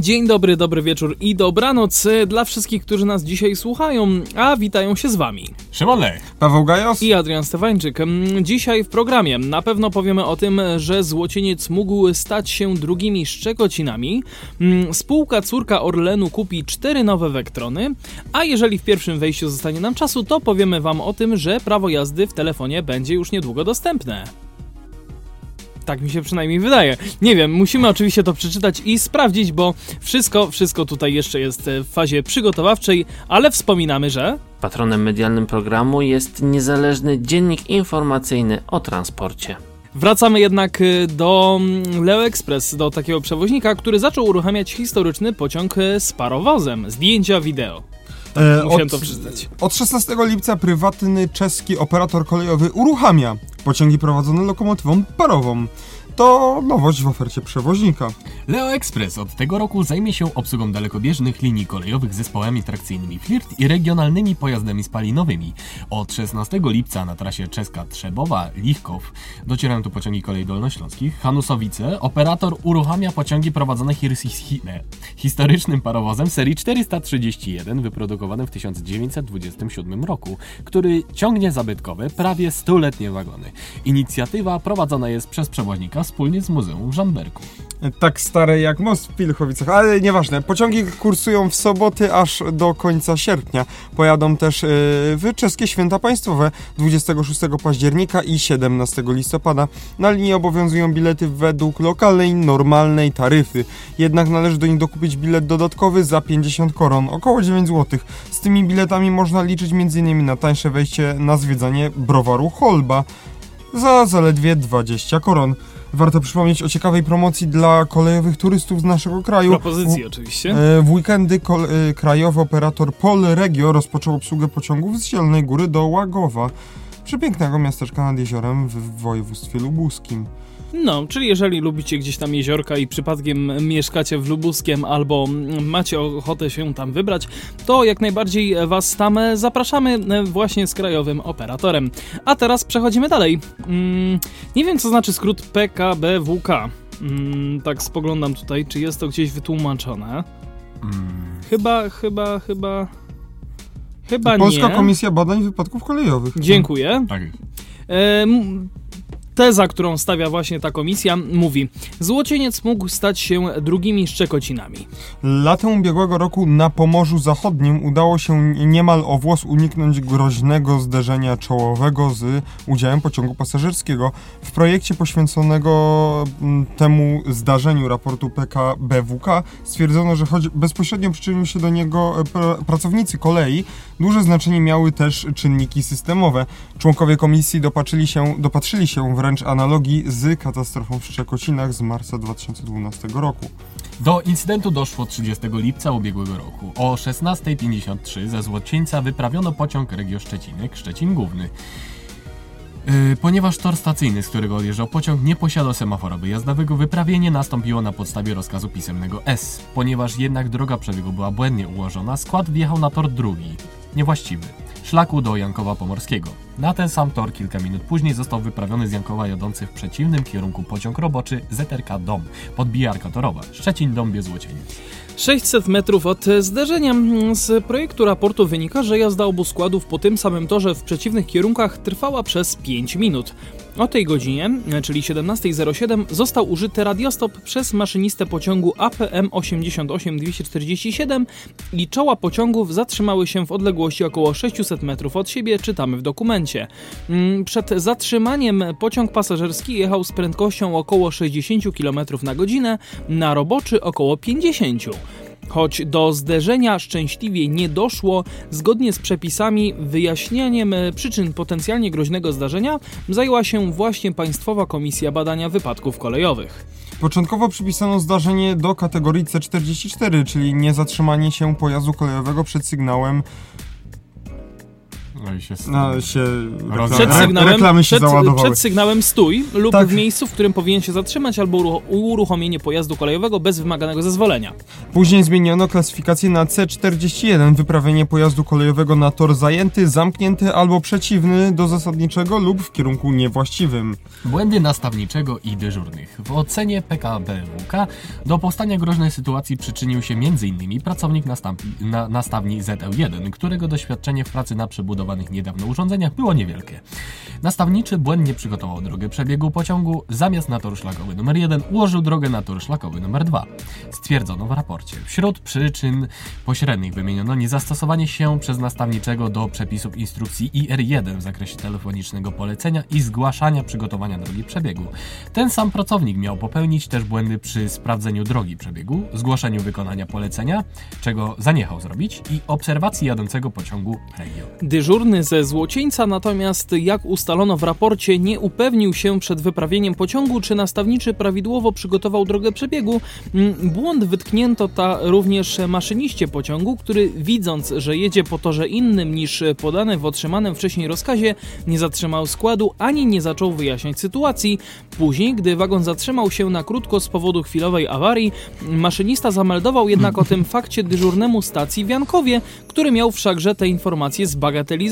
Dzień 0.00 0.26
dobry, 0.26 0.56
dobry 0.56 0.82
wieczór 0.82 1.16
i 1.20 1.34
dobranoc 1.34 2.06
e, 2.06 2.26
dla 2.26 2.44
wszystkich, 2.44 2.82
którzy 2.82 3.06
nas 3.06 3.24
dzisiaj 3.24 3.56
słuchają, 3.56 4.08
a 4.36 4.56
witają 4.56 4.96
się 4.96 5.08
z 5.08 5.16
wami. 5.16 5.44
Szymon 5.70 6.00
Lech. 6.00 6.34
Paweł 6.38 6.64
Gajos 6.64 7.02
i 7.02 7.12
Adrian 7.12 7.44
Stefańczyk. 7.44 8.00
Mm, 8.00 8.44
Dzisiaj 8.44 8.84
w 8.84 8.88
programie 8.88 9.38
na 9.38 9.62
pewno 9.62 9.90
powiemy 9.90 10.24
o 10.24 10.36
tym, 10.36 10.60
że 10.76 11.02
Złocieniec 11.04 11.70
mógł 11.70 12.14
stać 12.14 12.50
się 12.50 12.74
drugimi 12.74 13.26
Szczekocinami, 13.26 14.22
Mm, 14.60 14.94
spółka 14.94 15.42
córka 15.42 15.82
Orlenu 15.82 16.30
kupi 16.30 16.64
cztery 16.64 17.04
nowe 17.04 17.30
Vectrony, 17.30 17.94
a 18.32 18.44
jeżeli 18.44 18.78
w 18.78 18.84
pierwszym 18.84 19.18
wejściu 19.18 19.48
zostanie 19.50 19.80
nam 19.80 19.94
czasu, 19.94 20.24
to 20.24 20.40
powiemy 20.40 20.80
wam 20.80 21.00
o 21.00 21.12
tym, 21.12 21.36
że 21.36 21.60
prawo 21.60 21.88
jazdy 21.88 22.26
w 22.26 22.34
telefonie 22.34 22.82
będzie 22.82 23.14
już 23.14 23.32
niedługo 23.32 23.64
dostępne. 23.64 24.24
Tak 25.90 26.00
mi 26.00 26.10
się 26.10 26.22
przynajmniej 26.22 26.60
wydaje. 26.60 26.96
Nie 27.22 27.36
wiem, 27.36 27.52
musimy 27.52 27.88
oczywiście 27.88 28.22
to 28.22 28.34
przeczytać 28.34 28.82
i 28.84 28.98
sprawdzić, 28.98 29.52
bo 29.52 29.74
wszystko, 30.00 30.50
wszystko 30.50 30.84
tutaj 30.84 31.14
jeszcze 31.14 31.40
jest 31.40 31.68
e, 31.68 31.80
w 31.80 31.88
fazie 31.88 32.22
przygotowawczej, 32.22 33.06
ale 33.28 33.50
wspominamy, 33.50 34.10
że 34.10 34.38
Patronem 34.60 35.02
medialnym 35.02 35.46
programu 35.46 36.02
jest 36.02 36.42
niezależny 36.42 37.18
dziennik 37.22 37.70
informacyjny 37.70 38.62
o 38.66 38.80
transporcie. 38.80 39.56
Wracamy 39.94 40.40
jednak 40.40 40.80
y, 40.80 41.06
do 41.06 41.58
mm, 41.60 42.04
Leo 42.04 42.24
Express, 42.24 42.74
do 42.74 42.90
takiego 42.90 43.20
przewoźnika, 43.20 43.74
który 43.74 43.98
zaczął 43.98 44.24
uruchamiać 44.24 44.72
historyczny 44.72 45.32
pociąg 45.32 45.78
y, 45.78 46.00
z 46.00 46.12
parowozem. 46.12 46.90
Zdjęcia 46.90 47.40
wideo. 47.40 47.82
E, 48.36 48.64
Musiałem 48.64 48.86
od, 48.86 48.90
to 48.90 48.98
przyznać. 48.98 49.48
Od 49.60 49.74
16 49.74 50.16
lipca 50.18 50.56
prywatny 50.56 51.28
czeski 51.28 51.78
operator 51.78 52.26
kolejowy 52.26 52.70
uruchamia 52.72 53.36
pociągi 53.64 53.98
prowadzone 53.98 54.42
lokomotywą 54.42 55.04
parową. 55.16 55.66
To 56.20 56.62
nowość 56.66 57.02
w 57.02 57.06
ofercie 57.08 57.40
przewoźnika. 57.40 58.08
Leo 58.48 58.72
Express 58.72 59.18
od 59.18 59.34
tego 59.36 59.58
roku 59.58 59.82
zajmie 59.82 60.12
się 60.12 60.34
obsługą 60.34 60.72
dalekobieżnych 60.72 61.42
linii 61.42 61.66
kolejowych 61.66 62.14
zespołami 62.14 62.62
trakcyjnymi 62.62 63.18
Flirt 63.18 63.58
i 63.60 63.68
regionalnymi 63.68 64.36
pojazdami 64.36 64.82
spalinowymi. 64.84 65.52
Od 65.90 66.12
16 66.12 66.60
lipca 66.64 67.04
na 67.04 67.16
trasie 67.16 67.48
czeska 67.48 67.84
Trzebowa-Lichkow 67.84 69.00
docierają 69.46 69.82
tu 69.82 69.90
pociągi 69.90 70.22
kolei 70.22 70.46
dolnośląskich. 70.46 71.20
Hanusowice 71.20 72.00
operator 72.00 72.56
uruchamia 72.62 73.12
pociągi 73.12 73.52
prowadzone 73.52 73.94
his- 73.94 74.22
hi- 74.22 74.60
ne, 74.64 74.80
historycznym 75.16 75.80
parowozem 75.80 76.26
serii 76.30 76.54
431 76.56 77.82
wyprodukowanym 77.82 78.46
w 78.46 78.50
1927 78.50 80.04
roku, 80.04 80.36
który 80.64 81.02
ciągnie 81.14 81.52
zabytkowe, 81.52 82.10
prawie 82.10 82.50
stuletnie 82.50 83.10
wagony. 83.10 83.52
Inicjatywa 83.84 84.58
prowadzona 84.58 85.08
jest 85.08 85.28
przez 85.28 85.48
przewoźnika 85.48 86.04
wspólnie 86.10 86.42
z 86.42 86.48
Muzeum 86.48 86.90
w 86.90 86.94
Żamberku. 86.94 87.42
Tak 87.98 88.20
stare 88.20 88.60
jak 88.60 88.80
most 88.80 89.06
w 89.06 89.14
Pilchowicach, 89.14 89.68
ale 89.68 90.00
nieważne. 90.00 90.42
Pociągi 90.42 90.84
kursują 90.84 91.50
w 91.50 91.54
soboty 91.54 92.14
aż 92.14 92.42
do 92.52 92.74
końca 92.74 93.16
sierpnia. 93.16 93.66
Pojadą 93.96 94.36
też 94.36 94.64
e, 94.64 94.66
w 95.16 95.32
czeskie 95.36 95.66
święta 95.66 95.98
państwowe 95.98 96.50
26 96.78 97.40
października 97.62 98.22
i 98.22 98.38
17 98.38 99.02
listopada. 99.06 99.68
Na 99.98 100.10
linii 100.10 100.32
obowiązują 100.32 100.92
bilety 100.92 101.28
według 101.28 101.80
lokalnej, 101.80 102.34
normalnej 102.34 103.12
taryfy. 103.12 103.64
Jednak 103.98 104.28
należy 104.28 104.58
do 104.58 104.66
nich 104.66 104.78
dokupić 104.78 105.16
bilet 105.16 105.46
dodatkowy 105.46 106.04
za 106.04 106.20
50 106.20 106.72
koron, 106.72 107.08
około 107.10 107.42
9 107.42 107.68
zł. 107.68 108.00
Z 108.30 108.40
tymi 108.40 108.64
biletami 108.64 109.10
można 109.10 109.42
liczyć 109.42 109.72
m.in. 109.72 110.24
na 110.24 110.36
tańsze 110.36 110.70
wejście 110.70 111.14
na 111.18 111.36
zwiedzanie 111.36 111.90
browaru 111.96 112.50
Holba 112.50 113.04
za 113.74 114.06
zaledwie 114.06 114.56
20 114.56 115.20
koron. 115.20 115.54
Warto 115.92 116.20
przypomnieć 116.20 116.62
o 116.62 116.68
ciekawej 116.68 117.02
promocji 117.02 117.46
dla 117.48 117.84
kolejowych 117.84 118.36
turystów 118.36 118.80
z 118.80 118.84
naszego 118.84 119.22
kraju. 119.22 119.50
Propozycji 119.50 120.04
oczywiście. 120.06 120.50
E, 120.50 120.82
W 120.82 120.90
weekendy 120.90 121.40
kol- 121.40 121.64
e, 121.90 121.94
krajowy 121.94 122.40
operator 122.40 122.94
Polregio 122.94 123.72
rozpoczął 123.72 124.14
obsługę 124.14 124.48
pociągów 124.48 124.98
z 125.00 125.04
Zielonej 125.04 125.44
Góry 125.44 125.68
do 125.68 125.84
Łagowa, 125.86 126.50
przepięknego 127.04 127.58
miasteczka 127.58 128.04
nad 128.04 128.18
jeziorem 128.18 128.68
w 128.68 128.74
w 128.74 129.00
województwie 129.00 129.58
lubuskim. 129.58 130.26
No, 130.72 131.06
czyli 131.08 131.28
jeżeli 131.28 131.60
lubicie 131.60 131.98
gdzieś 131.98 132.16
tam 132.16 132.34
jeziorka 132.34 132.76
i 132.76 132.86
przypadkiem 132.86 133.68
mieszkacie 133.68 134.18
w 134.18 134.28
Lubuskiem 134.28 134.84
albo 134.84 135.26
macie 135.60 136.00
ochotę 136.00 136.50
się 136.50 136.74
tam 136.74 136.92
wybrać, 136.92 137.28
to 137.66 137.84
jak 137.84 138.00
najbardziej 138.00 138.66
was 138.66 138.96
tam 138.96 139.18
e, 139.18 139.36
zapraszamy 139.36 139.94
e, 139.94 140.24
właśnie 140.24 140.66
z 140.66 140.74
krajowym 140.74 141.20
operatorem. 141.20 141.90
A 142.24 142.36
teraz 142.36 142.64
przechodzimy 142.64 143.08
dalej. 143.08 143.40
Mm, 143.66 144.20
nie 144.56 144.64
wiem 144.64 144.78
co 144.78 144.88
znaczy 144.88 145.12
skrót 145.12 145.42
PKBWK. 145.42 146.48
Mm, 147.02 147.60
tak 147.60 147.82
spoglądam 147.82 148.34
tutaj, 148.34 148.66
czy 148.66 148.80
jest 148.80 149.00
to 149.00 149.08
gdzieś 149.08 149.30
wytłumaczone. 149.30 150.24
Chyba, 151.50 151.88
chyba, 151.88 152.38
chyba... 152.38 152.86
Chyba 154.08 154.38
Polska 154.38 154.68
nie. 154.68 154.74
Komisja 154.74 155.10
Badań 155.10 155.42
Wypadków 155.42 155.84
Kolejowych. 155.84 156.34
Dziękuję. 156.40 157.06
Tak. 157.08 157.22
Em, 157.88 158.68
Teza, 159.34 159.68
którą 159.68 159.98
stawia 159.98 160.30
właśnie 160.30 160.60
ta 160.60 160.70
komisja, 160.70 161.16
mówi: 161.16 161.68
Złocieniec 162.00 162.64
mógł 162.64 162.88
stać 162.88 163.20
się 163.20 163.48
drugimi 163.60 164.06
Szczekocinami. 164.06 164.86
Latem 165.22 165.80
ubiegłego 165.80 166.18
roku 166.18 166.46
na 166.46 166.70
Pomorzu 166.70 167.18
Zachodnim 167.18 167.84
udało 167.84 168.18
się 168.18 168.54
niemal 168.54 169.02
o 169.06 169.18
włos 169.18 169.44
uniknąć 169.44 170.00
groźnego 170.00 170.80
zderzenia 170.80 171.36
czołowego 171.36 172.10
z 172.10 172.44
udziałem 172.66 173.00
pociągu 173.00 173.34
pasażerskiego. 173.34 174.12
W 174.42 174.50
projekcie 174.52 174.94
poświęconego 174.94 176.24
mm, 176.42 176.66
temu 176.66 177.22
zdarzeniu 177.28 177.88
raportu 177.88 178.30
PKBWK 178.30 179.26
stwierdzono, 179.64 180.16
że 180.16 180.26
choć 180.26 180.48
bezpośrednio 180.48 181.10
przyczynił 181.10 181.46
się 181.46 181.58
do 181.58 181.68
niego 181.70 182.14
e, 182.20 182.22
pr- 182.22 182.64
pracownicy 182.64 183.18
kolei, 183.18 183.64
duże 184.00 184.22
znaczenie 184.22 184.60
miały 184.60 184.92
też 184.92 185.26
czynniki 185.34 185.82
systemowe. 185.82 186.46
Członkowie 186.78 187.16
komisji 187.16 187.60
dopatrzyli 187.60 188.06
się, 188.06 188.34
dopatrzyli 188.38 188.86
się 188.86 189.16
wręcz 189.16 189.42
analogii 189.42 190.04
z 190.06 190.40
katastrofą 190.40 190.98
w 190.98 191.04
Szczekocinach 191.04 191.72
z 191.72 191.80
marca 191.80 192.18
2012 192.18 193.08
roku. 193.14 193.50
Do 194.00 194.20
incydentu 194.20 194.70
doszło 194.70 195.06
30 195.06 195.48
lipca 195.52 195.92
ubiegłego 195.92 196.36
roku. 196.36 196.72
O 196.76 196.94
16.53 196.94 198.28
ze 198.28 198.42
Złocieńca 198.42 199.02
wyprawiono 199.02 199.52
pociąg 199.52 199.92
Regio 199.92 200.18
Szczecinek, 200.18 200.76
Szczecin 200.76 201.14
Główny. 201.14 201.48
Yy, 202.86 203.16
ponieważ 203.16 203.58
tor 203.58 203.76
stacyjny, 203.76 204.22
z 204.22 204.28
którego 204.28 204.56
odjeżdżał 204.56 204.86
pociąg, 204.86 205.22
nie 205.22 205.36
posiadał 205.36 205.74
semaforowy 205.74 206.28
jazdowego, 206.28 206.76
wyprawienie 206.76 207.30
nastąpiło 207.30 207.82
na 207.82 207.92
podstawie 207.92 208.34
rozkazu 208.34 208.68
pisemnego 208.68 209.24
S. 209.24 209.60
Ponieważ 209.74 210.18
jednak 210.18 210.48
droga 210.48 210.76
przebiegu 210.76 211.12
była 211.12 211.30
błędnie 211.30 211.68
ułożona, 211.68 212.16
skład 212.16 212.50
wjechał 212.50 212.78
na 212.78 212.90
tor 212.90 213.10
drugi, 213.10 213.56
niewłaściwy, 213.96 214.46
szlaku 214.82 215.22
do 215.22 215.36
Jankowa 215.36 215.74
Pomorskiego. 215.74 216.30
Na 216.58 216.74
ten 216.74 216.88
sam 216.88 217.10
tor 217.10 217.32
kilka 217.32 217.58
minut 217.58 217.82
później 217.82 218.14
został 218.14 218.40
wyprawiony 218.40 218.88
z 218.88 218.92
Jankowa 218.92 219.26
jadący 219.26 219.66
w 219.66 219.70
przeciwnym 219.70 220.24
kierunku 220.24 220.62
pociąg 220.62 220.98
roboczy 220.98 221.40
ZRK 221.50 221.98
Dom, 222.00 222.22
podbijarka 222.56 223.10
torowa, 223.10 223.40
Szczecin-Dąbie 223.40 224.22
Złocieniec. 224.22 224.80
600 225.16 225.68
metrów 225.68 226.06
od 226.06 226.24
zderzenia. 226.38 226.94
Z 227.32 227.64
projektu 227.64 228.04
raportu 228.04 228.46
wynika, 228.46 228.82
że 228.82 228.98
jazda 228.98 229.24
obu 229.24 229.44
składów 229.44 229.86
po 229.86 229.98
tym 229.98 230.18
samym 230.18 230.46
torze 230.46 230.74
w 230.74 230.82
przeciwnych 230.82 231.26
kierunkach 231.26 231.78
trwała 231.78 232.22
przez 232.22 232.56
5 232.56 232.96
minut. 232.96 233.34
O 233.78 233.88
tej 233.88 234.04
godzinie, 234.04 234.50
czyli 234.82 235.02
17.07, 235.02 236.04
został 236.10 236.50
użyty 236.50 236.84
radiostop 236.84 237.40
przez 237.40 237.72
maszynistę 237.72 238.26
pociągu 238.26 238.74
APM 238.78 239.28
88247 239.30 241.26
i 241.72 241.88
czoła 241.88 242.16
pociągów 242.16 242.74
zatrzymały 242.74 243.26
się 243.26 243.46
w 243.46 243.52
odległości 243.52 244.04
około 244.04 244.34
600 244.34 244.82
metrów 244.82 245.16
od 245.16 245.28
siebie, 245.28 245.58
czytamy 245.58 245.96
w 245.96 246.02
dokumencie. 246.02 246.66
Mm, 247.10 247.44
Przed 247.44 247.70
zatrzymaniem 247.76 248.64
pociąg 248.80 249.12
pasażerski 249.12 249.78
jechał 249.78 250.04
z 250.04 250.12
prędkością 250.12 250.76
około 250.76 251.10
60 251.10 251.64
km 251.76 252.00
na 252.22 252.34
godzinę, 252.34 252.78
na 253.08 253.34
roboczy 253.34 253.80
około 253.80 254.16
50 254.16 254.84
Choć 255.50 255.82
do 255.86 256.12
zderzenia 256.12 256.78
szczęśliwie 256.78 257.48
nie 257.48 257.68
doszło, 257.68 258.24
zgodnie 258.50 258.92
z 258.92 258.98
przepisami 258.98 259.74
wyjaśnianiem 259.78 260.72
e, 260.74 260.92
przyczyn 260.92 261.32
potencjalnie 261.32 261.90
groźnego 261.90 262.32
zdarzenia 262.32 262.80
zajęła 263.08 263.44
się 263.44 263.72
właśnie 263.72 264.12
Państwowa 264.12 264.66
Komisja 264.66 265.12
Badania 265.12 265.48
Wypadków 265.48 265.98
Kolejowych. 265.98 266.66
Początkowo 267.00 267.48
przypisano 267.48 268.00
zdarzenie 268.00 268.56
do 268.56 268.74
kategorii 268.74 269.24
C44, 269.24 270.24
czyli 270.24 270.54
niezatrzymanie 270.54 271.32
się 271.32 271.56
pojazdu 271.56 271.92
kolejowego 271.92 272.44
przed 272.44 272.66
sygnałem 272.66 273.22
No 275.24 275.34
i 275.34 275.40
się 275.42 275.54
No, 275.68 276.00
się 276.00 276.24
Roz- 276.70 276.90
Przed 276.90 277.14
sygnałem, 277.14 277.48
reklamy 277.52 277.84
się 277.84 277.96
przed, 277.96 278.10
przed 278.36 278.58
sygnałem 278.58 279.02
stój 279.02 279.44
lub 279.54 279.72
Tak. 279.72 279.88
w 279.88 279.92
miejscu, 279.92 280.26
w 280.26 280.32
którym 280.32 280.52
powinien 280.52 280.80
się 280.82 280.92
zatrzymać 280.92 281.38
albo 281.38 281.58
uruch- 281.58 281.82
uruchomienie 281.88 282.58
pojazdu 282.60 282.96
kolejowego 282.96 283.40
bez 283.40 283.58
wymaganego 283.60 284.02
zezwolenia. 284.02 284.52
Później 284.92 285.22
zmieniono 285.22 285.68
klasyfikację 285.68 286.30
na 286.30 286.44
C41, 286.44 287.54
wyprawienie 287.54 288.06
pojazdu 288.06 288.44
kolejowego 288.44 288.96
na 288.96 289.10
tor 289.10 289.34
zajęty, 289.34 289.88
zamknięty 289.88 290.54
albo 290.54 290.80
przeciwny 290.80 291.52
do 291.52 291.68
zasadniczego 291.68 292.38
lub 292.38 292.62
w 292.62 292.72
kierunku 292.72 293.12
niewłaściwym. 293.12 293.96
Błędy 294.24 294.60
nastawniczego 294.60 295.38
i 295.38 295.56
dyżurnych. 295.56 296.20
W 296.24 296.32
ocenie 296.32 296.82
PKBWK 296.82 297.86
do 298.26 298.38
powstania 298.38 298.78
groźnej 298.78 299.10
sytuacji 299.10 299.56
przyczynił 299.56 300.02
się 300.02 300.14
m.in. 300.14 300.80
pracownik 300.80 301.26
nastaw- 301.26 301.54
na, 301.80 302.08
nastawni 302.08 302.62
ZL1, 302.62 303.30
którego 303.30 303.68
doświadczenie 303.68 304.24
w 304.24 304.28
pracy 304.30 304.54
na 304.54 304.66
przebudowanych 305.10 305.30
niedawno 305.30 305.66
urządzeniach 305.66 306.14
było 306.14 306.32
niewielkie. 306.32 306.80
Nastawniczy 307.42 307.98
błędnie 307.98 308.34
przygotował 308.34 308.80
drogę 308.80 309.08
przebiegu 309.08 309.50
pociągu, 309.50 310.04
zamiast 310.08 310.48
na 310.48 310.60
tor 310.60 310.78
szlakowy 310.78 311.14
numer 311.14 311.36
1 311.36 311.62
ułożył 311.70 312.02
drogę 312.02 312.28
na 312.28 312.42
tor 312.42 312.62
szlakowy 312.62 313.00
numer 313.00 313.24
2. 313.24 313.46
Stwierdzono 313.90 314.46
w 314.46 314.50
raporcie. 314.50 314.96
Wśród 315.04 315.38
przyczyn 315.38 316.08
pośrednich 316.46 316.94
wymieniono 316.94 317.34
niezastosowanie 317.34 318.08
się 318.08 318.38
przez 318.40 318.58
nastawniczego 318.58 319.30
do 319.30 319.48
przepisów 319.48 319.96
instrukcji 319.96 320.50
IR1 320.54 321.16
w 321.16 321.22
zakresie 321.22 321.56
telefonicznego 321.56 322.32
polecenia 322.32 322.82
i 322.90 323.00
zgłaszania 323.00 323.64
przygotowania 323.64 324.18
drogi 324.18 324.44
przebiegu. 324.44 324.84
Ten 325.32 325.50
sam 325.50 325.70
pracownik 325.70 326.16
miał 326.16 326.36
popełnić 326.36 326.88
też 326.88 327.04
błędy 327.04 327.38
przy 327.38 327.68
sprawdzeniu 327.68 328.24
drogi 328.24 328.56
przebiegu, 328.56 329.02
zgłoszeniu 329.14 329.60
wykonania 329.60 330.06
polecenia, 330.06 330.64
czego 331.00 331.36
zaniechał 331.38 331.80
zrobić, 331.80 332.22
i 332.30 332.40
obserwacji 332.46 333.06
jadącego 333.06 333.50
pociągu 333.50 333.98
regio. 334.18 334.46
Dyżurny 335.00 335.24
ze 335.24 335.44
Złocieńca 335.44 336.06
natomiast, 336.06 336.72
jak 336.72 337.04
ustalono 337.04 337.56
w 337.56 337.62
raporcie, 337.62 338.18
nie 338.18 338.40
upewnił 338.40 338.94
się 338.94 339.20
przed 339.20 339.40
wyprawieniem 339.40 339.94
pociągu, 339.94 340.40
czy 340.40 340.54
nastawniczy 340.54 341.14
prawidłowo 341.14 341.72
przygotował 341.72 342.24
drogę 342.24 342.52
przebiegu. 342.52 343.00
Mm, 343.34 343.54
Błąd 343.70 344.04
wytknięto 344.04 344.68
ta 344.68 344.98
również 345.02 345.60
maszyniście 345.68 346.28
pociągu, 346.28 346.76
który 346.76 347.08
widząc, 347.08 347.74
że 347.76 347.96
jedzie 347.96 348.24
po 348.24 348.38
torze 348.38 348.68
innym 348.68 349.14
niż 349.14 349.42
podane 349.60 349.98
w 349.98 350.06
otrzymanym 350.06 350.54
wcześniej 350.54 350.88
rozkazie, 350.88 351.34
nie 351.66 351.78
zatrzymał 351.78 352.26
składu 352.26 352.74
ani 352.78 353.06
nie 353.06 353.22
zaczął 353.22 353.52
wyjaśniać 353.52 354.00
sytuacji. 354.00 354.58
Później, 354.98 355.34
gdy 355.34 355.56
wagon 355.56 355.84
zatrzymał 355.84 356.30
się 356.30 356.50
na 356.50 356.64
krótko 356.64 357.00
z 357.00 357.08
powodu 357.08 357.42
chwilowej 357.42 357.88
awarii, 357.88 358.32
maszynista 358.62 359.30
zameldował 359.30 359.88
jednak 359.88 360.18
o 360.18 360.24
tym 360.24 360.44
fakcie 360.44 360.82
dyżurnemu 360.82 361.42
stacji 361.42 361.84
w 361.84 361.88
Jankowie, 361.88 362.40
który 362.68 362.92
miał 362.92 363.12
wszakże 363.12 363.54
te 363.54 363.68
informacje 363.68 364.26
zbagatelizować, 364.26 364.89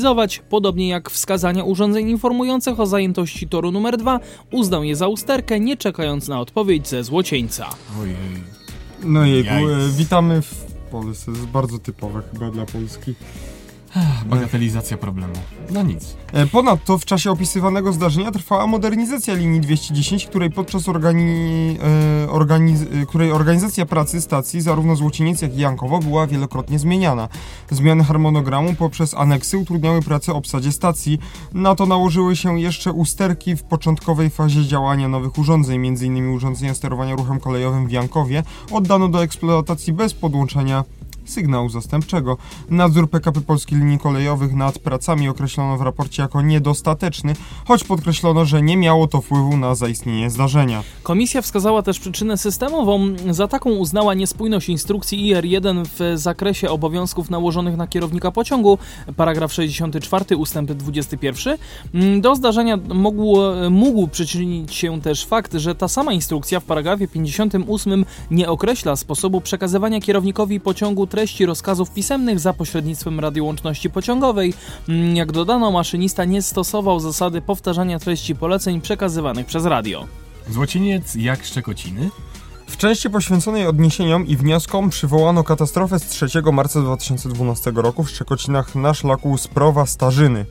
podobnie 0.49 0.87
jak 0.87 1.09
wskazania 1.09 1.63
urządzeń 1.63 2.09
informujących 2.09 2.79
o 2.79 2.85
zajętości 2.85 3.47
toru 3.47 3.71
numer 3.71 3.97
2, 3.97 4.19
uznał 4.51 4.83
je 4.83 4.95
za 4.95 5.07
usterkę, 5.07 5.59
nie 5.59 5.77
czekając 5.77 6.27
na 6.27 6.39
odpowiedź 6.39 6.87
ze 6.87 7.03
Złocieńca. 7.03 7.69
Ojej. 8.01 8.15
No 9.03 9.25
jejku, 9.25 9.49
e, 9.49 9.89
witamy 9.97 10.41
w 10.41 10.65
Polsce, 10.91 11.25
to 11.25 11.31
jest 11.31 11.45
bardzo 11.45 11.79
typowe 11.79 12.21
chyba 12.33 12.51
dla 12.51 12.65
Polski. 12.65 13.13
Bagatelizacja 14.25 14.97
problemu. 14.97 15.33
No 15.71 15.83
nic. 15.83 16.15
E, 16.33 16.47
Ponadto 16.47 16.97
w 16.97 17.05
czasie 17.05 17.31
opisywanego 17.31 17.93
zdarzenia 17.93 18.31
trwała 18.31 18.67
modernizacja 18.67 19.33
linii 19.33 19.61
210, 19.61 20.25
której 20.25 20.51
podczas 20.51 20.89
organi... 20.89 21.77
e, 22.23 22.29
organiz... 22.29 22.81
e, 22.81 23.05
której 23.05 23.31
organizacja 23.31 23.85
pracy 23.85 24.21
stacji 24.21 24.61
zarówno 24.61 24.95
Złocieniec 24.95 25.41
jak 25.41 25.55
i 25.55 25.59
Jankowo 25.59 25.99
była 25.99 26.27
wielokrotnie 26.27 26.79
zmieniana. 26.79 27.29
Zmiany 27.69 28.03
harmonogramu 28.03 28.73
poprzez 28.73 29.13
aneksy 29.13 29.57
utrudniały 29.57 30.01
pracę 30.01 30.33
obsadzie 30.33 30.71
stacji. 30.71 31.19
Na 31.53 31.75
to 31.75 31.85
nałożyły 31.85 32.35
się 32.35 32.59
jeszcze 32.59 32.91
usterki 32.91 33.55
w 33.55 33.63
początkowej 33.63 34.29
fazie 34.29 34.65
działania 34.65 35.07
nowych 35.07 35.37
urządzeń, 35.37 35.87
m.in. 35.87 36.29
urządzenia 36.29 36.73
sterowania 36.73 37.15
ruchem 37.15 37.39
kolejowym 37.39 37.87
w 37.87 37.91
Jankowie 37.91 38.43
oddano 38.71 39.07
do 39.07 39.23
eksploatacji 39.23 39.93
bez 39.93 40.13
podłączenia 40.13 40.83
sygnału 41.29 41.69
zastępczego. 41.69 42.37
Nadzór 42.69 43.09
PKP 43.09 43.41
Polskich 43.41 43.77
Linii 43.77 43.99
Kolejowych 43.99 44.53
nad 44.53 44.79
pracami 44.79 45.29
określono 45.29 45.77
w 45.77 45.81
raporcie 45.81 46.21
jako 46.21 46.41
niedostateczny, 46.41 47.33
choć 47.65 47.83
podkreślono, 47.83 48.45
że 48.45 48.61
nie 48.61 48.77
miało 48.77 49.07
to 49.07 49.21
wpływu 49.21 49.57
na 49.57 49.75
zaistnienie 49.75 50.29
zdarzenia. 50.29 50.83
Komisja 51.03 51.41
wskazała 51.41 51.81
też 51.81 51.99
przyczynę 51.99 52.37
systemową. 52.37 53.15
Za 53.29 53.47
taką 53.47 53.69
uznała 53.69 54.13
niespójność 54.13 54.69
instrukcji 54.69 55.33
IR1 55.35 55.85
w 55.85 56.19
zakresie 56.19 56.69
obowiązków 56.69 57.29
nałożonych 57.29 57.77
na 57.77 57.87
kierownika 57.87 58.31
pociągu, 58.31 58.77
paragraf 59.15 59.53
64 59.53 60.37
ustęp 60.37 60.71
21. 60.71 61.57
Do 62.21 62.35
zdarzenia 62.35 62.77
mógł, 62.93 63.37
mógł 63.69 64.07
przyczynić 64.07 64.73
się 64.75 65.01
też 65.01 65.25
fakt, 65.25 65.53
że 65.53 65.75
ta 65.75 65.87
sama 65.87 66.13
instrukcja 66.13 66.59
w 66.59 66.63
paragrafie 66.63 67.07
58 67.07 68.05
nie 68.31 68.49
określa 68.49 68.95
sposobu 68.95 69.41
przekazywania 69.41 70.01
kierownikowi 70.01 70.59
pociągu 70.59 71.07
treści 71.19 71.45
rozkazów 71.45 71.91
pisemnych 71.91 72.39
za 72.39 72.53
pośrednictwem 72.53 73.19
radiołączności 73.19 73.89
pociągowej. 73.89 74.53
Jak 75.13 75.31
dodano, 75.31 75.71
maszynista 75.71 76.25
nie 76.25 76.41
stosował 76.41 76.99
zasady 76.99 77.41
powtarzania 77.41 77.99
treści 77.99 78.35
poleceń 78.35 78.81
przekazywanych 78.81 79.45
przez 79.45 79.65
radio. 79.65 80.07
Złocieniec 80.49 81.15
jak 81.15 81.45
Szczekociny? 81.45 82.09
W 82.67 82.77
części 82.77 83.09
poświęconej 83.09 83.67
odniesieniom 83.67 84.27
i 84.27 84.37
wnioskom 84.37 84.89
przywołano 84.89 85.43
katastrofę 85.43 85.99
z 85.99 86.07
3 86.07 86.27
marca 86.53 86.81
2012 86.81 87.71
roku 87.75 88.03
w 88.03 88.09
Szczekocinach 88.09 88.75
na 88.75 88.93
szlaku 88.93 89.37
Sprowa 89.37 89.85
Starzyny. 89.85 90.45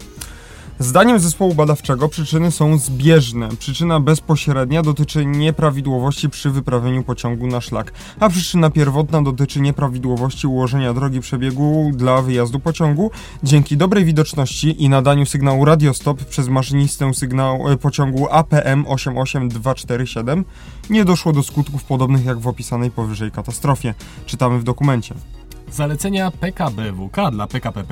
Zdaniem 0.80 1.20
zespołu 1.20 1.54
badawczego 1.54 2.08
przyczyny 2.08 2.50
są 2.50 2.78
zbieżne. 2.78 3.48
Przyczyna 3.58 4.00
bezpośrednia 4.00 4.82
dotyczy 4.82 5.26
nieprawidłowości 5.26 6.30
przy 6.30 6.50
wyprawieniu 6.50 7.04
pociągu 7.04 7.46
na 7.46 7.60
szlak, 7.60 7.92
a 8.20 8.28
przyczyna 8.28 8.70
pierwotna 8.70 9.22
dotyczy 9.22 9.60
nieprawidłowości 9.60 10.46
ułożenia 10.46 10.94
drogi 10.94 11.20
przebiegu 11.20 11.90
dla 11.94 12.22
wyjazdu 12.22 12.60
pociągu. 12.60 13.10
Dzięki 13.42 13.76
dobrej 13.76 14.04
widoczności 14.04 14.82
i 14.82 14.88
nadaniu 14.88 15.26
sygnału 15.26 15.64
radiostop 15.64 16.24
przez 16.24 16.48
maszynistę 16.48 17.14
sygnału 17.14 17.68
e, 17.68 17.76
pociągu 17.76 18.28
APM 18.30 18.84
88247 18.86 20.44
nie 20.90 21.04
doszło 21.04 21.32
do 21.32 21.42
skutków 21.42 21.84
podobnych 21.84 22.24
jak 22.24 22.38
w 22.38 22.46
opisanej 22.46 22.90
powyżej 22.90 23.30
katastrofie. 23.30 23.94
Czytamy 24.26 24.58
w 24.58 24.64
dokumencie. 24.64 25.14
Zalecenia 25.72 26.30
PKBWK 26.30 27.16
dla 27.32 27.46
PKP 27.46 27.84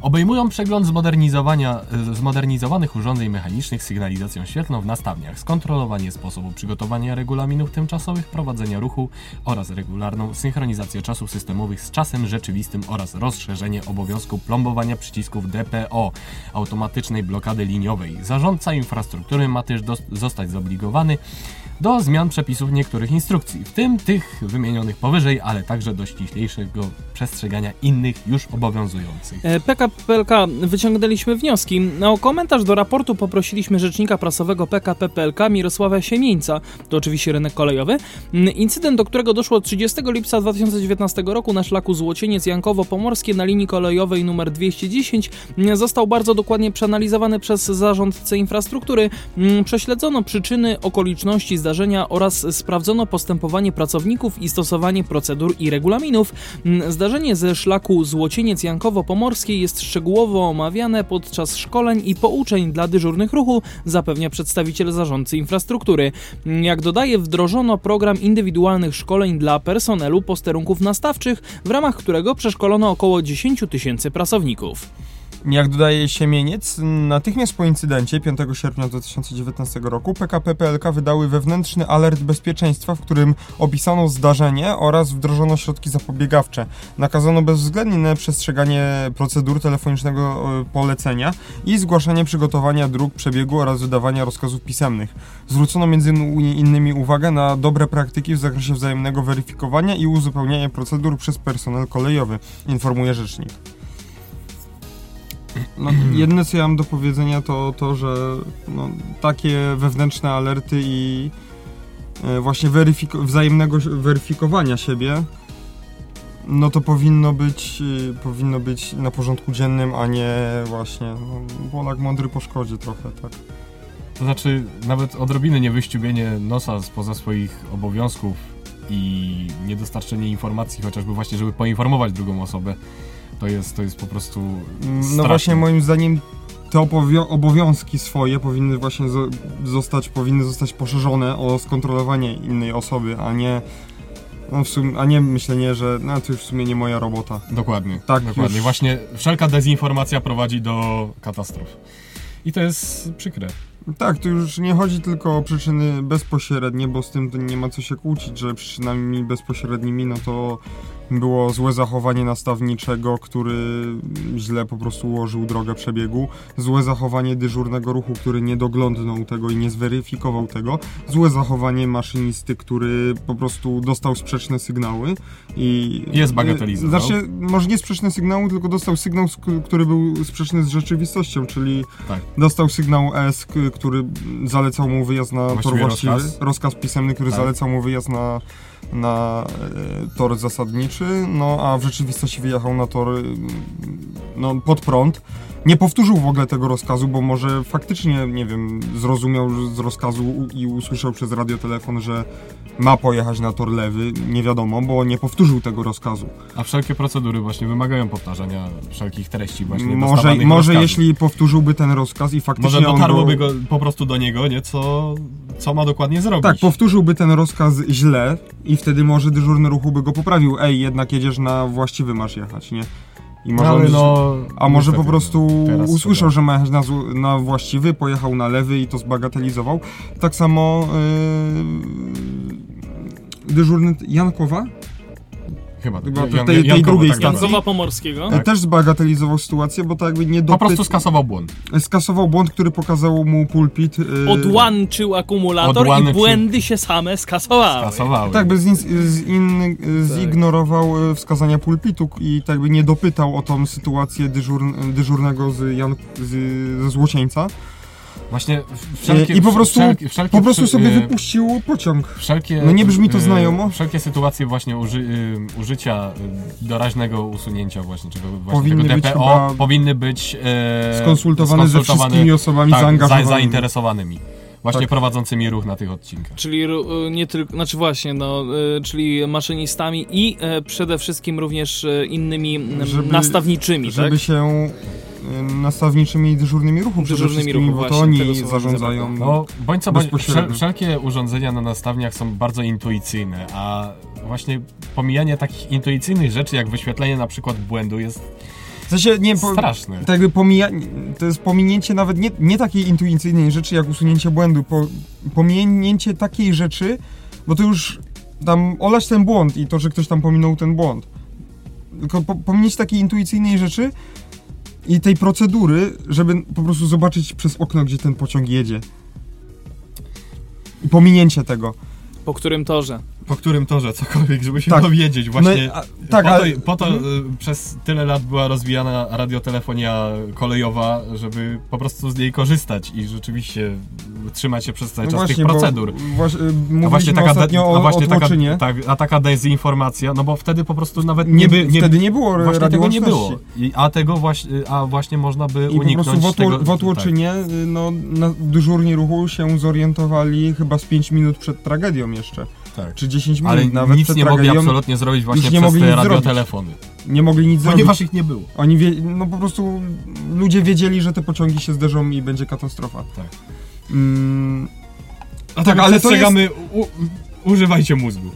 obejmują 0.00 0.48
przegląd 0.48 0.86
zmodernizowania, 0.86 1.80
e, 2.10 2.14
zmodernizowanych 2.14 2.96
urządzeń 2.96 3.28
mechanicznych 3.28 3.82
z 3.82 3.86
sygnalizacją 3.86 4.46
świetlną 4.46 4.80
w 4.80 4.86
nastawniach, 4.86 5.38
skontrolowanie 5.38 6.12
sposobu 6.12 6.52
przygotowania 6.52 7.14
regulaminów 7.14 7.70
tymczasowych, 7.70 8.26
prowadzenia 8.26 8.80
ruchu 8.80 9.08
oraz 9.44 9.70
regularną 9.70 10.34
synchronizację 10.34 11.02
czasów 11.02 11.30
systemowych 11.30 11.80
z 11.80 11.90
czasem 11.90 12.26
rzeczywistym 12.26 12.82
oraz 12.88 13.14
rozszerzenie 13.14 13.84
obowiązku 13.84 14.38
plombowania 14.38 14.96
przycisków 14.96 15.50
DPO, 15.50 16.12
automatycznej 16.52 17.22
blokady 17.22 17.64
liniowej. 17.64 18.18
Zarządca 18.22 18.72
infrastruktury 18.72 19.48
ma 19.48 19.62
też 19.62 19.80
zostać 20.12 20.50
zobligowany 20.50 21.18
do 21.80 22.00
zmian 22.00 22.28
przepisów 22.28 22.72
niektórych 22.72 23.10
instrukcji, 23.10 23.64
w 23.64 23.72
tym 23.72 23.98
tych 23.98 24.38
wymienionych 24.42 24.96
powyżej, 24.96 25.40
ale 25.40 25.62
także 25.62 25.94
do 25.94 26.06
ściślejszego 26.06 26.80
przestrzegania 27.14 27.72
innych 27.82 28.16
już 28.26 28.46
obowiązujących. 28.52 29.38
E, 29.44 29.60
PKP 29.60 30.02
PLK 30.06 30.30
wyciągnęliśmy 30.60 31.36
wnioski. 31.36 31.80
O 32.04 32.18
komentarz 32.18 32.64
do 32.64 32.74
raportu 32.74 33.14
poprosiliśmy 33.14 33.78
rzecznika 33.78 34.18
prasowego 34.18 34.66
PKP 34.66 35.08
PLK 35.08 35.38
Mirosława 35.50 36.00
Siemieńca, 36.00 36.60
to 36.88 36.96
oczywiście 36.96 37.32
rynek 37.32 37.54
kolejowy. 37.54 37.96
Mm, 38.34 38.54
Incydent, 38.54 38.96
do 38.96 39.04
którego 39.04 39.34
doszło 39.34 39.60
30 39.60 40.00
lipca 40.04 40.40
2019 40.40 41.22
roku 41.26 41.52
na 41.52 41.62
szlaku 41.62 41.92
Złocieniec-Jankowo-Pomorskie 41.92 43.36
na 43.36 43.44
linii 43.44 43.66
kolejowej 43.66 44.20
nr 44.20 44.50
210 44.50 45.30
mm, 45.58 45.76
został 45.76 46.06
bardzo 46.06 46.34
dokładnie 46.34 46.72
przeanalizowany 46.72 47.40
przez 47.40 47.64
zarządcę 47.64 48.38
infrastruktury. 48.38 49.10
Mm, 49.38 49.64
Prześledzono 49.64 50.22
przyczyny, 50.22 50.80
okoliczności 50.80 51.56
zdarzenia 51.56 51.69
oraz 52.08 52.46
sprawdzono 52.56 53.06
postępowanie 53.06 53.72
pracowników 53.72 54.42
i 54.42 54.48
stosowanie 54.48 55.04
procedur 55.04 55.54
i 55.58 55.70
regulaminów. 55.70 56.34
Mm, 56.66 56.92
Zdarzenie 56.92 57.36
ze 57.36 57.54
szlaku 57.54 58.02
Złocieniec-Jankowo-Pomorskie 58.02 59.52
jest 59.52 59.80
szczegółowo 59.80 60.48
omawiane 60.48 61.04
podczas 61.04 61.56
szkoleń 61.56 62.02
i 62.04 62.14
pouczeń 62.14 62.72
dla 62.72 62.88
dyżurnych 62.88 63.32
ruchu, 63.32 63.62
zapewnia 63.84 64.30
przedstawiciel 64.30 64.92
zarządcy 64.92 65.36
infrastruktury. 65.36 66.12
Mm, 66.46 66.64
Jak 66.64 66.82
dodaje, 66.82 67.18
wdrożono 67.18 67.78
program 67.78 68.20
indywidualnych 68.20 68.94
szkoleń 68.94 69.38
dla 69.38 69.60
personelu 69.60 70.22
posterunków 70.22 70.80
nastawczych, 70.80 71.42
w 71.64 71.70
ramach 71.70 71.96
którego 71.96 72.34
przeszkolono 72.34 72.90
około 72.90 73.22
10 73.22 73.64
tysięcy 73.70 74.10
pracowników. 74.10 74.86
Jak 75.44 75.68
dodaje 75.68 76.08
Siemieniec, 76.08 76.80
natychmiast 76.82 77.52
po 77.52 77.64
incydencie 77.64 78.20
5 78.20 78.38
sierpnia 78.52 78.88
2019 78.88 79.80
roku 79.82 80.14
PKP 80.14 80.54
PLK 80.54 80.92
wydały 80.92 81.28
wewnętrzny 81.28 81.86
alert 81.86 82.20
bezpieczeństwa, 82.20 82.94
w 82.94 83.00
którym 83.00 83.34
opisano 83.58 84.08
zdarzenie 84.08 84.76
oraz 84.76 85.12
wdrożono 85.12 85.56
środki 85.56 85.90
zapobiegawcze. 85.90 86.66
Nakazano 86.98 87.42
bezwzględne 87.42 88.16
przestrzeganie 88.16 89.10
procedur 89.16 89.60
telefonicznego 89.60 90.50
e, 90.60 90.64
polecenia 90.64 91.32
i 91.66 91.78
zgłaszanie 91.78 92.24
przygotowania 92.24 92.88
dróg 92.88 93.14
przebiegu 93.14 93.58
oraz 93.58 93.80
wydawania 93.80 94.24
rozkazów 94.24 94.60
pisemnych. 94.60 95.14
Zwrócono 95.48 95.86
między 95.86 96.10
innymi 96.56 96.92
uwagę 96.92 97.30
na 97.30 97.56
dobre 97.56 97.86
praktyki 97.86 98.34
w 98.34 98.38
zakresie 98.38 98.74
wzajemnego 98.74 99.22
weryfikowania 99.22 99.94
i 99.94 100.06
uzupełniania 100.06 100.68
procedur 100.68 101.18
przez 101.18 101.38
personel 101.38 101.86
kolejowy, 101.86 102.38
informuje 102.66 103.14
rzecznik. 103.14 103.48
No, 105.78 105.90
jedyne 106.12 106.44
co 106.44 106.56
ja 106.56 106.62
mam 106.62 106.76
do 106.76 106.84
powiedzenia 106.84 107.42
to 107.42 107.74
to, 107.76 107.94
że 107.94 108.36
no, 108.68 108.90
takie 109.20 109.58
wewnętrzne 109.76 110.30
alerty 110.30 110.80
i 110.84 111.30
e, 112.24 112.40
właśnie 112.40 112.70
weryfiko- 112.70 113.24
wzajemnego 113.24 113.78
weryfikowania 113.78 114.76
siebie 114.76 115.22
no 116.50 116.70
to 116.70 116.80
powinno 116.80 117.32
być, 117.32 117.82
y, 118.10 118.14
powinno 118.14 118.60
być 118.60 118.92
na 118.92 119.10
porządku 119.10 119.52
dziennym, 119.52 119.94
a 119.94 120.06
nie 120.06 120.36
właśnie 120.66 121.06
no, 121.06 121.40
Polak 121.72 121.98
mądry 121.98 122.28
po 122.28 122.40
szkodzie 122.40 122.78
trochę, 122.78 123.10
tak. 123.22 123.32
To 124.18 124.24
znaczy, 124.24 124.64
nawet 124.86 125.14
odrobiny 125.14 125.60
niewyściubienie 125.60 126.30
nosa 126.40 126.82
spoza 126.82 127.14
swoich 127.14 127.64
obowiązków 127.74 128.36
i 128.90 129.46
niedostarczenie 129.66 130.28
informacji, 130.28 130.84
chociażby 130.84 131.14
właśnie, 131.14 131.38
żeby 131.38 131.52
poinformować 131.52 132.12
drugą 132.12 132.42
osobę, 132.42 132.74
to 133.40 133.46
jest, 133.46 133.76
to 133.76 133.82
jest 133.82 133.96
po 133.96 134.06
prostu 134.06 134.40
No 134.80 135.02
straszne. 135.02 135.26
właśnie 135.28 135.56
moim 135.56 135.80
zdaniem 135.82 136.20
te 136.70 136.80
obowiązki 137.28 137.98
swoje 137.98 138.40
powinny 138.40 138.78
właśnie 138.78 139.06
zo- 139.06 139.30
zostać, 139.64 140.08
powinny 140.08 140.44
zostać 140.44 140.72
poszerzone 140.72 141.36
o 141.36 141.58
skontrolowanie 141.58 142.34
innej 142.34 142.72
osoby, 142.72 143.16
a 143.20 143.32
nie 143.32 143.60
no 144.52 144.64
w 144.64 144.68
sumie, 144.68 144.98
a 144.98 145.04
nie 145.04 145.20
myślenie, 145.20 145.74
że 145.74 145.98
no 146.02 146.20
to 146.20 146.32
już 146.32 146.40
w 146.42 146.44
sumie 146.44 146.64
nie 146.64 146.76
moja 146.76 146.98
robota. 146.98 147.40
Dokładnie, 147.50 148.00
Tak, 148.06 148.24
dokładnie. 148.24 148.54
już- 148.56 148.62
Właśnie 148.62 148.98
wszelka 149.16 149.48
dezinformacja 149.48 150.20
prowadzi 150.20 150.60
do 150.60 151.08
katastrof. 151.20 151.76
I 152.44 152.52
to 152.52 152.60
jest 152.60 153.12
przykre. 153.16 153.48
Tak, 153.98 154.18
tu 154.18 154.28
już 154.28 154.58
nie 154.58 154.74
chodzi 154.74 155.00
tylko 155.00 155.36
o 155.36 155.42
przyczyny 155.42 156.02
bezpośrednie, 156.02 156.88
bo 156.88 157.02
z 157.02 157.10
tym 157.10 157.30
to 157.30 157.38
nie 157.38 157.56
ma 157.56 157.68
co 157.68 157.82
się 157.82 157.96
kłócić, 157.96 158.38
że 158.38 158.54
przyczynami 158.54 159.24
bezpośrednimi 159.24 160.06
no 160.06 160.16
to 160.24 160.58
było 161.10 161.50
złe 161.50 161.72
zachowanie 161.72 162.24
nastawniczego, 162.24 163.18
który 163.18 163.86
źle 164.36 164.66
po 164.66 164.76
prostu 164.76 165.08
ułożył 165.08 165.46
drogę 165.46 165.74
przebiegu, 165.74 166.28
złe 166.56 166.82
zachowanie 166.82 167.36
dyżurnego 167.36 167.92
ruchu, 167.92 168.12
który 168.12 168.42
nie 168.42 168.56
doglądnął 168.56 169.24
tego 169.24 169.50
i 169.50 169.56
nie 169.56 169.70
zweryfikował 169.70 170.46
tego, 170.46 170.78
złe 171.08 171.30
zachowanie 171.30 171.86
maszynisty, 171.86 172.56
który 172.56 173.14
po 173.26 173.34
prostu 173.34 173.80
dostał 173.80 174.14
sprzeczne 174.14 174.58
sygnały 174.58 175.14
i... 175.56 176.02
Jest 176.12 176.32
bagatelizował. 176.34 177.00
Znaczy, 177.00 177.28
może 177.40 177.68
nie 177.68 177.78
sprzeczne 177.78 178.10
sygnały, 178.10 178.48
tylko 178.48 178.68
dostał 178.68 178.96
sygnał, 178.96 179.26
który 179.64 179.86
był 179.86 180.24
sprzeczny 180.24 180.64
z 180.64 180.68
rzeczywistością, 180.68 181.46
czyli 181.46 181.84
Tak. 182.08 182.20
dostał 182.38 182.68
sygnał 182.68 183.10
S, 183.14 183.46
k- 183.46 183.54
który 183.70 184.04
zalecał 184.44 184.88
mu 184.88 185.04
wyjazd 185.04 185.32
na 185.32 185.46
tor 185.48 185.54
Właściwie 185.54 185.80
właściwy, 185.80 186.12
rozkaz. 186.12 186.38
rozkaz, 186.40 186.74
pisemny, 186.74 187.14
który 187.14 187.30
Tak. 187.30 187.40
zalecał 187.40 187.68
mu 187.68 187.82
wyjazd 187.82 188.08
na, 188.08 188.40
na 188.92 189.44
e, 190.14 190.16
tor 190.16 190.36
zasadniczy, 190.38 191.04
no 191.28 191.58
a 191.60 191.78
w 191.78 191.82
rzeczywistości 191.82 192.40
wyjechał 192.40 192.74
na 192.74 192.86
tor 192.86 193.08
e, 193.08 193.22
no, 194.36 194.54
pod 194.60 194.80
prąd. 194.80 195.22
Nie 195.66 195.76
powtórzył 195.76 196.16
w 196.16 196.26
ogóle 196.26 196.46
tego 196.46 196.68
rozkazu, 196.68 197.08
bo 197.08 197.20
może 197.20 197.64
faktycznie, 197.64 198.26
nie 198.26 198.46
wiem, 198.46 198.80
zrozumiał 198.96 199.50
z 199.74 199.78
rozkazu 199.78 200.24
i 200.54 200.66
usłyszał 200.66 201.12
przez 201.12 201.32
radiotelefon, 201.32 202.00
że 202.00 202.24
ma 202.78 202.96
pojechać 202.96 203.40
na 203.40 203.52
tor 203.52 203.68
lewy, 203.68 204.12
nie 204.28 204.42
wiadomo, 204.42 204.82
bo 204.82 205.04
nie 205.04 205.18
powtórzył 205.18 205.60
tego 205.60 205.82
rozkazu. 205.82 206.28
A 206.56 206.62
wszelkie 206.62 206.94
procedury 206.94 207.40
właśnie 207.40 207.66
wymagają 207.66 208.08
powtarzania 208.08 208.68
wszelkich 208.90 209.28
treści 209.28 209.64
właśnie 209.64 209.96
Może, 209.96 210.34
może 210.34 210.72
rozkazów. 210.72 210.82
jeśli 210.82 211.14
powtórzyłby 211.14 211.74
ten 211.74 211.90
rozkaz 211.92 212.34
i 212.34 212.40
faktycznie 212.40 212.80
Może 212.80 212.92
dotarłoby 212.92 213.36
go- 213.36 213.48
go 213.48 213.54
po 213.68 213.78
prostu 213.78 214.06
do 214.06 214.16
niego, 214.16 214.48
nie? 214.48 214.62
Co, 214.62 215.14
co 215.58 215.74
ma 215.74 215.84
dokładnie 215.84 216.22
zrobić. 216.22 216.42
Tak, 216.42 216.58
powtórzyłby 216.58 217.14
ten 217.14 217.30
rozkaz 217.30 217.74
źle 217.88 218.38
i 218.64 218.76
wtedy 218.76 219.04
może 219.04 219.30
dyżurny 219.30 219.68
ruchu 219.68 219.92
by 219.92 220.02
go 220.02 220.12
poprawił. 220.12 220.56
Ej, 220.60 220.80
jednak 220.80 221.12
jedziesz 221.12 221.38
na 221.38 221.66
właściwy 221.66 222.14
masz 222.14 222.36
jechać, 222.36 222.72
nie? 222.72 222.82
I 223.44 223.52
może 223.52 223.70
Ale 223.70 223.88
no, 223.88 224.36
a 224.56 224.68
może 224.68 224.92
po 224.92 225.04
prostu 225.04 225.66
usłyszał, 225.86 226.30
że 226.30 226.42
ma 226.42 226.52
jechać 226.52 226.70
na, 226.70 226.82
na 227.14 227.38
właściwy, 227.38 227.94
pojechał 227.94 228.36
na 228.36 228.48
lewy 228.48 228.78
i 228.78 228.86
to 228.86 228.98
zbagatelizował. 228.98 229.80
Tak 230.20 230.34
samo 230.34 230.88
yy, 233.48 233.54
dyżurny 233.54 233.94
Jankowa 234.08 234.64
Chyba, 235.82 236.00
Chyba 236.00 236.20
Jan- 236.26 236.30
tej- 236.30 236.44
tej 236.46 236.66
Jankowo 236.66 236.90
drugiej 236.96 237.10
tak 237.10 237.18
stacji. 237.18 237.40
Jankowa 237.42 237.62
Pomorskiego. 237.62 238.30
Tak. 238.30 238.44
też 238.44 238.58
zbagatelizował 238.58 239.38
sytuację, 239.38 239.84
bo 239.84 239.96
tak 239.96 240.08
jakby 240.08 240.26
nie 240.26 240.40
Po 240.40 240.46
dopyt... 240.46 240.58
prostu 240.68 240.84
skasował 240.84 241.24
błąd. 241.24 241.52
skasował 241.78 242.28
błąd, 242.28 242.50
który 242.50 242.70
pokazał 242.70 243.24
mu 243.24 243.46
pulpit. 243.46 243.98
yy, 243.98 244.30
Odłączył 244.30 245.14
akumulator 245.16 245.78
Odłączył. 245.78 246.10
i 246.10 246.14
błędy 246.14 246.62
się 246.62 246.76
same 246.76 247.16
skasowały. 247.16 247.80
Skasowały. 247.82 248.32
Tak, 248.32 248.46
by 248.48 248.58
zin, 248.58 248.76
z 248.76 249.20
in, 249.26 249.76
zignorował 250.20 251.10
e, 251.10 251.14
wskazania 251.14 251.58
pulpitu 251.58 252.08
i 252.20 252.42
tak 252.46 252.60
by 252.60 252.70
nie 252.70 252.84
dopytał 252.84 253.36
o 253.36 253.42
tą 253.42 253.66
sytuację 253.66 254.28
dyżur, 254.28 254.62
dyżurnego 254.94 255.50
z, 255.50 255.76
Jan, 255.76 255.94
z, 256.16 256.28
ze 256.82 256.90
Złocieńca. 256.90 257.46
Właśnie 258.30 258.62
wszelkie, 259.02 259.34
I 259.34 259.42
po 259.42 259.52
prostu, 259.52 259.80
wszelkie, 259.80 260.08
wszelkie 260.08 260.38
po 260.38 260.44
prostu 260.44 260.66
sobie 260.66 260.88
y, 260.88 261.00
wypuścił 261.00 261.60
pociąg. 261.66 262.14
Wszelkie, 262.18 262.62
No 262.62 262.72
nie 262.72 262.84
brzmi 262.84 263.08
to 263.08 263.18
y, 263.18 263.20
znajomo? 263.20 263.70
Wszelkie 263.70 264.00
sytuacje 264.00 264.46
właśnie 264.46 264.76
uży, 264.76 264.98
y, 265.00 265.60
użycia 265.60 266.10
y, 266.62 266.68
doraźnego 266.68 267.22
usunięcia 267.26 267.82
właśnie, 267.82 268.10
czego 268.10 268.28
właśnie 268.28 268.60
Powinny 268.60 268.82
tego 268.82 268.94
być 268.94 269.02
DPO 269.02 269.18
chyba 269.18 269.54
powinny 269.58 269.94
być 269.94 270.36
Skonsultowane 271.02 271.62
ze 271.62 271.70
skonsultowane, 271.70 272.10
wszystkimi 272.10 272.32
osobami 272.32 272.72
tak, 272.72 272.80
za, 272.80 272.86
zaangażowanymi. 272.86 273.28
zainteresowanymi. 273.28 274.20
Właśnie 274.62 274.80
Tak. 274.80 274.88
prowadzącymi 274.88 275.50
ruch 275.50 275.66
na 275.66 275.76
tych 275.76 275.90
odcinkach. 275.90 276.34
Czyli 276.36 276.64
y, 276.64 277.10
nie 277.10 277.26
tylko, 277.26 277.52
znaczy 277.52 277.76
właśnie, 277.76 278.14
no, 278.14 278.44
y, 278.78 278.80
czyli 278.82 279.26
maszynistami 279.26 280.06
i 280.10 280.36
e, 280.40 280.62
przede 280.62 280.98
wszystkim 280.98 281.38
również 281.38 281.84
e, 281.84 282.06
innymi 282.06 282.60
Żeby- 282.82 283.12
nastawniczymi, 283.12 283.90
Żeby 283.90 284.10
tak? 284.10 284.18
się 284.18 284.68
y, 285.50 285.54
nastawniczymi 285.54 286.30
i 286.32 286.36
dyżurnymi 286.36 286.82
ruchu 286.82 287.02
przede 287.02 287.22
Dyżurnymi 287.22 287.52
ruchu, 287.52 287.66
bo 287.66 287.82
to 287.82 287.88
właśnie, 287.88 287.98
oni 288.04 288.18
tego 288.18 288.34
słowa 288.34 288.50
zarządzają. 288.50 289.16
No, 289.18 289.46
bądź 289.60 289.82
co 289.82 289.92
bądź, 289.92 290.08
wszelkie 290.54 290.98
urządzenia 291.00 291.52
na 291.52 291.60
nastawniach 291.60 292.14
są 292.14 292.34
bardzo 292.34 292.62
intuicyjne, 292.62 293.46
a 293.52 293.92
właśnie 294.26 294.60
pomijanie 294.94 295.36
takich 295.36 295.72
intuicyjnych 295.72 296.32
rzeczy, 296.32 296.56
jak 296.56 296.68
wyświetlenie 296.68 297.16
na 297.16 297.26
przykład 297.26 297.60
błędu 297.60 297.98
jest 297.98 298.20
W 298.90 298.92
sensie, 298.92 299.18
nie, 299.18 299.36
po, 299.36 299.52
straszne. 299.52 299.98
tak 299.98 300.08
jakby 300.08 300.30
pomija, 300.30 300.70
to 301.18 301.26
jest 301.26 301.38
pominięcie 301.38 301.94
nawet 301.94 302.18
nie, 302.18 302.30
nie 302.38 302.58
takiej 302.58 302.88
intuicyjnej 302.88 303.50
rzeczy 303.50 303.74
jak 303.74 303.88
usunięcie 303.88 304.30
błędu, 304.30 304.62
po, 304.62 304.86
pominięcie 305.34 306.14
takiej 306.14 306.54
rzeczy, 306.54 306.98
bo 307.46 307.54
to 307.54 307.62
już 307.62 308.00
tam 308.44 308.76
olać 308.78 309.06
ten 309.06 309.24
błąd 309.24 309.56
i 309.56 309.66
to, 309.66 309.78
że 309.78 309.90
ktoś 309.90 310.08
tam 310.08 310.22
pominął 310.22 310.56
ten 310.56 310.76
błąd. 310.76 311.06
Tylko 312.00 312.22
po, 312.22 312.34
pominięcie 312.34 312.76
takiej 312.76 313.00
intuicyjnej 313.00 313.58
rzeczy 313.58 313.90
i 314.86 315.00
tej 315.00 315.16
procedury, 315.16 315.96
żeby 316.08 316.42
po 316.42 316.62
prostu 316.62 316.86
zobaczyć 316.86 317.32
przez 317.32 317.56
okno, 317.56 317.84
gdzie 317.84 317.98
ten 317.98 318.14
pociąg 318.14 318.48
jedzie. 318.48 318.80
I 320.84 320.88
pominięcie 320.88 321.44
tego. 321.44 321.74
Po 322.24 322.34
którym 322.34 322.64
torze? 322.64 323.00
Po 323.30 323.36
którym 323.36 323.66
torze, 323.66 323.92
cokolwiek, 323.92 324.42
żeby 324.42 324.62
się 324.62 324.70
Tak. 324.70 324.82
dowiedzieć 324.82 325.30
właśnie. 325.30 325.66
No, 325.66 325.74
a, 325.74 325.82
tak, 326.10 326.24
po 326.24 326.30
ale... 326.30 326.52
to, 326.52 326.60
po 326.60 326.76
to 326.76 326.88
y, 326.88 326.98
przez 327.38 327.76
tyle 327.84 328.04
lat 328.04 328.22
była 328.22 328.48
rozwijana 328.48 329.06
radiotelefonia 329.10 330.06
kolejowa, 330.34 331.00
żeby 331.14 331.58
po 331.70 331.78
prostu 331.78 332.10
z 332.10 332.18
niej 332.18 332.32
korzystać 332.32 332.92
i 332.94 333.06
rzeczywiście 333.06 333.70
trzymać 334.32 334.64
się 334.64 334.72
przez 334.72 334.92
cały 334.92 335.06
no 335.06 335.10
czas 335.12 335.20
właśnie, 335.20 335.36
tych 335.36 335.46
procedur. 335.46 335.92
Właśnie, 336.16 336.40
y, 336.40 336.86
A 336.86 336.88
właśnie 336.88 337.12
taka, 337.12 337.46
de- 337.46 337.62
o, 337.62 337.76
a 337.76 337.80
właśnie 337.80 338.06
taka, 338.06 338.28
tak, 338.58 338.76
a 338.86 338.96
taka 338.96 339.20
dezinformacja, 339.20 340.14
no 340.14 340.24
bo 340.24 340.36
wtedy 340.36 340.64
po 340.64 340.74
prostu 340.74 341.02
nawet 341.02 341.28
Nie, 341.28 341.34
nie, 341.34 341.48
by, 341.48 341.66
nie, 341.66 341.80
wtedy 341.80 341.98
nie 341.98 342.10
było 342.10 342.38
właśnie 342.44 342.68
tego 342.68 342.88
nie 342.88 343.00
było. 343.00 343.38
I, 343.56 343.72
a 343.74 343.90
tego 343.90 344.16
właśnie, 344.16 344.68
a 344.68 344.86
właśnie 344.86 345.18
można 345.18 345.46
by 345.46 345.66
I 345.66 345.76
po 345.76 345.82
uniknąć 345.82 346.08
prostu 346.08 346.32
w, 346.32 346.36
tego. 346.36 346.58
tak. 346.58 346.66
w 346.66 346.70
Otłoczynie 346.70 347.34
y, 347.34 347.66
no, 347.66 347.90
na 347.90 348.34
dyżurni 348.38 348.94
ruchu 348.96 349.28
się 349.28 349.58
zorientowali 349.58 350.54
chyba 350.54 350.78
z 350.78 350.84
5 350.84 351.10
minut 351.12 351.38
przed 351.38 351.62
tragedią 351.62 352.10
jeszcze. 352.10 352.46
Tak. 352.76 352.94
Czy 352.94 353.08
10 353.08 353.40
minut 353.40 353.52
Ale 353.52 353.64
nawet 353.66 353.96
nic 353.96 354.16
nie 354.16 354.24
mogli 354.24 354.48
absolutnie 354.48 354.96
zrobić 354.96 355.24
właśnie 355.24 355.42
nie 355.42 355.50
przez 355.50 355.62
mogli 355.62 355.80
te 355.80 355.96
radiotelefony. 355.96 356.72
Nie 357.06 357.22
mogli 357.22 357.46
nic 357.46 357.62
Ponieważ 357.62 357.96
zrobić. 357.96 358.00
ich 358.00 358.12
nie 358.12 358.24
było. 358.24 358.42
Oni 358.56 358.76
wie, 358.76 358.90
no 358.90 359.26
po 359.26 359.38
prostu 359.38 359.82
ludzie 360.34 360.62
wiedzieli, 360.62 361.00
że 361.02 361.12
te 361.12 361.22
pociągi 361.22 361.60
się 361.60 361.74
zderzą 361.74 362.10
i 362.10 362.22
będzie 362.22 362.46
katastrofa. 362.46 363.04
Tak. 363.16 363.26
Mm, 363.90 364.68
A 365.54 365.64
tak, 365.64 365.78
ale 365.78 366.00
to 366.00 366.08
przestrzegamy, 366.08 366.48
u, 366.72 366.86
używajcie 367.44 367.96
mózgu. 367.96 368.30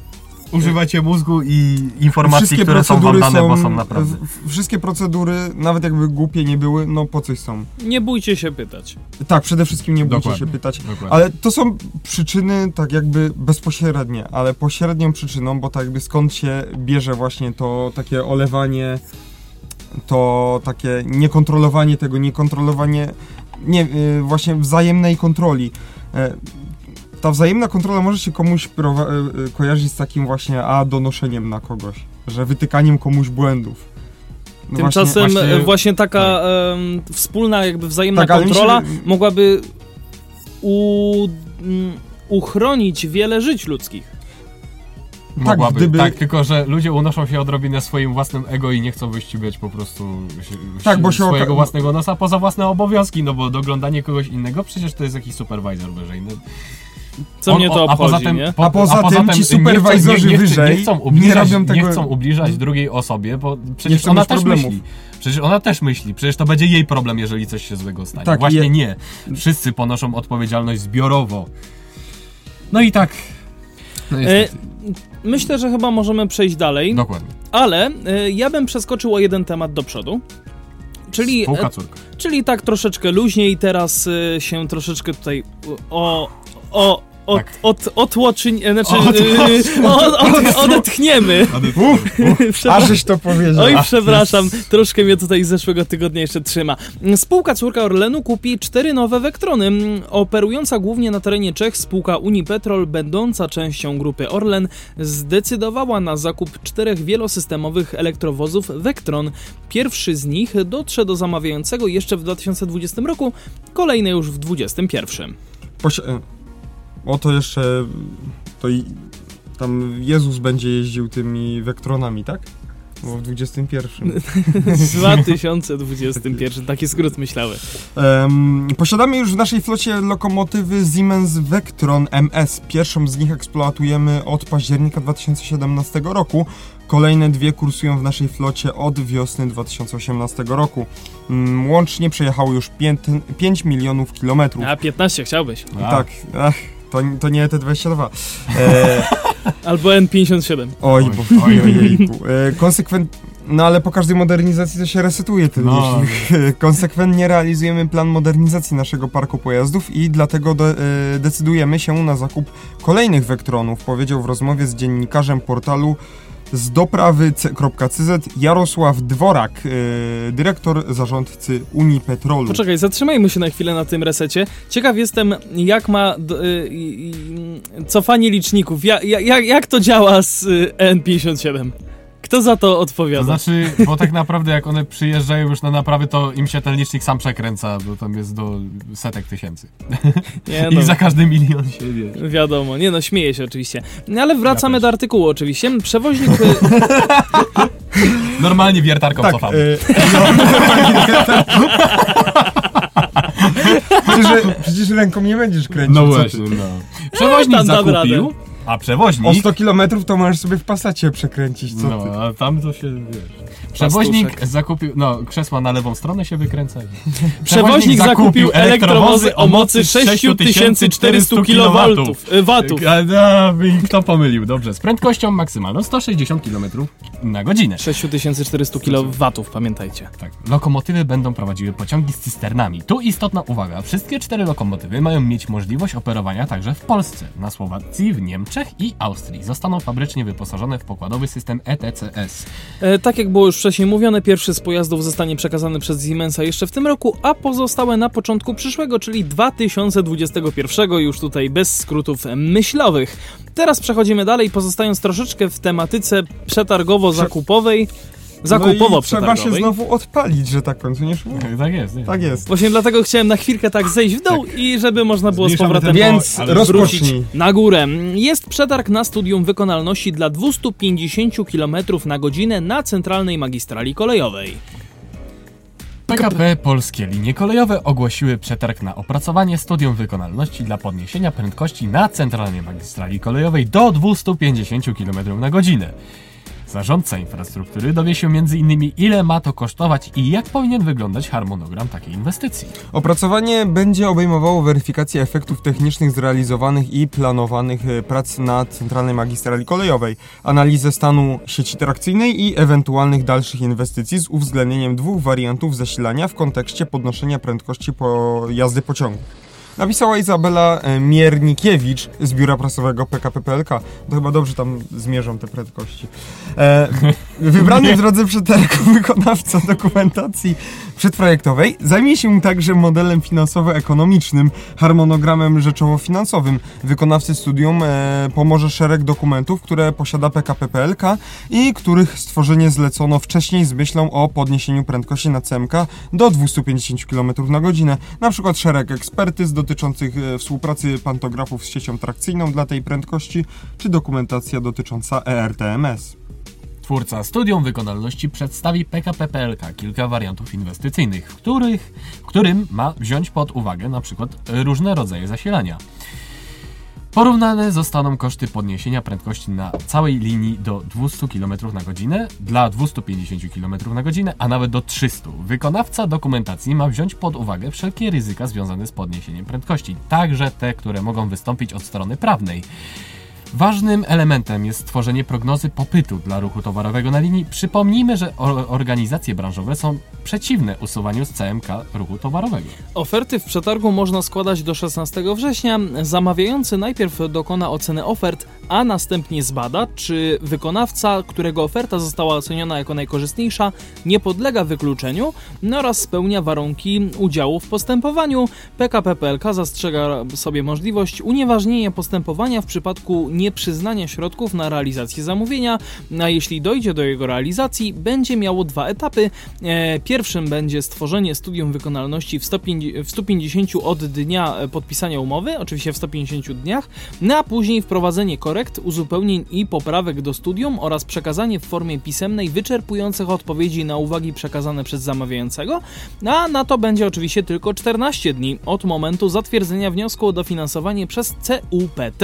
Używacie 0.54 1.02
mózgu 1.02 1.42
i 1.42 1.88
informacji, 2.00 2.46
wszystkie 2.46 2.62
które 2.64 2.84
są 2.84 3.00
wam 3.00 3.20
dane, 3.20 3.38
są, 3.40 3.48
bo 3.48 3.56
są 3.56 3.70
naprawdę... 3.70 4.16
wszystkie 4.46 4.78
procedury, 4.78 5.34
nawet 5.54 5.84
jakby 5.84 6.08
głupie 6.08 6.44
nie 6.44 6.58
były, 6.58 6.86
no 6.86 7.06
po 7.06 7.20
coś 7.20 7.38
są. 7.38 7.64
Nie 7.84 8.00
bójcie 8.00 8.36
się 8.36 8.52
pytać. 8.52 8.96
Tak, 9.28 9.42
przede 9.42 9.64
wszystkim 9.66 9.94
nie 9.94 10.04
bójcie 10.04 10.16
Dokładnie. 10.16 10.46
się 10.46 10.52
pytać. 10.52 10.78
Dokładnie. 10.78 11.08
Ale 11.10 11.30
to 11.30 11.50
są 11.50 11.76
przyczyny 12.02 12.72
tak 12.72 12.92
jakby 12.92 13.30
bezpośrednie, 13.36 14.28
ale 14.28 14.54
pośrednią 14.54 15.12
przyczyną, 15.12 15.60
bo 15.60 15.70
tak 15.70 15.82
jakby 15.82 16.00
skąd 16.00 16.34
się 16.34 16.64
bierze 16.76 17.14
właśnie 17.14 17.52
to 17.52 17.92
takie 17.94 18.24
olewanie, 18.24 18.98
to 20.06 20.60
takie 20.64 21.02
niekontrolowanie 21.06 21.96
tego, 21.96 22.18
niekontrolowanie, 22.18 23.12
nie, 23.66 23.82
y, 23.82 24.22
właśnie 24.22 24.54
wzajemnej 24.54 25.16
kontroli. 25.16 25.70
E, 27.24 27.26
Ta 27.26 27.30
wzajemna 27.30 27.68
kontrola 27.68 28.02
może 28.02 28.18
się 28.18 28.32
komuś 28.32 28.66
y, 28.66 28.68
y, 29.40 29.50
kojarzyć 29.50 29.92
z 29.92 29.96
takim 29.96 30.26
właśnie, 30.26 30.62
a 30.64 30.84
donoszeniem 30.84 31.48
na 31.48 31.60
kogoś, 31.60 31.96
że 32.26 32.44
wytykaniem 32.46 32.98
komuś 32.98 33.28
błędów. 33.28 33.84
No 34.70 34.76
Tymczasem 34.76 35.22
właśnie- 35.22 35.40
właśnie, 35.48 35.64
właśnie- 35.64 35.94
taka 35.94 36.40
em, 36.40 37.02
wspólna, 37.12 37.66
jakby 37.66 37.88
wzajemna 37.88 38.26
Tak, 38.26 38.40
mi 38.40 38.48
się- 38.48 38.54
kontrola 38.54 38.82
mogłaby 39.04 39.60
u, 40.62 41.28
mm, 41.62 41.92
uchronić 42.28 43.06
wiele 43.06 43.40
żyć 43.40 43.66
ludzkich. 43.66 44.14
Mogłaby, 45.36 45.76
gdyby- 45.76 45.98
tak, 45.98 46.14
tylko 46.14 46.44
że 46.44 46.64
ludzie 46.66 46.92
unoszą 46.92 47.26
się 47.26 47.40
odrobinę 47.40 47.80
swoim 47.80 48.12
własnym 48.14 48.44
ego 48.48 48.72
i 48.72 48.80
nie 48.80 48.92
chcą 48.92 49.10
wyścigać 49.10 49.58
po 49.58 49.70
prostu 49.70 50.04
się, 50.42 50.56
Tak, 50.84 51.00
bo 51.00 51.12
się 51.12 51.24
swojego 51.24 51.52
oka- 51.52 51.54
własnego 51.56 51.92
nosa 51.92 52.16
poza 52.16 52.38
własne 52.38 52.66
obowiązki, 52.68 53.22
no 53.22 53.34
bo 53.34 53.50
doglądanie 53.50 54.02
kogoś 54.02 54.26
innego 54.28 54.64
przecież 54.64 54.94
to 54.94 55.02
jest 55.04 55.14
jakiś 55.14 55.34
supervisor 55.34 55.90
wyżej. 55.90 56.22
No, 56.22 56.30
Co 57.40 57.52
On- 57.52 57.58
mnie 57.58 57.68
to 57.68 57.84
obchodzi, 57.84 57.92
a 57.92 57.96
poza 57.96 58.20
tym, 58.20 58.36
nie? 58.36 58.52
po- 58.52 58.64
A 58.64 58.70
poza 58.70 59.02
tym 59.02 59.28
ci 59.28 59.38
nie 59.38 59.44
chcą- 59.44 59.58
nie, 59.58 59.62
nie, 60.30 60.38
wyżej 60.38 60.76
nie 60.76 60.82
chcą 60.82 60.94
nie 60.94 61.00
ubliżać, 61.00 61.50
robią 61.50 61.66
tego- 61.66 61.80
nie 61.86 61.92
chcą 61.92 62.04
ubliżać 62.06 62.56
drugiej 62.56 62.88
osobie, 62.90 63.38
bo 63.38 63.56
przecież 63.76 64.06
ona 64.06 64.24
też 64.24 64.36
problemów. 64.40 64.64
myśli. 64.64 64.82
Przecież 65.20 65.38
ona 65.40 65.60
też 65.60 65.82
myśli. 65.82 66.14
Przecież 66.14 66.36
to 66.36 66.44
będzie 66.44 66.66
jej 66.66 66.86
problem, 66.86 67.18
jeżeli 67.18 67.46
coś 67.46 67.68
się 67.68 67.76
złego 67.76 68.06
stanie. 68.06 68.26
Tak, 68.26 68.40
Właśnie 68.40 68.58
je- 68.60 68.70
nie. 68.70 68.96
Wszyscy 69.36 69.72
ponoszą 69.72 70.14
odpowiedzialność 70.14 70.80
zbiorowo. 70.80 71.46
No 72.72 72.80
i 72.80 72.92
tak. 72.92 73.10
No 74.10 74.20
E, 74.20 74.48
myślę, 75.24 75.58
że 75.58 75.70
chyba 75.70 75.90
możemy 75.90 76.28
przejść 76.28 76.56
dalej, 76.56 76.94
Dokładnie. 76.94 77.28
ale 77.52 77.90
e, 78.06 78.30
ja 78.30 78.50
bym 78.50 78.66
przeskoczył 78.66 79.14
o 79.14 79.18
jeden 79.18 79.44
temat 79.44 79.72
do 79.72 79.82
przodu. 79.82 80.20
Czyli, 81.10 81.42
e, 81.42 81.68
czyli 82.16 82.44
tak 82.44 82.62
troszeczkę 82.62 83.12
luźniej, 83.12 83.58
teraz 83.58 84.08
e, 84.36 84.40
się 84.40 84.68
troszeczkę 84.68 85.14
tutaj 85.14 85.42
o... 85.90 86.28
o 86.74 87.14
od, 87.26 87.38
Tak. 87.38 87.58
od, 87.62 87.88
otłoczyń, 87.96 88.60
e, 88.64 88.72
znaczy, 88.72 88.94
e, 89.82 89.88
od, 89.88 90.14
od, 90.14 90.56
odetchniemy. 90.56 91.46
Przepraszam. 92.52 92.82
A 92.82 92.86
żeś 92.86 93.04
to 93.04 93.18
powiedział. 93.18 93.64
Oj, 93.64 93.76
przepraszam, 93.82 94.50
troszkę 94.68 95.04
mnie 95.04 95.16
tutaj 95.16 95.44
z 95.44 95.48
zeszłego 95.48 95.84
tygodnia 95.84 96.20
jeszcze 96.20 96.40
trzyma. 96.40 96.76
Spółka 97.16 97.54
córka 97.54 97.82
Orlenu 97.82 98.22
kupi 98.22 98.58
cztery 98.58 98.92
nowe 98.94 99.20
Vectrony. 99.20 99.70
Operująca 100.10 100.78
głównie 100.78 101.10
na 101.10 101.20
terenie 101.20 101.52
Czech 101.52 101.76
spółka 101.76 102.16
Unipetrol, 102.16 102.86
będąca 102.86 103.48
częścią 103.48 103.98
grupy 103.98 104.28
Orlen, 104.28 104.68
zdecydowała 104.98 106.00
na 106.00 106.16
zakup 106.16 106.62
czterech 106.62 107.04
wielosystemowych 107.04 107.94
elektrowozów 107.94 108.70
Vectron. 108.74 109.30
Pierwszy 109.68 110.16
z 110.16 110.24
nich 110.24 110.64
dotrze 110.64 111.04
do 111.04 111.16
zamawiającego 111.16 111.86
jeszcze 111.86 112.16
w 112.16 112.22
2020 112.22 113.02
roku, 113.02 113.32
kolejny 113.72 114.10
już 114.10 114.30
w 114.30 114.38
2021. 114.38 115.34
Posi- 115.82 116.02
e, 117.06 117.10
o 117.10 117.18
to 117.18 117.32
jeszcze. 117.32 117.86
To 118.60 118.68
i 118.68 118.84
tam 119.58 119.94
Jezus 120.00 120.38
będzie 120.38 120.68
jeździł 120.68 121.08
tymi 121.08 121.62
wektronami, 121.62 122.24
tak? 122.24 122.40
Bo 123.02 123.16
w 123.16 123.22
21. 123.22 124.20
2021, 124.64 126.66
taki 126.66 126.88
skrót 126.88 127.18
myślały. 127.18 127.56
Em, 127.96 128.68
posiadamy 128.76 129.16
już 129.16 129.32
w 129.32 129.36
naszej 129.36 129.60
flocie 129.60 130.00
lokomotywy 130.00 130.84
Siemens 130.94 131.38
Vectron 131.38 132.08
MS. 132.10 132.60
Pierwszą 132.68 133.08
z 133.08 133.18
nich 133.18 133.32
eksploatujemy 133.32 134.24
od 134.24 134.44
października 134.44 135.00
2017 135.00 136.00
roku. 136.04 136.46
Kolejne 136.86 137.30
dwie 137.30 137.52
kursują 137.52 137.98
w 137.98 138.02
naszej 138.02 138.28
flocie 138.28 138.74
od 138.74 139.00
wiosny 139.00 139.46
2018 139.46 140.44
roku. 140.46 140.86
Mm, 141.30 141.70
Łącznie 141.70 142.10
przejechało 142.10 142.52
już 142.52 142.68
5, 142.68 143.00
5 143.38 143.64
milionów 143.64 144.12
kilometrów. 144.12 144.64
A 144.64 144.76
15 144.76 145.24
chciałbyś. 145.24 145.64
A, 145.82 145.90
Tak, 145.90 146.06
ach, 146.38 146.54
to, 146.94 147.02
to 147.20 147.28
nie 147.28 147.48
te 147.48 147.58
22. 147.58 148.10
E, 148.58 149.02
Albo 149.70 149.88
N57. 149.88 150.68
oj, 150.82 151.04
Oj, 151.04 151.10
bo, 151.16 151.44
oj, 151.44 151.60
oj, 151.64 151.78
ojejku. 151.78 152.14
E, 152.48 152.52
konsekwent... 152.52 153.18
No 153.48 153.66
ale 153.66 153.80
po 153.80 153.90
każdej 153.90 154.16
modernizacji 154.16 154.80
to 154.80 154.86
się 154.86 155.02
resetuje 155.02 155.48
ten 155.48 155.64
No. 155.64 156.02
Konsekwentnie 156.58 157.28
realizujemy 157.28 157.88
plan 157.88 158.08
modernizacji 158.08 158.76
naszego 158.76 159.08
parku 159.08 159.38
pojazdów 159.38 159.90
i 159.90 160.10
dlatego 160.10 160.54
de, 160.54 160.74
e, 161.14 161.18
decydujemy 161.18 161.78
się 161.78 162.04
na 162.04 162.16
zakup 162.16 162.50
kolejnych 162.82 163.26
Wektronów, 163.26 163.84
powiedział 163.84 164.22
w 164.22 164.26
rozmowie 164.26 164.66
z 164.66 164.74
dziennikarzem 164.74 165.40
portalu 165.40 165.96
z 166.54 166.70
doprawy.cz 166.70 168.28
Jarosław 168.36 169.02
Dworak, 169.02 169.52
e, 170.28 170.32
dyrektor 170.32 170.94
zarządcy 170.94 171.60
Unipetrolu. 171.72 172.48
Poczekaj, 172.48 172.78
zatrzymajmy 172.78 173.30
się 173.30 173.40
na 173.40 173.50
chwilę 173.50 173.74
na 173.74 173.84
tym 173.84 174.02
resecie. 174.02 174.46
Ciekaw 174.70 174.96
jestem, 174.96 175.34
jak 175.54 175.88
ma 175.88 176.16
y, 176.42 177.84
cofanie 177.86 178.30
liczników. 178.30 178.84
Ja, 178.84 179.02
ja, 179.02 179.20
jak, 179.20 179.44
jak 179.44 179.66
to 179.66 179.80
działa 179.80 180.22
z 180.22 180.42
y, 180.42 180.72
N57? 180.78 181.70
Kto 182.34 182.42
za 182.42 182.56
to 182.56 182.80
odpowiada? 182.80 183.20
To 183.20 183.24
znaczy, 183.24 183.70
bo 183.86 183.96
tak 183.96 184.12
naprawdę 184.12 184.52
jak 184.52 184.66
one 184.66 184.84
przyjeżdżają 184.84 185.48
już 185.48 185.62
na 185.62 185.70
naprawy, 185.70 186.06
to 186.06 186.32
im 186.32 186.46
się 186.46 186.60
ten 186.60 186.76
licznik 186.76 187.04
sam 187.04 187.18
przekręca, 187.18 187.78
bo 187.86 187.96
tam 187.96 188.14
jest 188.16 188.34
do 188.34 188.60
setek 188.94 189.26
tysięcy. 189.26 189.68
nie, 190.48 190.68
I 190.70 190.74
no, 190.74 190.82
za 190.82 190.96
każdy 190.96 191.26
milion 191.26 191.70
się 191.70 191.92
wie. 191.92 192.28
wiadomo, 192.28 192.78
nie 192.78 192.90
no, 192.90 193.00
śmieję 193.00 193.34
się 193.34 193.44
oczywiście. 193.44 193.82
No, 194.08 194.22
ale 194.22 194.34
wracamy 194.34 194.76
też. 194.76 194.82
do 194.82 194.88
artykułu 194.88 195.28
oczywiście. 195.28 195.78
Przewoźnik... 195.82 196.28
y, 196.40 196.54
Normalnie 198.42 198.82
wiertarką 198.82 199.22
Tak, 199.22 199.32
cofamy. 199.32 199.58
e, 199.58 199.94
przecież, 204.12 204.42
przecież 204.62 204.90
ręką 204.90 205.20
nie 205.20 205.36
będziesz 205.36 205.68
kręcić. 205.68 205.94
No 205.94 206.06
właśnie, 206.06 206.40
no. 206.40 206.64
Przewoźnik 207.12 207.56
tam 207.56 207.66
dam 207.66 207.76
zakupił, 207.76 207.94
radę. 207.94 208.53
A 208.66 208.74
O 208.74 208.78
przewoźnik... 208.78 209.38
100 209.40 209.52
km 209.54 210.04
to 210.06 210.16
możesz 210.16 210.40
sobie 210.40 210.56
w 210.56 210.64
Passacie 210.64 211.10
przekręcić, 211.10 211.80
co 211.82 211.88
No, 211.88 212.02
ty? 212.04 212.10
a 212.10 212.32
tam 212.34 212.60
to 212.60 212.72
się, 212.72 213.04
wiesz... 213.06 213.22
Przewoźnik 213.74 214.46
zakupił, 214.46 214.92
no 214.96 215.18
krzesła 215.26 215.60
na 215.60 215.72
lewą 215.72 215.94
stronę 215.94 216.24
się 216.24 216.36
wykręca. 216.36 216.80
Przewoźnik 217.44 217.98
zakupił 217.98 218.50
elektrowozy 218.52 219.36
o 219.36 219.46
mocy 219.46 219.84
6400 219.84 221.36
kW. 221.36 221.78
y, 222.32 222.42
Watów. 222.42 222.80
Kto 223.84 224.02
pomylił? 224.02 224.46
Dobrze, 224.46 224.74
z 224.74 224.80
prędkością 224.80 225.30
maksymalną 225.30 225.82
160 225.82 226.42
km 226.44 226.64
na 227.22 227.44
godzinę. 227.44 227.78
6400 227.78 228.78
kW, 228.78 229.44
pamiętajcie. 229.52 230.08
Tak. 230.18 230.32
Lokomotywy 230.48 231.04
będą 231.04 231.34
prowadziły 231.34 231.72
pociągi 231.72 232.12
z 232.12 232.18
cysternami. 232.18 232.82
Tu 232.82 233.00
istotna 233.00 233.42
uwaga. 233.42 233.82
Wszystkie 233.82 234.18
cztery 234.18 234.44
lokomotywy 234.44 235.00
mają 235.00 235.20
mieć 235.20 235.48
możliwość 235.48 235.94
operowania 235.94 236.46
także 236.46 236.74
w 236.74 236.80
Polsce, 236.80 237.26
na 237.36 237.50
Słowacji, 237.50 238.12
w 238.12 238.22
Niemczech 238.22 238.68
i 238.78 238.94
Austrii. 238.98 239.42
Zostaną 239.42 239.80
fabrycznie 239.80 240.24
wyposażone 240.24 240.78
w 240.78 240.84
pokładowy 240.84 241.28
system 241.28 241.60
ETCS. 241.64 242.46
E, 242.80 242.98
tak 242.98 243.18
jak 243.18 243.28
było 243.32 243.46
już 243.46 243.56
wcześniej 243.64 243.88
mówione, 243.88 244.22
pierwszy 244.22 244.54
z 244.54 244.60
pojazdów 244.60 245.04
zostanie 245.04 245.36
przekazany 245.36 245.78
przez 245.78 246.06
Siemensa 246.06 246.42
jeszcze 246.42 246.66
w 246.66 246.70
tym 246.70 246.86
roku, 246.86 247.16
a 247.22 247.34
pozostałe 247.34 247.96
na 247.96 248.08
początku 248.08 248.54
przyszłego, 248.54 248.98
czyli 248.98 249.24
2021, 249.24 250.92
już 250.92 251.20
tutaj 251.20 251.50
bez 251.50 251.76
skrótów 251.76 252.24
myślowych. 252.36 253.16
Teraz 253.54 253.80
przechodzimy 253.80 254.24
dalej, 254.24 254.50
pozostając 254.50 255.00
troszeczkę 255.00 255.48
w 255.48 255.58
tematyce 255.60 256.22
przetargowo-zakupowej. 256.46 257.88
No 258.50 258.72
i 258.72 259.02
trzeba 259.02 259.36
się 259.36 259.52
znowu 259.52 259.92
odpalić, 259.94 260.48
że 260.48 260.62
tak 260.62 260.78
powiem, 260.78 260.94
co 260.96 261.04
nie 261.04 261.16
szło? 261.16 261.32
Tak 261.58 261.74
jest. 261.74 261.96
nie? 261.96 262.04
Tak 262.04 262.22
jest. 262.22 262.48
Właśnie 262.48 262.70
dlatego 262.70 263.02
chciałem 263.02 263.26
na 263.26 263.36
chwilkę 263.36 263.70
tak 263.70 263.88
zejść 263.88 264.16
w 264.16 264.22
dół 264.22 264.44
i 264.56 264.78
żeby 264.80 265.04
można 265.04 265.32
było 265.32 265.48
z 265.48 265.50
Zmniejszamy 265.50 265.68
powrotem 265.74 265.96
tempo, 265.96 266.12
Więc 266.12 266.38
ale 266.40 266.54
wrócić 266.54 267.00
rozpocznij. 267.00 267.24
na 267.34 267.52
górę. 267.52 267.86
Jest 268.14 268.48
przetarg 268.48 268.88
na 268.88 269.04
studium 269.04 269.44
wykonalności 269.44 270.12
dla 270.12 270.30
250 270.30 271.34
km 271.52 271.76
na 272.06 272.18
godzinę 272.18 272.60
na 272.60 272.82
centralnej 272.82 273.38
magistrali 273.38 273.94
kolejowej. 273.94 274.54
PKP 276.06 276.56
Polskie 276.56 277.06
Linie 277.06 277.34
Kolejowe 277.34 277.84
ogłosiły 277.84 278.38
przetarg 278.38 278.82
na 278.82 278.94
opracowanie 278.94 279.58
studium 279.58 279.94
wykonalności 279.94 280.64
dla 280.64 280.78
podniesienia 280.78 281.30
prędkości 281.30 281.88
na 281.88 282.08
centralnej 282.08 282.62
magistrali 282.62 283.20
kolejowej 283.20 283.66
do 283.66 283.92
250 283.92 284.84
km 284.84 285.40
na 285.40 285.50
godzinę. 285.50 285.90
Zarządca 286.74 287.18
infrastruktury 287.18 287.92
dowie 287.92 288.14
się 288.14 288.26
m.in. 288.26 288.92
ile 288.96 289.22
ma 289.22 289.40
to 289.40 289.52
kosztować 289.52 290.10
i 290.16 290.30
jak 290.30 290.44
powinien 290.44 290.84
wyglądać 290.84 291.28
harmonogram 291.28 291.88
takiej 291.88 292.14
inwestycji. 292.14 292.68
Opracowanie 292.92 293.66
będzie 293.66 294.08
obejmowało 294.08 294.62
weryfikację 294.62 295.22
efektów 295.22 295.62
technicznych 295.62 296.10
zrealizowanych 296.10 296.92
i 296.92 297.08
planowanych 297.08 297.88
e, 297.88 298.02
prac 298.02 298.38
na 298.38 298.64
centralnej 298.64 299.14
magistrali 299.14 299.64
kolejowej, 299.64 300.16
analizę 300.42 300.92
stanu 300.92 301.40
sieci 301.46 301.76
trakcyjnej 301.76 302.40
i 302.40 302.58
ewentualnych 302.58 303.24
dalszych 303.24 303.60
inwestycji 303.60 304.18
z 304.18 304.28
uwzględnieniem 304.28 304.96
dwóch 304.96 305.22
wariantów 305.22 305.76
zasilania 305.76 306.28
w 306.28 306.34
kontekście 306.34 306.86
podnoszenia 306.86 307.38
prędkości 307.38 307.92
po 307.92 308.40
jazdy 308.50 308.82
pociągu. 308.82 309.18
Napisała 309.78 310.18
Izabela 310.18 310.80
e, 310.82 311.00
Miernikiewicz 311.00 312.10
z 312.20 312.34
biura 312.34 312.56
prasowego 312.56 313.06
PKP 313.06 313.40
PLK. 313.40 313.68
To 314.08 314.14
chyba 314.14 314.30
dobrze 314.30 314.54
tam 314.54 314.78
zmierzą 314.96 315.38
te 315.38 315.46
prędkości. 315.46 316.06
E, 316.58 316.88
wybrany 317.40 317.96
w 317.96 317.96
drodze 317.96 318.24
przetargu 318.24 318.84
wykonawca 318.94 319.60
dokumentacji 319.66 320.56
przedprojektowej 320.96 321.76
zajmie 321.80 322.16
się 322.16 322.40
także 322.40 322.74
modelem 322.74 323.20
finansowo-ekonomicznym, 323.20 324.50
harmonogramem 324.76 325.60
rzeczowo-finansowym. 325.60 326.58
Wykonawcy 326.84 327.34
studium 327.34 327.82
e, 327.82 328.28
pomoże 328.34 328.70
szereg 328.70 329.02
dokumentów, 329.02 329.62
które 329.62 329.92
posiada 329.92 330.30
PKP 330.30 330.68
PLK 330.68 331.02
i 331.50 331.74
których 331.74 332.18
stworzenie 332.18 332.70
zlecono 332.70 333.18
wcześniej 333.18 333.64
z 333.64 333.72
myślą 333.72 334.10
o 334.10 334.28
podniesieniu 334.28 334.84
prędkości 334.84 335.30
na 335.30 335.40
CMK 335.40 335.72
do 336.12 336.30
250 336.30 337.04
km 337.04 337.32
na 337.48 337.60
godzinę. 337.60 337.96
Na 338.20 338.30
przykład 338.30 338.58
szereg 338.58 338.90
ekspertyz 338.90 339.52
dotyczących 339.64 340.18
e, 340.18 340.38
współpracy 340.38 340.98
pantografów 340.98 341.64
z 341.64 341.68
siecią 341.68 341.98
trakcyjną 341.98 342.52
dla 342.52 342.66
tej 342.66 342.82
prędkości, 342.82 343.44
czy 343.78 343.88
dokumentacja 343.88 344.60
dotycząca 344.60 345.22
ERTMS. 345.26 346.16
Twórca 346.82 347.24
studium 347.24 347.64
wykonalności 347.64 348.30
przedstawi 348.30 348.84
PKP 348.84 349.28
PLK 349.28 349.76
kilka 349.76 350.08
wariantów 350.08 350.54
inwestycyjnych, 350.54 351.24
których, 351.28 351.92
którym 352.26 352.66
ma 352.70 352.94
wziąć 353.00 353.30
pod 353.30 353.50
uwagę 353.50 353.88
na 353.88 354.00
przykład 354.00 354.50
różne 354.64 354.94
rodzaje 354.94 355.28
zasilania. 355.28 355.78
Porównane 357.14 357.72
zostaną 357.72 358.16
koszty 358.16 358.48
podniesienia 358.48 359.02
prędkości 359.02 359.50
na 359.50 359.72
całej 359.86 360.18
linii 360.18 360.58
do 360.58 360.82
200 360.94 361.28
km 361.28 361.54
na 361.72 361.80
godzinę, 361.80 362.28
dla 362.40 362.70
250 362.70 363.54
km 363.54 363.94
na 363.94 364.02
godzinę, 364.02 364.34
a 364.38 364.48
nawet 364.48 364.70
do 364.70 364.80
300. 364.80 365.30
Wykonawca 365.40 366.06
dokumentacji 366.06 366.74
ma 366.74 366.88
wziąć 366.88 367.14
pod 367.14 367.36
uwagę 367.36 367.70
wszelkie 367.70 368.10
ryzyka 368.10 368.46
związane 368.46 368.86
z 368.86 368.92
podniesieniem 368.92 369.44
prędkości, 369.44 369.96
także 370.08 370.50
te, 370.50 370.74
które 370.74 371.02
mogą 371.02 371.28
wystąpić 371.28 371.72
od 371.72 371.82
strony 371.82 372.16
prawnej. 372.16 372.62
Ważnym 373.56 374.04
elementem 374.08 374.66
jest 374.66 374.80
stworzenie 374.80 375.24
prognozy 375.24 375.68
popytu 375.68 376.18
dla 376.18 376.40
ruchu 376.40 376.62
towarowego 376.62 377.10
na 377.10 377.20
linii. 377.20 377.44
Przypomnijmy, 377.50 378.16
że 378.16 378.36
organizacje 378.68 379.34
branżowe 379.34 379.76
są 379.76 379.98
przeciwne 380.24 380.76
usuwaniu 380.80 381.24
z 381.24 381.32
CMK 381.32 381.66
ruchu 381.94 382.18
towarowego. 382.18 382.66
Oferty 382.94 383.38
w 383.38 383.44
przetargu 383.44 383.92
można 383.92 384.22
składać 384.22 384.62
do 384.62 384.74
16 384.74 385.22
września. 385.34 385.80
Zamawiający 386.02 386.76
najpierw 386.76 387.18
dokona 387.30 387.70
oceny 387.70 388.04
ofert, 388.04 388.46
a 388.68 388.84
następnie 388.84 389.42
zbada, 389.42 389.86
czy 389.94 390.38
wykonawca, 390.42 391.22
którego 391.26 391.62
oferta 391.62 391.98
została 391.98 392.34
oceniona 392.36 392.78
jako 392.78 392.94
najkorzystniejsza, 392.94 393.72
nie 394.06 394.20
podlega 394.20 394.64
wykluczeniu 394.64 395.32
no 395.62 395.78
oraz 395.78 395.98
spełnia 395.98 396.42
warunki 396.42 397.10
udziału 397.18 397.60
w 397.60 397.68
postępowaniu. 397.68 398.48
PKP 398.78 399.16
PLK 399.16 399.44
zastrzega 399.50 400.24
sobie 400.34 400.62
możliwość 400.62 401.20
unieważnienia 401.22 401.90
postępowania 401.90 402.60
w 402.60 402.66
przypadku 402.66 403.28
nieprzyznania 403.44 404.08
środków 404.08 404.54
na 404.54 404.68
realizację 404.68 405.24
zamówienia, 405.24 405.78
a 406.22 406.28
jeśli 406.28 406.60
dojdzie 406.60 406.94
do 406.94 407.02
jego 407.02 407.26
realizacji, 407.26 407.92
będzie 407.92 408.36
miało 408.36 408.64
dwa 408.64 408.86
etapy. 408.86 409.30
E, 409.62 410.00
Pierwszym 410.00 410.48
będzie 410.48 410.82
stworzenie 410.82 411.34
studium 411.34 411.72
wykonalności 411.72 412.38
w 412.38 412.44
150 412.44 413.04
w 413.06 413.10
150 413.10 413.70
od 413.82 414.04
dnia 414.04 414.56
e, 414.56 414.68
podpisania 414.68 415.20
umowy, 415.20 415.58
oczywiście 415.58 415.92
w 415.92 415.96
150 415.96 416.52
dniach, 416.52 416.88
no 417.22 417.36
a 417.36 417.42
później 417.42 417.82
wprowadzenie 417.82 418.38
korekt, 418.38 418.78
uzupełnień 418.78 419.44
i 419.50 419.66
poprawek 419.66 420.20
do 420.20 420.34
studium 420.34 420.78
oraz 420.78 421.04
przekazanie 421.04 421.60
w 421.60 421.64
formie 421.64 421.98
pisemnej 421.98 422.48
wyczerpujących 422.48 423.30
odpowiedzi 423.30 423.84
na 423.84 423.96
uwagi 423.96 424.32
przekazane 424.32 424.84
przez 424.84 425.02
zamawiającego, 425.02 425.80
a 426.26 426.48
na 426.48 426.64
to 426.64 426.78
będzie 426.78 427.06
oczywiście 427.06 427.42
tylko 427.42 427.74
14 427.74 428.34
dni 428.34 428.58
od 428.66 428.84
momentu 428.84 429.28
zatwierdzenia 429.28 429.90
wniosku 429.90 430.26
o 430.26 430.32
dofinansowanie 430.32 431.06
przez 431.06 431.34
CUPT, 431.42 432.22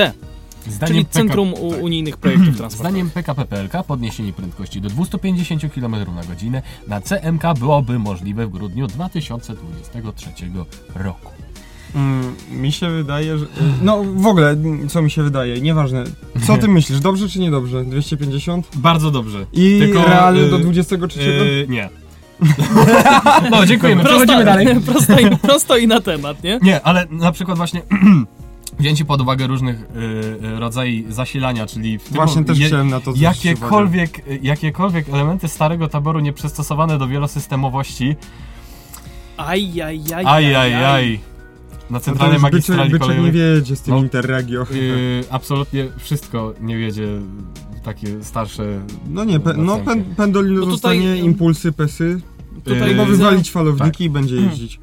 Zdaniem 0.67 0.95
czyli 0.95 1.05
PK 1.05 1.13
Centrum 1.15 1.55
U- 1.55 1.71
tak. 1.71 1.83
Unijnych 1.83 2.17
Projektów 2.17 2.57
Transportowych. 2.57 2.79
Zdaniem 2.93 3.11
PKP 3.11 3.45
PLK 3.45 3.83
podniesienie 3.87 4.33
prędkości 4.33 4.81
do 4.81 4.89
250 4.89 5.63
km 5.75 5.93
na 5.93 6.25
godzinę 6.29 6.63
na 6.89 7.01
CMK 7.01 7.43
byłoby 7.59 7.99
możliwe 7.99 8.47
w 8.47 8.51
grudniu 8.51 8.87
2023 8.87 10.31
roku. 10.95 11.33
Mm, 11.95 12.35
mi 12.51 12.73
się 12.73 12.91
wydaje, 12.91 13.39
że... 13.39 13.47
No 13.83 14.05
w 14.05 14.27
ogóle, 14.27 14.57
co 14.89 15.03
mi 15.03 15.11
się 15.11 15.23
wydaje, 15.23 15.61
nieważne. 15.61 16.05
Co 16.47 16.59
ty 16.59 16.69
myślisz, 16.79 17.01
dobrze 17.01 17.29
czy 17.29 17.39
niedobrze? 17.39 17.85
250? 17.85 18.69
Bardzo 18.77 19.11
dobrze. 19.11 19.47
I 19.53 19.79
Tylko, 19.81 20.05
realnie 20.05 20.41
y, 20.41 20.51
do 20.51 20.59
23? 20.59 21.21
Yy, 21.21 21.67
nie. 21.69 21.89
no, 23.51 23.67
dziękujemy. 23.67 24.03
Prosto, 24.03 24.19
Przechodzimy 24.19 24.45
dalej. 24.45 24.81
prosto, 24.93 25.21
i, 25.21 25.37
prosto 25.37 25.77
i 25.77 25.87
na 25.87 26.01
temat, 26.01 26.43
nie? 26.43 26.59
Nie, 26.63 26.83
ale 26.83 27.07
na 27.11 27.33
przykład 27.33 27.57
właśnie 27.57 27.83
wzięcie 28.81 29.05
pod 29.05 29.21
uwagę 29.21 29.47
różnych 29.47 29.81
y, 29.83 30.47
y, 30.47 30.61
rodzajów 30.61 31.15
zasilania, 31.15 31.67
czyli 31.67 31.99
w 31.99 32.03
tym 32.05 32.15
Właśnie 32.15 32.45
też 32.45 32.59
je- 32.59 32.67
chciałem 32.67 32.89
na 32.89 33.01
to 33.01 33.13
jakiekolwiek, 33.17 34.23
jakiekolwiek 34.43 35.09
elementy 35.09 35.49
starego 35.49 35.89
taboru 35.89 36.21
nieprzystosowane 36.21 36.99
do 36.99 37.09
wielosystemowości, 37.09 38.17
Aj, 39.37 39.83
aj, 39.83 40.01
aj, 40.15 40.25
aj, 40.27 40.57
aj, 40.57 40.75
aj, 40.85 41.21
na 41.91 41.91
No 41.91 41.99
to 41.99 42.05
centralnej 42.05 42.35
już 42.35 42.43
magistrali 42.43 42.91
byczek, 42.91 42.93
byczek 42.93 43.09
nie 43.17 43.17
kolejowej. 43.23 43.57
wiedzie 43.57 43.77
z 43.77 43.81
tym 43.83 43.95
No. 43.95 44.01
Interregio. 44.01 44.67
Yy, 44.71 45.25
absolutnie 45.31 45.89
wszystko 45.99 46.55
nie 46.61 46.79
wiedzie 46.79 47.07
takie 47.83 48.25
starsze. 48.25 48.81
No 49.09 49.25
nie, 49.25 49.41
pe, 49.41 49.55
no 49.55 49.79
pen, 49.79 50.05
pendolino 50.05 50.55
No 50.61 50.61
tutaj- 50.67 50.73
zostanie, 50.73 51.17
impulsy, 51.17 51.73
pesy. 51.73 52.21
Tutaj 52.65 52.97
Yy, 52.97 53.07
wywalić 53.07 53.51
falowniki 53.51 54.05
i 54.05 54.11
będzie 54.11 54.37
jeździć. 54.37 54.81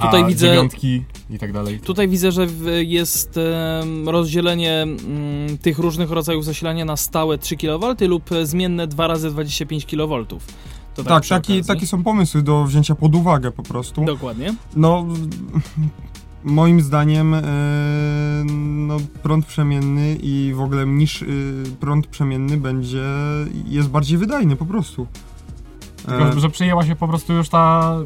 Tutaj 0.00 0.22
a 0.22 0.26
widzę, 0.26 0.48
dziewiątki 0.48 1.04
i 1.30 1.38
tak 1.38 1.52
dalej. 1.52 1.80
tutaj 1.80 2.08
widzę, 2.08 2.32
że 2.32 2.46
jest 2.80 3.38
rozdzielenie 4.06 4.82
mm, 4.82 5.58
tych 5.58 5.78
różnych 5.78 6.10
rodzajów 6.10 6.44
zasilania 6.44 6.84
na 6.84 6.96
stałe 6.96 7.38
3 7.38 7.56
kV 7.56 7.94
lub 8.00 8.30
zmienne 8.42 8.86
2 8.86 9.06
razy 9.06 9.30
25 9.30 9.86
kW. 9.86 10.26
To 10.94 11.04
Tak, 11.04 11.22
przy 11.22 11.30
taki, 11.30 11.64
takie 11.64 11.86
są 11.86 12.02
pomysły 12.02 12.42
do 12.42 12.64
wzięcia 12.64 12.94
pod 12.94 13.14
uwagę 13.14 13.50
po 13.50 13.62
prostu. 13.62 14.04
Dokładnie. 14.04 14.54
No, 14.76 15.06
moim 16.44 16.80
zdaniem 16.80 17.34
e, 17.34 17.42
no, 18.64 18.96
prąd 19.22 19.46
przemienny 19.46 20.16
i 20.22 20.52
w 20.54 20.60
ogóle 20.60 20.86
niż 20.86 21.22
e, 21.22 21.26
prąd 21.80 22.06
przemienny 22.06 22.56
będzie, 22.56 23.02
jest 23.66 23.88
bardziej 23.88 24.18
wydajny 24.18 24.56
po 24.56 24.66
prostu. 24.66 25.06
Tylko, 25.96 26.24
E, 26.24 26.40
że 26.40 26.50
przyjęła 26.50 26.86
się 26.86 26.96
po 26.96 27.08
prostu 27.08 27.32
już 27.32 27.48
ta. 27.48 27.96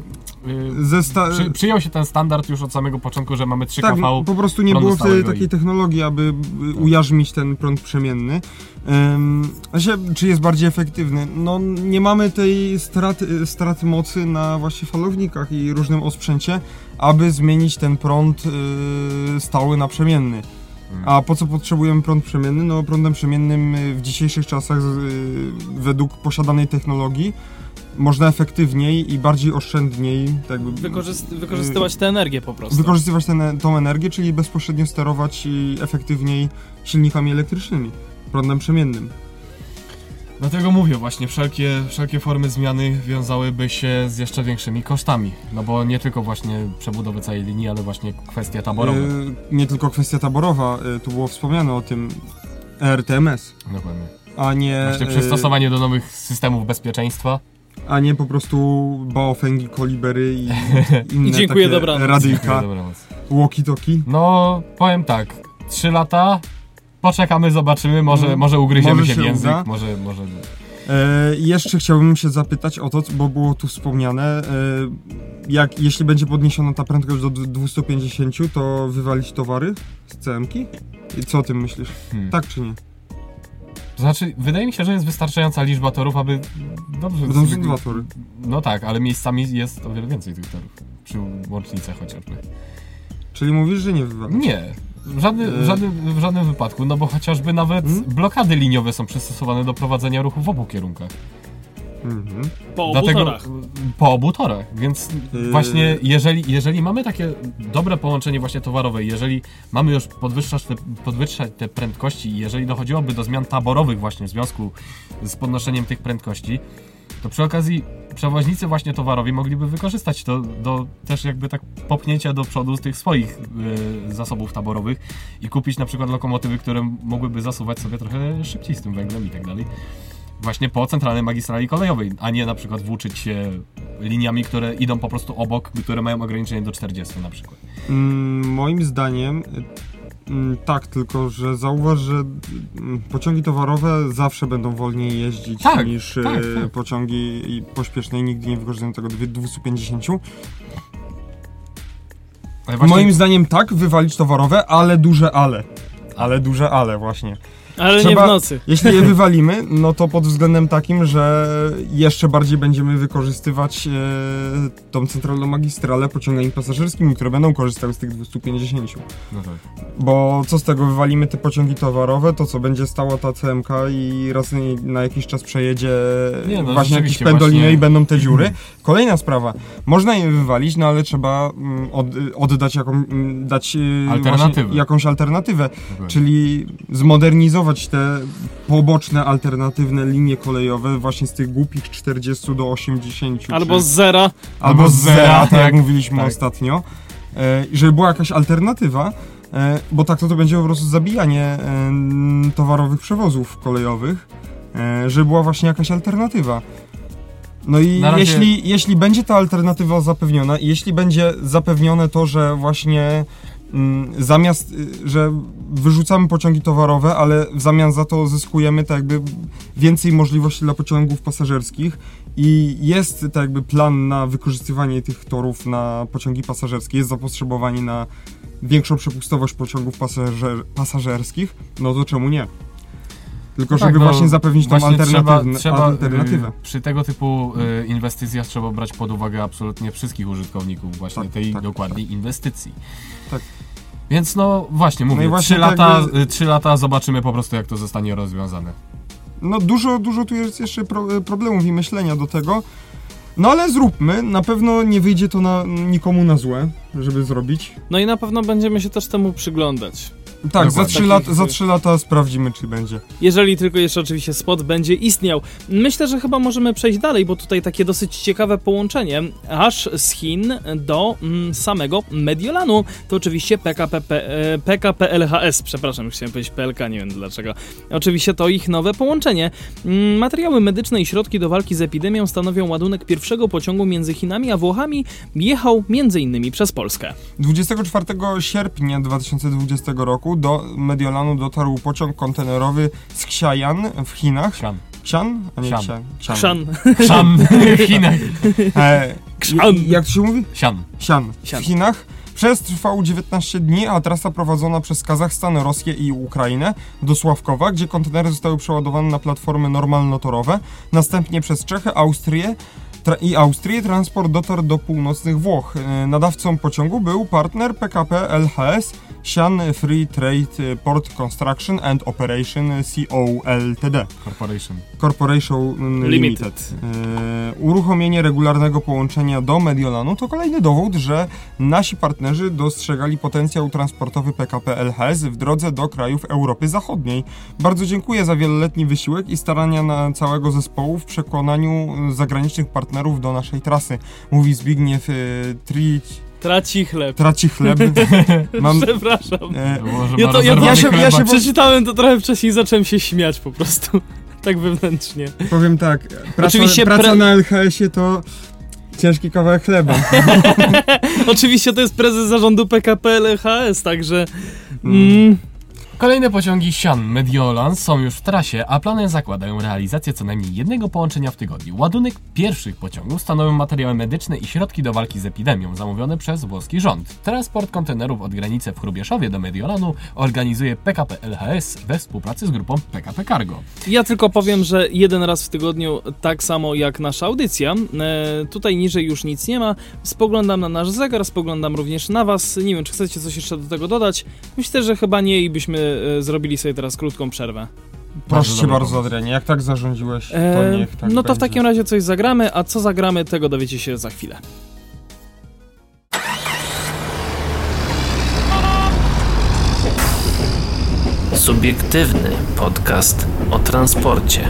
Yy, 0.91 1.03
sta- 1.03 1.29
przy, 1.29 1.51
przyjął 1.51 1.81
się 1.81 1.89
ten 1.89 2.05
standard 2.05 2.49
już 2.49 2.61
od 2.61 2.73
samego 2.73 2.99
początku, 2.99 3.35
że 3.35 3.45
mamy 3.45 3.65
3 3.65 3.81
tak, 3.81 3.95
kV. 3.95 4.23
po 4.25 4.35
prostu 4.35 4.61
nie 4.61 4.75
było 4.75 4.95
wtedy 4.95 5.23
takiej 5.23 5.43
i- 5.43 5.49
technologii, 5.49 6.03
aby 6.03 6.33
y, 6.71 6.73
ujarzmić 6.75 7.31
ten 7.31 7.57
prąd 7.57 7.81
przemienny. 7.81 8.41
Um, 8.87 9.49
czy 10.15 10.27
jest 10.27 10.41
bardziej 10.41 10.67
efektywny? 10.67 11.27
No 11.35 11.59
nie 11.83 12.01
mamy 12.01 12.31
tej 12.31 12.79
straty, 12.79 13.47
straty 13.47 13.85
mocy 13.85 14.25
na 14.25 14.57
właśnie 14.57 14.87
falownikach 14.87 15.51
i 15.51 15.73
różnym 15.73 16.03
osprzęcie, 16.03 16.61
aby 16.97 17.31
zmienić 17.31 17.77
ten 17.77 17.97
prąd 17.97 18.43
y, 18.45 19.39
stały 19.39 19.77
na 19.77 19.87
przemienny. 19.87 20.41
Mm. 20.91 21.03
A 21.05 21.21
po 21.21 21.35
co 21.35 21.47
potrzebujemy 21.47 22.01
prąd 22.01 22.23
przemienny? 22.23 22.63
No 22.63 22.83
prądem 22.83 23.13
przemiennym 23.13 23.75
y, 23.75 23.95
w 23.95 24.01
dzisiejszych 24.01 24.47
czasach 24.47 24.79
według 25.75 26.17
posiadanej 26.17 26.67
technologii 26.67 27.33
można 27.97 28.27
efektywniej 28.27 29.13
i 29.13 29.19
bardziej 29.19 29.53
oszczędniej 29.53 30.27
tak 30.27 30.49
jakby, 30.49 30.89
Wykorzyst- 30.89 31.35
wykorzystywać 31.35 31.95
tę 31.95 32.07
energię 32.07 32.41
po 32.41 32.53
prostu. 32.53 32.77
wykorzystywać 32.77 33.25
ten, 33.25 33.57
tą 33.57 33.77
energię, 33.77 34.09
czyli 34.09 34.33
bezpośrednio 34.33 34.85
sterować 34.85 35.43
i 35.45 35.77
efektywniej 35.81 36.49
silnikami 36.83 37.31
elektrycznymi, 37.31 37.91
prądem 38.31 38.59
przemiennym. 38.59 39.09
Dlatego 40.39 40.71
mówię 40.71 40.95
właśnie, 40.95 41.27
wszelkie, 41.27 41.83
wszelkie 41.89 42.19
formy 42.19 42.49
zmiany 42.49 43.01
wiązałyby 43.05 43.69
się 43.69 44.05
z 44.09 44.17
jeszcze 44.17 44.43
większymi 44.43 44.83
kosztami. 44.83 45.31
No 45.53 45.63
bo 45.63 45.83
nie 45.83 45.99
tylko 45.99 46.21
właśnie 46.21 46.69
przebudowy 46.79 47.21
całej 47.21 47.43
linii, 47.43 47.67
ale 47.69 47.83
właśnie 47.83 48.13
kwestie 48.27 48.61
taborowe. 48.61 48.99
Yy, 48.99 49.35
nie 49.51 49.67
tylko 49.67 49.89
kwestia 49.89 50.19
taborowa, 50.19 50.79
yy, 50.85 50.99
tu 50.99 51.11
było 51.11 51.27
wspomniane 51.27 51.73
o 51.73 51.81
tym 51.81 52.09
RTMS, 52.81 53.53
Dokładnie. 53.73 54.03
a 54.37 54.53
nie, 54.53 54.85
Właśnie 54.89 55.05
yy, 55.05 55.11
przystosowanie 55.11 55.69
do 55.69 55.79
nowych 55.79 56.11
systemów 56.11 56.67
bezpieczeństwa. 56.67 57.39
A 57.87 57.99
nie 57.99 58.15
po 58.15 58.25
prostu 58.25 58.57
baofengi, 59.13 59.69
kolibery 59.69 60.33
i 60.33 60.45
inne 61.15 61.29
I 61.29 61.31
dziękuję, 61.31 61.65
takie 61.65 61.79
dobranoc. 61.79 62.09
radyjka, 62.09 62.63
walkie-talkie. 63.31 64.01
No, 64.07 64.61
powiem 64.77 65.03
tak, 65.03 65.35
3 65.69 65.91
lata, 65.91 66.39
poczekamy, 67.01 67.51
zobaczymy, 67.51 68.03
może, 68.03 68.27
No, 68.29 68.37
może 68.37 68.59
ugryziemy 68.59 68.95
może 68.95 69.07
się 69.07 69.13
w 69.13 69.15
się 69.17 69.23
język, 69.23 69.45
uda. 69.51 69.63
może, 69.67 69.97
może... 69.97 70.23
E, 70.89 71.35
jeszcze 71.37 71.79
chciałbym 71.79 72.15
się 72.15 72.29
zapytać 72.29 72.79
o 72.79 72.89
to, 72.89 73.01
bo 73.13 73.29
było 73.29 73.53
tu 73.53 73.67
wspomniane, 73.67 74.23
e, 74.23 74.41
jak, 75.49 75.79
jeśli 75.79 76.05
będzie 76.05 76.25
podniesiona 76.25 76.73
ta 76.73 76.83
prędkość 76.83 77.21
do 77.21 77.29
d- 77.29 77.47
250, 77.47 78.53
to 78.53 78.87
wywalić 78.87 79.31
towary 79.31 79.73
z 80.07 80.17
CM-ki? 80.17 80.65
I 81.17 81.23
co 81.25 81.39
o 81.39 81.43
tym 81.43 81.61
myślisz? 81.61 81.89
Hmm. 82.11 82.29
Tak 82.31 82.47
czy 82.47 82.61
nie? 82.61 82.73
To 84.01 84.03
znaczy, 84.13 84.33
wydaje 84.37 84.65
mi 84.65 84.73
się, 84.73 84.85
że 84.85 84.93
jest 84.93 85.05
wystarczająca 85.05 85.63
liczba 85.63 85.91
torów, 85.91 86.17
aby 86.17 86.39
dobrze... 87.01 87.27
Będą 87.27 87.45
sobie- 87.47 87.63
dwa 87.63 87.77
tory. 87.77 88.03
No 88.39 88.61
tak, 88.61 88.83
ale 88.83 88.99
miejscami 88.99 89.51
jest 89.51 89.85
o 89.85 89.93
wiele 89.93 90.07
więcej 90.07 90.33
tych 90.33 90.47
torów. 90.47 90.67
Przy 91.03 91.17
łącznicach 91.49 91.99
chociażby. 91.99 92.31
Czyli 93.33 93.53
mówisz, 93.53 93.79
że 93.79 93.93
nie 93.93 94.05
wywalić? 94.05 94.45
Nie. 94.45 94.63
W 95.05 95.19
żadnym, 95.19 95.61
w, 95.61 95.65
żadnym, 95.65 95.91
w 96.15 96.19
żadnym 96.19 96.45
wypadku, 96.45 96.85
no 96.85 96.97
bo 96.97 97.07
chociażby 97.07 97.53
nawet 97.53 97.85
Hmm? 97.85 98.03
blokady 98.03 98.55
liniowe 98.55 98.93
są 98.93 99.05
przystosowane 99.05 99.63
do 99.63 99.73
prowadzenia 99.73 100.21
ruchu 100.21 100.41
w 100.41 100.49
obu 100.49 100.65
kierunkach. 100.65 101.09
Mhm. 102.03 102.49
Po 102.75 102.83
obu 102.83 102.93
Dlatego 102.93 103.19
torach. 103.19 103.43
po 103.97 104.11
obu 104.11 104.31
torach, 104.31 104.65
więc 104.75 105.09
Yy. 105.33 105.51
właśnie 105.51 105.97
jeżeli, 106.03 106.51
jeżeli 106.51 106.81
mamy 106.81 107.03
takie 107.03 107.33
dobre 107.73 107.97
połączenie 107.97 108.39
właśnie 108.39 108.61
towarowe, 108.61 109.03
jeżeli 109.03 109.41
mamy 109.71 109.91
już 109.91 110.07
podwyższać 110.07 110.63
te, 110.63 110.75
podwyższać 111.05 111.51
te 111.57 111.67
prędkości 111.67 112.29
i 112.29 112.37
jeżeli 112.37 112.65
dochodziłoby 112.65 113.13
do 113.13 113.23
zmian 113.23 113.45
taborowych 113.45 113.99
właśnie 113.99 114.27
w 114.27 114.29
związku 114.29 114.71
z 115.23 115.35
podnoszeniem 115.35 115.85
tych 115.85 115.99
prędkości, 115.99 116.59
to 117.23 117.29
przy 117.29 117.43
okazji 117.43 117.83
przewoźnicy 118.15 118.67
właśnie 118.67 118.93
towarowi 118.93 119.33
mogliby 119.33 119.67
wykorzystać 119.67 120.23
to 120.23 120.39
do 120.39 120.85
też 121.05 121.25
jakby 121.25 121.49
tak 121.49 121.61
popchnięcia 121.87 122.33
do 122.33 122.43
przodu 122.43 122.77
z 122.77 122.81
tych 122.81 122.97
swoich 122.97 123.39
e, 124.09 124.13
zasobów 124.13 124.53
taborowych 124.53 124.99
i 125.41 125.49
kupić 125.49 125.77
na 125.77 125.85
przykład 125.85 126.09
lokomotywy, 126.09 126.57
które 126.57 126.95
mogłyby 127.03 127.41
zasuwać 127.41 127.79
sobie 127.79 127.97
trochę 127.97 128.45
szybciej 128.45 128.75
z 128.75 128.81
tym 128.81 128.93
węglem 128.93 129.27
i 129.27 129.29
tak 129.29 129.47
dalej. 129.47 129.65
Właśnie 130.41 130.69
po 130.69 130.87
centralnej 130.87 131.23
magistrali 131.23 131.67
kolejowej, 131.67 132.11
a 132.19 132.29
nie 132.29 132.45
na 132.45 132.55
przykład 132.55 132.81
włóczyć 132.81 133.17
się 133.17 133.51
liniami, 133.99 134.43
które 134.43 134.73
idą 134.73 134.99
po 134.99 135.09
prostu 135.09 135.35
obok, 135.41 135.71
które 135.83 136.01
mają 136.01 136.21
ograniczenie 136.21 136.61
do 136.61 136.71
40 136.71 137.19
na 137.19 137.29
przykład. 137.29 137.55
Mm, 137.89 138.49
moim 138.53 138.83
zdaniem 138.83 139.43
mm, 140.27 140.57
tak, 140.65 140.87
tylko 140.87 141.29
że 141.29 141.57
zauważ, 141.57 141.99
że 141.99 142.13
mm, 142.13 143.01
pociągi 143.11 143.43
towarowe 143.43 144.13
zawsze 144.13 144.47
będą 144.47 144.75
wolniej 144.75 145.21
jeździć 145.21 145.63
Tak, 145.63 145.87
niż 145.87 146.19
tak, 146.23 146.37
e, 146.57 146.61
tak. 146.61 146.71
pociągi 146.71 147.41
pośpieszne 147.75 148.19
i 148.19 148.23
nigdy 148.23 148.47
nie 148.47 148.57
wykorzystują 148.57 148.93
tego 148.93 149.07
dwie- 149.07 149.27
250. 149.27 150.05
Ale 152.67 152.77
właśnie, 152.77 152.95
Moim 152.95 153.13
zdaniem 153.13 153.45
tak, 153.45 153.73
wywalić 153.73 154.15
towarowe, 154.15 154.65
ale 154.65 154.97
duże 154.97 155.31
ale. 155.31 155.63
Ale 156.17 156.39
duże 156.39 156.69
ale 156.69 156.97
właśnie. 156.97 157.37
Ale 157.81 157.97
nie 157.97 158.03
Trzeba- 158.03 158.25
w 158.25 158.27
nocy. 158.27 158.59
Jeśli 158.67 158.95
je 158.95 159.01
wywalimy, 159.11 159.63
no 159.69 159.93
to 159.93 160.07
pod 160.07 160.27
względem 160.27 160.67
takim, 160.67 161.05
że 161.05 161.47
jeszcze 161.91 162.27
bardziej 162.27 162.57
będziemy 162.57 162.97
wykorzystywać 162.97 163.87
e, 163.87 163.91
tą 164.91 165.07
centralną 165.07 165.47
magistralę 165.47 166.09
pociągami 166.09 166.51
pasażerskimi, 166.51 167.15
które 167.15 167.29
będą 167.29 167.53
korzystały 167.53 167.93
z 167.93 167.97
tych 167.97 168.09
250. 168.15 168.93
no 169.33 169.41
tak. 169.41 169.53
Bo 169.99 170.41
co 170.47 170.59
z 170.59 170.63
tego, 170.63 170.85
wywalimy 170.85 171.27
te 171.27 171.37
pociągi 171.37 171.75
towarowe, 171.75 172.33
to 172.33 172.45
co, 172.45 172.59
będzie 172.59 172.87
stała 172.87 173.17
ta 173.17 173.33
CMK 173.33 173.67
i 173.91 174.29
raz 174.33 174.51
na 174.83 175.03
jakiś 175.03 175.27
czas 175.27 175.43
przejedzie 175.43 175.89
Nie, 176.47 176.63
no, 176.63 176.73
właśnie 176.73 176.95
jakieś 176.97 177.17
pendoliny 177.17 177.59
właśnie- 177.59 177.73
i 177.73 177.77
będą 177.77 178.05
te 178.05 178.19
dziury. 178.19 178.51
Kolejna 178.83 179.17
sprawa, 179.17 179.53
można 179.85 180.15
je 180.15 180.31
wywalić, 180.31 180.77
no 180.77 180.85
ale 180.85 181.03
trzeba 181.03 181.51
mm, 181.57 181.89
od, 181.91 182.07
oddać 182.35 182.75
jaką, 182.75 182.91
mm, 182.91 183.47
dać 183.47 183.75
e, 183.75 184.11
Alternatywę. 184.11 184.61
właśnie 184.63 184.77
jakąś 184.77 185.05
alternatywę, 185.05 185.69
czyli 186.07 186.65
zmodernizować 186.91 187.70
te 187.73 188.19
poboczne, 188.67 189.25
alternatywne 189.25 190.05
linie 190.05 190.37
kolejowe 190.37 190.97
właśnie 190.97 191.27
z 191.27 191.33
tych 191.33 191.53
głupich 191.53 191.89
40 191.89 192.55
do 192.55 192.71
80. 192.71 193.41
Albo 193.51 193.75
czy, 193.75 193.81
z 193.81 193.85
zera. 193.85 194.31
albo 194.59 194.89
z 194.89 194.93
zera, 194.93 195.41
tak 195.41 195.51
jak 195.51 195.61
tak, 195.61 195.73
mówiliśmy 195.73 196.17
tak. 196.17 196.27
ostatnio, 196.27 196.83
e, 197.37 197.65
żeby 197.73 197.91
była 197.91 198.07
jakaś 198.07 198.31
alternatywa, 198.31 199.11
e, 199.53 199.79
bo 199.91 200.03
tak 200.03 200.19
to, 200.19 200.27
to 200.27 200.35
będzie 200.35 200.57
po 200.57 200.63
prostu 200.63 200.85
zabijanie 200.85 201.43
e, 201.45 201.91
towarowych 202.55 202.99
przewozów 202.99 203.57
kolejowych, 203.57 204.27
e, 204.75 205.09
żeby 205.09 205.25
była 205.25 205.43
właśnie 205.43 205.67
jakaś 205.67 205.91
alternatywa. 205.91 206.61
No 207.67 207.79
i 207.79 208.01
razie- 208.01 208.19
jeśli, 208.19 208.69
jeśli 208.69 208.95
będzie 208.95 209.23
ta 209.23 209.35
alternatywa 209.35 210.01
zapewniona, 210.01 210.57
i 210.57 210.67
jeśli 210.67 210.93
będzie 210.93 211.33
zapewnione 211.43 212.09
to, 212.09 212.25
że 212.25 212.55
właśnie 212.55 213.25
zamiast, 214.17 214.71
y, 214.71 215.09
że 215.09 215.33
wyrzucamy 215.73 216.27
pociągi 216.27 216.61
towarowe, 216.61 217.15
ale 217.15 217.45
w 217.53 217.61
zamian 217.61 217.93
za 217.93 218.05
to 218.05 218.27
zyskujemy 218.27 218.83
tak 218.83 218.97
jakby 218.97 219.21
więcej 219.77 220.11
możliwości 220.11 220.61
dla 220.65 220.73
pociągów 220.73 221.21
pasażerskich 221.21 221.97
i 222.37 222.77
jest 222.81 223.21
tak 223.21 223.35
jakby 223.35 223.61
plan 223.61 224.07
na 224.07 224.27
wykorzystywanie 224.27 225.01
tych 225.01 225.25
torów 225.25 225.65
na 225.65 226.07
pociągi 226.11 226.41
pasażerskie, 226.41 226.97
jest 226.97 227.09
zapotrzebowanie 227.09 227.81
na 227.81 228.07
większą 228.63 228.95
przepustowość 228.95 229.53
pociągów 229.53 229.97
pasażer, 229.97 230.65
pasażerskich, 230.65 231.55
no 231.79 231.93
to 231.93 232.05
czemu 232.05 232.29
nie? 232.29 232.47
Tylko 233.55 233.77
żeby 233.77 233.91
Tak, 233.91 233.99
no, 233.99 234.05
właśnie 234.05 234.29
zapewnić 234.29 234.67
tą 234.67 234.75
alternatywę. 234.75 235.05
trzeba, 235.05 235.43
trzeba 235.59 235.77
alternatywę. 235.77 236.47
y, 236.47 236.51
przy 236.63 236.81
tego 236.81 237.03
typu 237.03 237.53
y, 237.83 237.87
inwestycjach 237.87 238.47
trzeba 238.47 238.71
brać 238.71 238.93
pod 238.93 239.11
uwagę 239.11 239.43
absolutnie 239.43 239.91
wszystkich 239.91 240.29
użytkowników 240.29 240.97
właśnie 240.97 241.23
Tak, 241.23 241.31
tej 241.31 241.53
tak, 241.53 241.63
dokładnej 241.63 242.11
inwestycji. 242.11 242.71
Tak. 243.31 243.41
Więc 244.11 244.35
no 244.35 244.67
właśnie 244.71 245.05
mówię, 245.05 245.23
No 245.23 245.29
właśnie 245.29 245.57
lata, 245.57 245.99
jakby- 245.99 246.19
y, 246.19 246.25
trzy 246.25 246.45
lata 246.45 246.77
zobaczymy 246.77 247.21
po 247.21 247.33
prostu 247.33 247.55
jak 247.55 247.67
to 247.67 247.77
zostanie 247.77 248.15
rozwiązane. 248.15 248.71
No 249.41 249.59
dużo, 249.59 249.99
dużo 249.99 250.25
tu 250.25 250.35
jest 250.35 250.59
jeszcze 250.59 250.83
pro, 250.83 251.07
problemów 251.25 251.65
i 251.65 251.71
myślenia 251.71 252.15
do 252.15 252.27
tego. 252.27 252.63
No 253.37 253.49
ale 253.51 253.71
zróbmy, 253.71 254.23
na 254.23 254.41
pewno 254.41 254.83
nie 254.83 255.01
wyjdzie 255.01 255.29
to 255.29 255.41
na, 255.41 255.63
nikomu 255.67 256.23
na 256.23 256.37
złe, 256.37 256.69
żeby 256.99 257.23
zrobić. 257.23 257.75
No 257.89 257.99
i 257.99 258.05
na 258.05 258.17
pewno 258.17 258.41
będziemy 258.41 258.81
się 258.81 258.89
też 258.89 259.07
temu 259.07 259.33
przyglądać. 259.33 260.11
Tak, 260.51 260.71
za 260.71 260.85
trzy, 260.85 261.03
lat, 261.03 261.25
za 261.25 261.45
trzy 261.47 261.65
lata 261.65 261.97
sprawdzimy, 261.97 262.51
czy 262.51 262.67
będzie. 262.67 262.99
Jeżeli 263.21 263.57
tylko 263.57 263.79
jeszcze 263.79 263.99
oczywiście 263.99 264.33
spot 264.33 264.63
będzie 264.63 264.93
istniał. 264.93 265.41
Myślę, 265.69 266.07
że 266.07 266.19
chyba 266.19 266.39
możemy 266.39 266.73
przejść 266.73 266.99
dalej, 266.99 267.25
bo 267.25 267.35
tutaj 267.35 267.61
takie 267.61 267.85
dosyć 267.85 268.15
ciekawe 268.17 268.57
połączenie, 268.57 269.23
aż 269.49 269.89
z 269.97 270.11
Chin 270.11 270.53
do 270.75 271.15
mm, 271.23 271.53
samego 271.53 272.03
Mediolanu. 272.11 272.83
To 273.07 273.15
oczywiście 273.15 273.57
PKP, 273.57 274.01
P- 274.01 274.29
e, 274.53 274.57
PKP 274.57 275.11
LHS, 275.11 275.61
przepraszam, 275.61 276.09
chciałem 276.09 276.31
powiedzieć 276.31 276.53
PLK, 276.53 276.79
nie 276.89 276.99
wiem 276.99 277.09
dlaczego. 277.09 277.53
Oczywiście 277.89 278.33
to 278.33 278.47
ich 278.47 278.69
nowe 278.69 278.93
połączenie. 278.93 279.51
Mm, 279.85 280.17
Materiały 280.17 280.61
medyczne 280.61 281.01
i 281.01 281.05
środki 281.05 281.39
do 281.39 281.49
walki 281.49 281.75
z 281.75 281.81
epidemią 281.81 282.27
stanowią 282.27 282.67
ładunek 282.67 283.05
pierwszego 283.05 283.47
pociągu 283.47 283.85
między 283.85 284.13
Chinami 284.13 284.51
a 284.51 284.57
Włochami. 284.57 285.05
Jechał 285.35 285.83
m.in. 285.89 286.51
przez 286.51 286.71
Polskę. 286.71 287.13
24 287.39 288.05
sierpnia 288.39 288.99
2020 288.99 289.93
roku 289.97 290.30
do 290.35 290.63
Mediolanu 290.77 291.35
dotarł 291.35 291.75
pociąg 291.83 292.15
kontenerowy 292.15 292.89
z 293.13 293.23
Xiayan 293.25 293.91
w 294.05 294.11
Chinach. 294.11 294.55
Sian. 294.57 294.77
Xian? 295.01 295.49
A 295.55 295.61
nie 295.61 295.75
Xian. 295.75 296.03
Xian. 296.19 296.65
Xian. 296.85 297.37
W 297.77 297.77
Chinach. 297.87 298.13
E, 298.75 299.15
Xian. 299.39 299.75
Jak 299.87 300.05
to 300.05 300.11
się 300.11 300.21
mówi? 300.21 300.45
Sian. 300.53 300.83
Sian. 300.99 301.33
W 301.43 301.57
Chinach. 301.65 302.05
Przez 302.35 302.59
trwał 302.61 303.03
19 303.03 303.59
dni, 303.59 303.87
a 303.87 304.01
trasa 304.01 304.31
prowadzona 304.31 304.81
przez 304.81 305.03
Kazachstan, 305.03 305.57
Rosję 305.57 305.93
i 305.93 306.11
Ukrainę 306.11 306.73
do 307.01 307.15
Sławkowa, 307.15 307.71
gdzie 307.71 307.87
kontenery 307.87 308.29
zostały 308.29 308.57
przeładowane 308.57 309.09
na 309.09 309.19
platformy 309.19 309.69
normalnotorowe. 309.69 310.59
Następnie 310.91 311.41
przez 311.41 311.65
Czechy, 311.65 311.95
Austrię 311.95 312.55
tra- 313.03 313.17
i 313.21 313.35
Austrię 313.35 313.81
transport 313.81 314.31
dotarł 314.31 314.61
do 314.63 314.77
północnych 314.77 315.39
Włoch. 315.39 315.75
E, 315.77 316.07
Nadawcą 316.07 316.57
pociągu 316.57 316.99
był 316.99 317.25
partner 317.25 317.75
PKP 317.77 318.29
LHS 318.29 318.93
Sian 319.23 319.61
Free 319.73 320.07
Trade 320.07 320.75
Port 320.83 321.13
Construction 321.13 321.79
and 321.83 322.03
Operation 322.05 322.83
CO 322.83 323.25
Ltd. 323.45 324.07
Corporation. 324.23 324.77
Corporation 324.97 325.75
Limited. 326.09 326.11
Limited. 326.11 326.53
E, 326.83 327.53
uruchomienie 327.59 328.21
regularnego 328.21 328.81
połączenia 328.81 329.41
do 329.41 329.59
Mediolanu 329.59 330.15
to 330.15 330.27
kolejny 330.27 330.61
dowód, 330.61 330.95
że 330.95 331.27
nasi 331.59 331.95
partnerzy 331.95 332.51
dostrzegali 332.51 333.17
potencjał 333.17 333.69
transportowy 333.69 334.33
PKP 334.33 334.77
LHS 334.77 335.23
w 335.23 335.35
drodze 335.35 335.71
do 335.71 335.89
krajów 335.89 336.25
Europy 336.25 336.67
Zachodniej. 336.67 337.23
Bardzo 337.59 337.85
dziękuję 337.85 338.25
za 338.25 338.35
wieloletni 338.35 338.85
wysiłek 338.85 339.29
i 339.29 339.37
starania 339.37 339.83
na 339.83 340.11
całego 340.11 340.51
zespołu 340.51 340.99
w 340.99 341.05
przekonaniu 341.05 341.95
e, 342.09 342.13
zagranicznych 342.13 342.67
partnerów 342.67 343.21
do 343.21 343.33
naszej 343.33 343.61
trasy. 343.61 343.99
Mówi 344.31 344.53
Zbigniew 344.53 345.09
e, 345.09 345.13
Tri... 345.65 346.01
Traci 346.41 346.85
chleb. 346.85 347.17
Traci 347.17 347.49
chleb. 347.49 347.79
Mam... 348.61 348.81
Przepraszam. 348.81 349.55
E, 349.55 349.81
Może 349.81 350.15
Ja 350.17 350.27
to- 350.27 350.41
ja- 350.41 350.53
ja 350.55 350.75
się- 350.75 350.89
ja 350.97 351.11
się- 351.11 351.25
Przeczytałem 351.25 351.85
to 351.85 351.93
trochę 351.93 352.19
wcześniej 352.19 352.49
i 352.49 352.53
zacząłem 352.53 352.85
się 352.85 352.99
śmiać 352.99 353.39
po 353.39 353.51
prostu. 353.51 354.01
Tak 354.41 354.59
wewnętrznie. 354.59 355.25
powiem 355.49 355.77
tak, 355.77 356.07
praca, 356.07 356.47
Oczywiście 356.47 356.85
praca 356.85 357.15
na 357.15 357.31
LHS-ie 357.33 357.89
to 357.89 358.21
ciężki 358.97 359.31
kawałek 359.31 359.63
chleba. 359.65 359.93
Oczywiście 361.33 361.73
to 361.73 361.81
jest 361.81 361.95
prezes 361.95 362.27
zarządu 362.29 362.67
PKP 362.67 363.09
LHS, 363.09 363.83
także. 363.83 364.25
Mm. 364.83 365.37
Kolejne 366.01 366.29
pociągi 366.29 366.73
Sian 366.73 367.05
Mediolan 367.05 367.75
są 367.75 367.99
już 367.99 368.15
w 368.15 368.21
trasie, 368.21 368.65
a 368.67 368.79
plany 368.79 369.09
zakładają 369.09 369.61
realizację 369.61 370.13
co 370.13 370.25
najmniej 370.25 370.55
jednego 370.55 370.89
połączenia 370.89 371.31
w 371.31 371.35
tygodniu. 371.35 371.77
Ładunek 371.77 372.13
pierwszych 372.33 372.75
pociągów 372.75 373.21
stanowią 373.21 373.51
materiały 373.51 373.93
medyczne 373.93 374.37
i 374.37 374.45
środki 374.45 374.83
do 374.83 374.93
walki 374.93 375.19
z 375.19 375.25
epidemią 375.25 375.75
zamówione 375.75 376.17
przez 376.17 376.45
włoski 376.45 376.79
rząd. 376.79 377.23
Transport 377.23 377.71
kontenerów 377.71 378.21
od 378.21 378.35
granicy 378.35 378.71
w 378.71 378.79
Chrubieszowie 378.79 379.29
do 379.29 379.39
Mediolanu 379.39 379.93
organizuje 380.15 380.75
PKP 380.75 381.17
LHS 381.21 381.77
we 381.87 381.99
współpracy 381.99 382.47
z 382.47 382.51
grupą 382.51 382.75
PKP 382.91 383.25
Cargo. 383.25 383.63
Ja 383.87 384.03
tylko 384.03 384.29
powiem, 384.29 384.63
że 384.63 384.87
jeden 384.91 385.23
raz 385.23 385.45
w 385.45 385.49
tygodniu, 385.49 386.01
tak 386.21 386.43
samo 386.43 386.75
jak 386.75 386.99
nasza 386.99 387.25
audycja. 387.25 387.73
E, 387.73 388.45
tutaj 388.45 388.77
niżej 388.77 389.05
już 389.05 389.23
nic 389.23 389.47
nie 389.47 389.59
ma. 389.59 389.75
Spoglądam 390.03 390.59
na 390.59 390.69
nasz 390.69 390.89
zegar, 390.89 391.25
spoglądam 391.25 391.75
również 391.75 392.09
na 392.09 392.25
Was. 392.25 392.57
Nie 392.57 392.75
wiem, 392.75 392.83
czy 392.83 392.93
chcecie 392.93 393.19
coś 393.19 393.35
jeszcze 393.35 393.57
do 393.57 393.69
tego 393.69 393.87
dodać. 393.87 394.25
Myślę, 394.57 394.83
że 394.83 394.95
chyba 394.95 395.21
nie 395.21 395.41
i 395.41 395.49
byśmy 395.49 395.90
zrobili 396.19 396.57
sobie 396.57 396.73
teraz 396.73 396.97
krótką 396.97 397.29
przerwę. 397.29 397.67
Proszę 398.27 398.55
cię 398.61 398.67
bardzo. 398.67 398.99
Adrianie, 398.99 399.31
jak 399.31 399.43
tak 399.43 399.61
zarządziłeś, 399.61 400.29
to 400.29 400.35
E, 400.37 400.77
niech 400.77 400.95
tak 400.95 401.09
no 401.13 401.15
to 401.15 401.21
w 401.21 401.25
będzie. 401.25 401.39
takim 401.39 401.63
razie 401.63 401.83
coś 401.83 402.03
zagramy, 402.03 402.55
a 402.55 402.63
co 402.63 402.79
zagramy, 402.79 403.25
tego 403.25 403.49
dowiecie 403.49 403.79
się 403.79 403.97
za 403.97 404.09
chwilę. 404.09 404.37
Subiektywny 411.33 412.29
podcast 412.55 413.27
o 413.51 413.59
transporcie. 413.59 414.49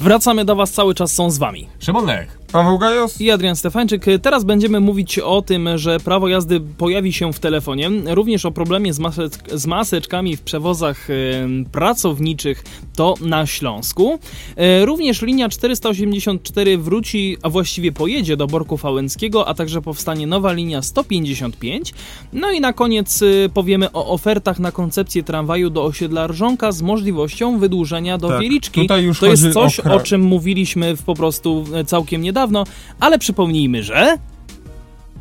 Wracamy 0.00 0.44
do 0.44 0.56
Was, 0.56 0.72
cały 0.72 0.94
czas 0.94 1.12
są 1.12 1.30
z 1.30 1.38
Wami. 1.38 1.68
Szymon 1.78 2.06
Lech. 2.06 2.38
Paweł 2.52 2.78
Gajos? 2.78 3.20
I 3.20 3.30
Adrian 3.30 3.56
Stefańczyk. 3.56 4.04
Teraz 4.22 4.44
będziemy 4.44 4.80
mówić 4.80 5.18
o 5.18 5.42
tym, 5.42 5.68
że 5.78 6.00
prawo 6.00 6.28
jazdy 6.28 6.60
pojawi 6.60 7.12
się 7.12 7.32
w 7.32 7.38
telefonie, 7.38 7.90
również 8.06 8.44
o 8.46 8.50
problemie 8.50 8.92
z, 8.92 9.00
maseczk- 9.00 9.56
z 9.56 9.66
maseczkami 9.66 10.36
w 10.36 10.42
przewozach 10.42 11.08
pracowniczych, 11.72 12.64
to 12.96 13.14
na 13.20 13.46
Śląsku. 13.46 14.18
E, 14.56 14.84
również 14.84 15.22
linia 15.22 15.48
484 15.48 16.78
wróci, 16.78 17.36
a 17.42 17.48
właściwie 17.48 17.92
pojedzie 17.92 18.36
do 18.36 18.46
Borku 18.46 18.76
Fałęckiego, 18.76 19.48
a 19.48 19.54
także 19.54 19.82
powstanie 19.82 20.26
nowa 20.26 20.52
linia 20.52 20.82
155. 20.82 21.94
No 22.32 22.50
i 22.52 22.60
na 22.60 22.72
koniec 22.72 23.22
e, 23.22 23.26
powiemy 23.48 23.92
o 23.92 24.06
ofertach 24.06 24.58
na 24.58 24.72
koncepcję 24.72 25.22
tramwaju 25.22 25.70
do 25.70 25.84
osiedla 25.84 26.26
Rżonka 26.26 26.72
z 26.72 26.82
możliwością 26.82 27.58
wydłużenia 27.58 28.18
do 28.18 28.28
Tak, 28.28 28.40
Wieliczki. 28.40 28.80
to 29.20 29.26
jest 29.26 29.44
o 29.44 29.52
coś, 29.52 29.78
kra- 29.80 29.92
o 29.96 30.00
czym 30.00 30.20
mówiliśmy 30.20 30.96
w, 30.96 31.02
po 31.02 31.14
prostu 31.14 31.64
e, 31.74 31.84
całkiem 31.84 32.22
niedawno, 32.22 32.39
ale 33.00 33.18
przypomnijmy, 33.18 33.82
że... 33.82 34.18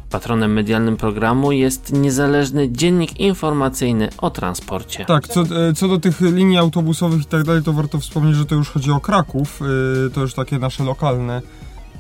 Patronem 0.10 0.54
medialnym 0.54 0.98
programu 0.98 1.52
jest 1.52 1.94
niezależny 1.94 2.72
dziennik 2.72 3.20
informacyjny 3.20 4.10
o 4.18 4.30
transporcie. 4.30 5.06
Tak, 5.06 5.28
co, 5.28 5.42
e, 5.42 5.74
co 5.74 5.88
do 5.88 6.00
tych 6.00 6.22
linii 6.22 6.58
autobusowych 6.58 7.22
i 7.22 7.26
tak 7.26 7.44
dalej, 7.44 7.64
to 7.64 7.74
warto 7.74 8.00
wspomnieć, 8.00 8.36
że 8.36 8.46
to 8.46 8.56
już 8.56 8.70
chodzi 8.70 8.92
o 8.92 9.00
Kraków, 9.00 9.62
e, 9.62 10.10
to 10.10 10.22
już 10.22 10.34
takie 10.34 10.60
nasze 10.60 10.84
lokalne. 10.84 11.42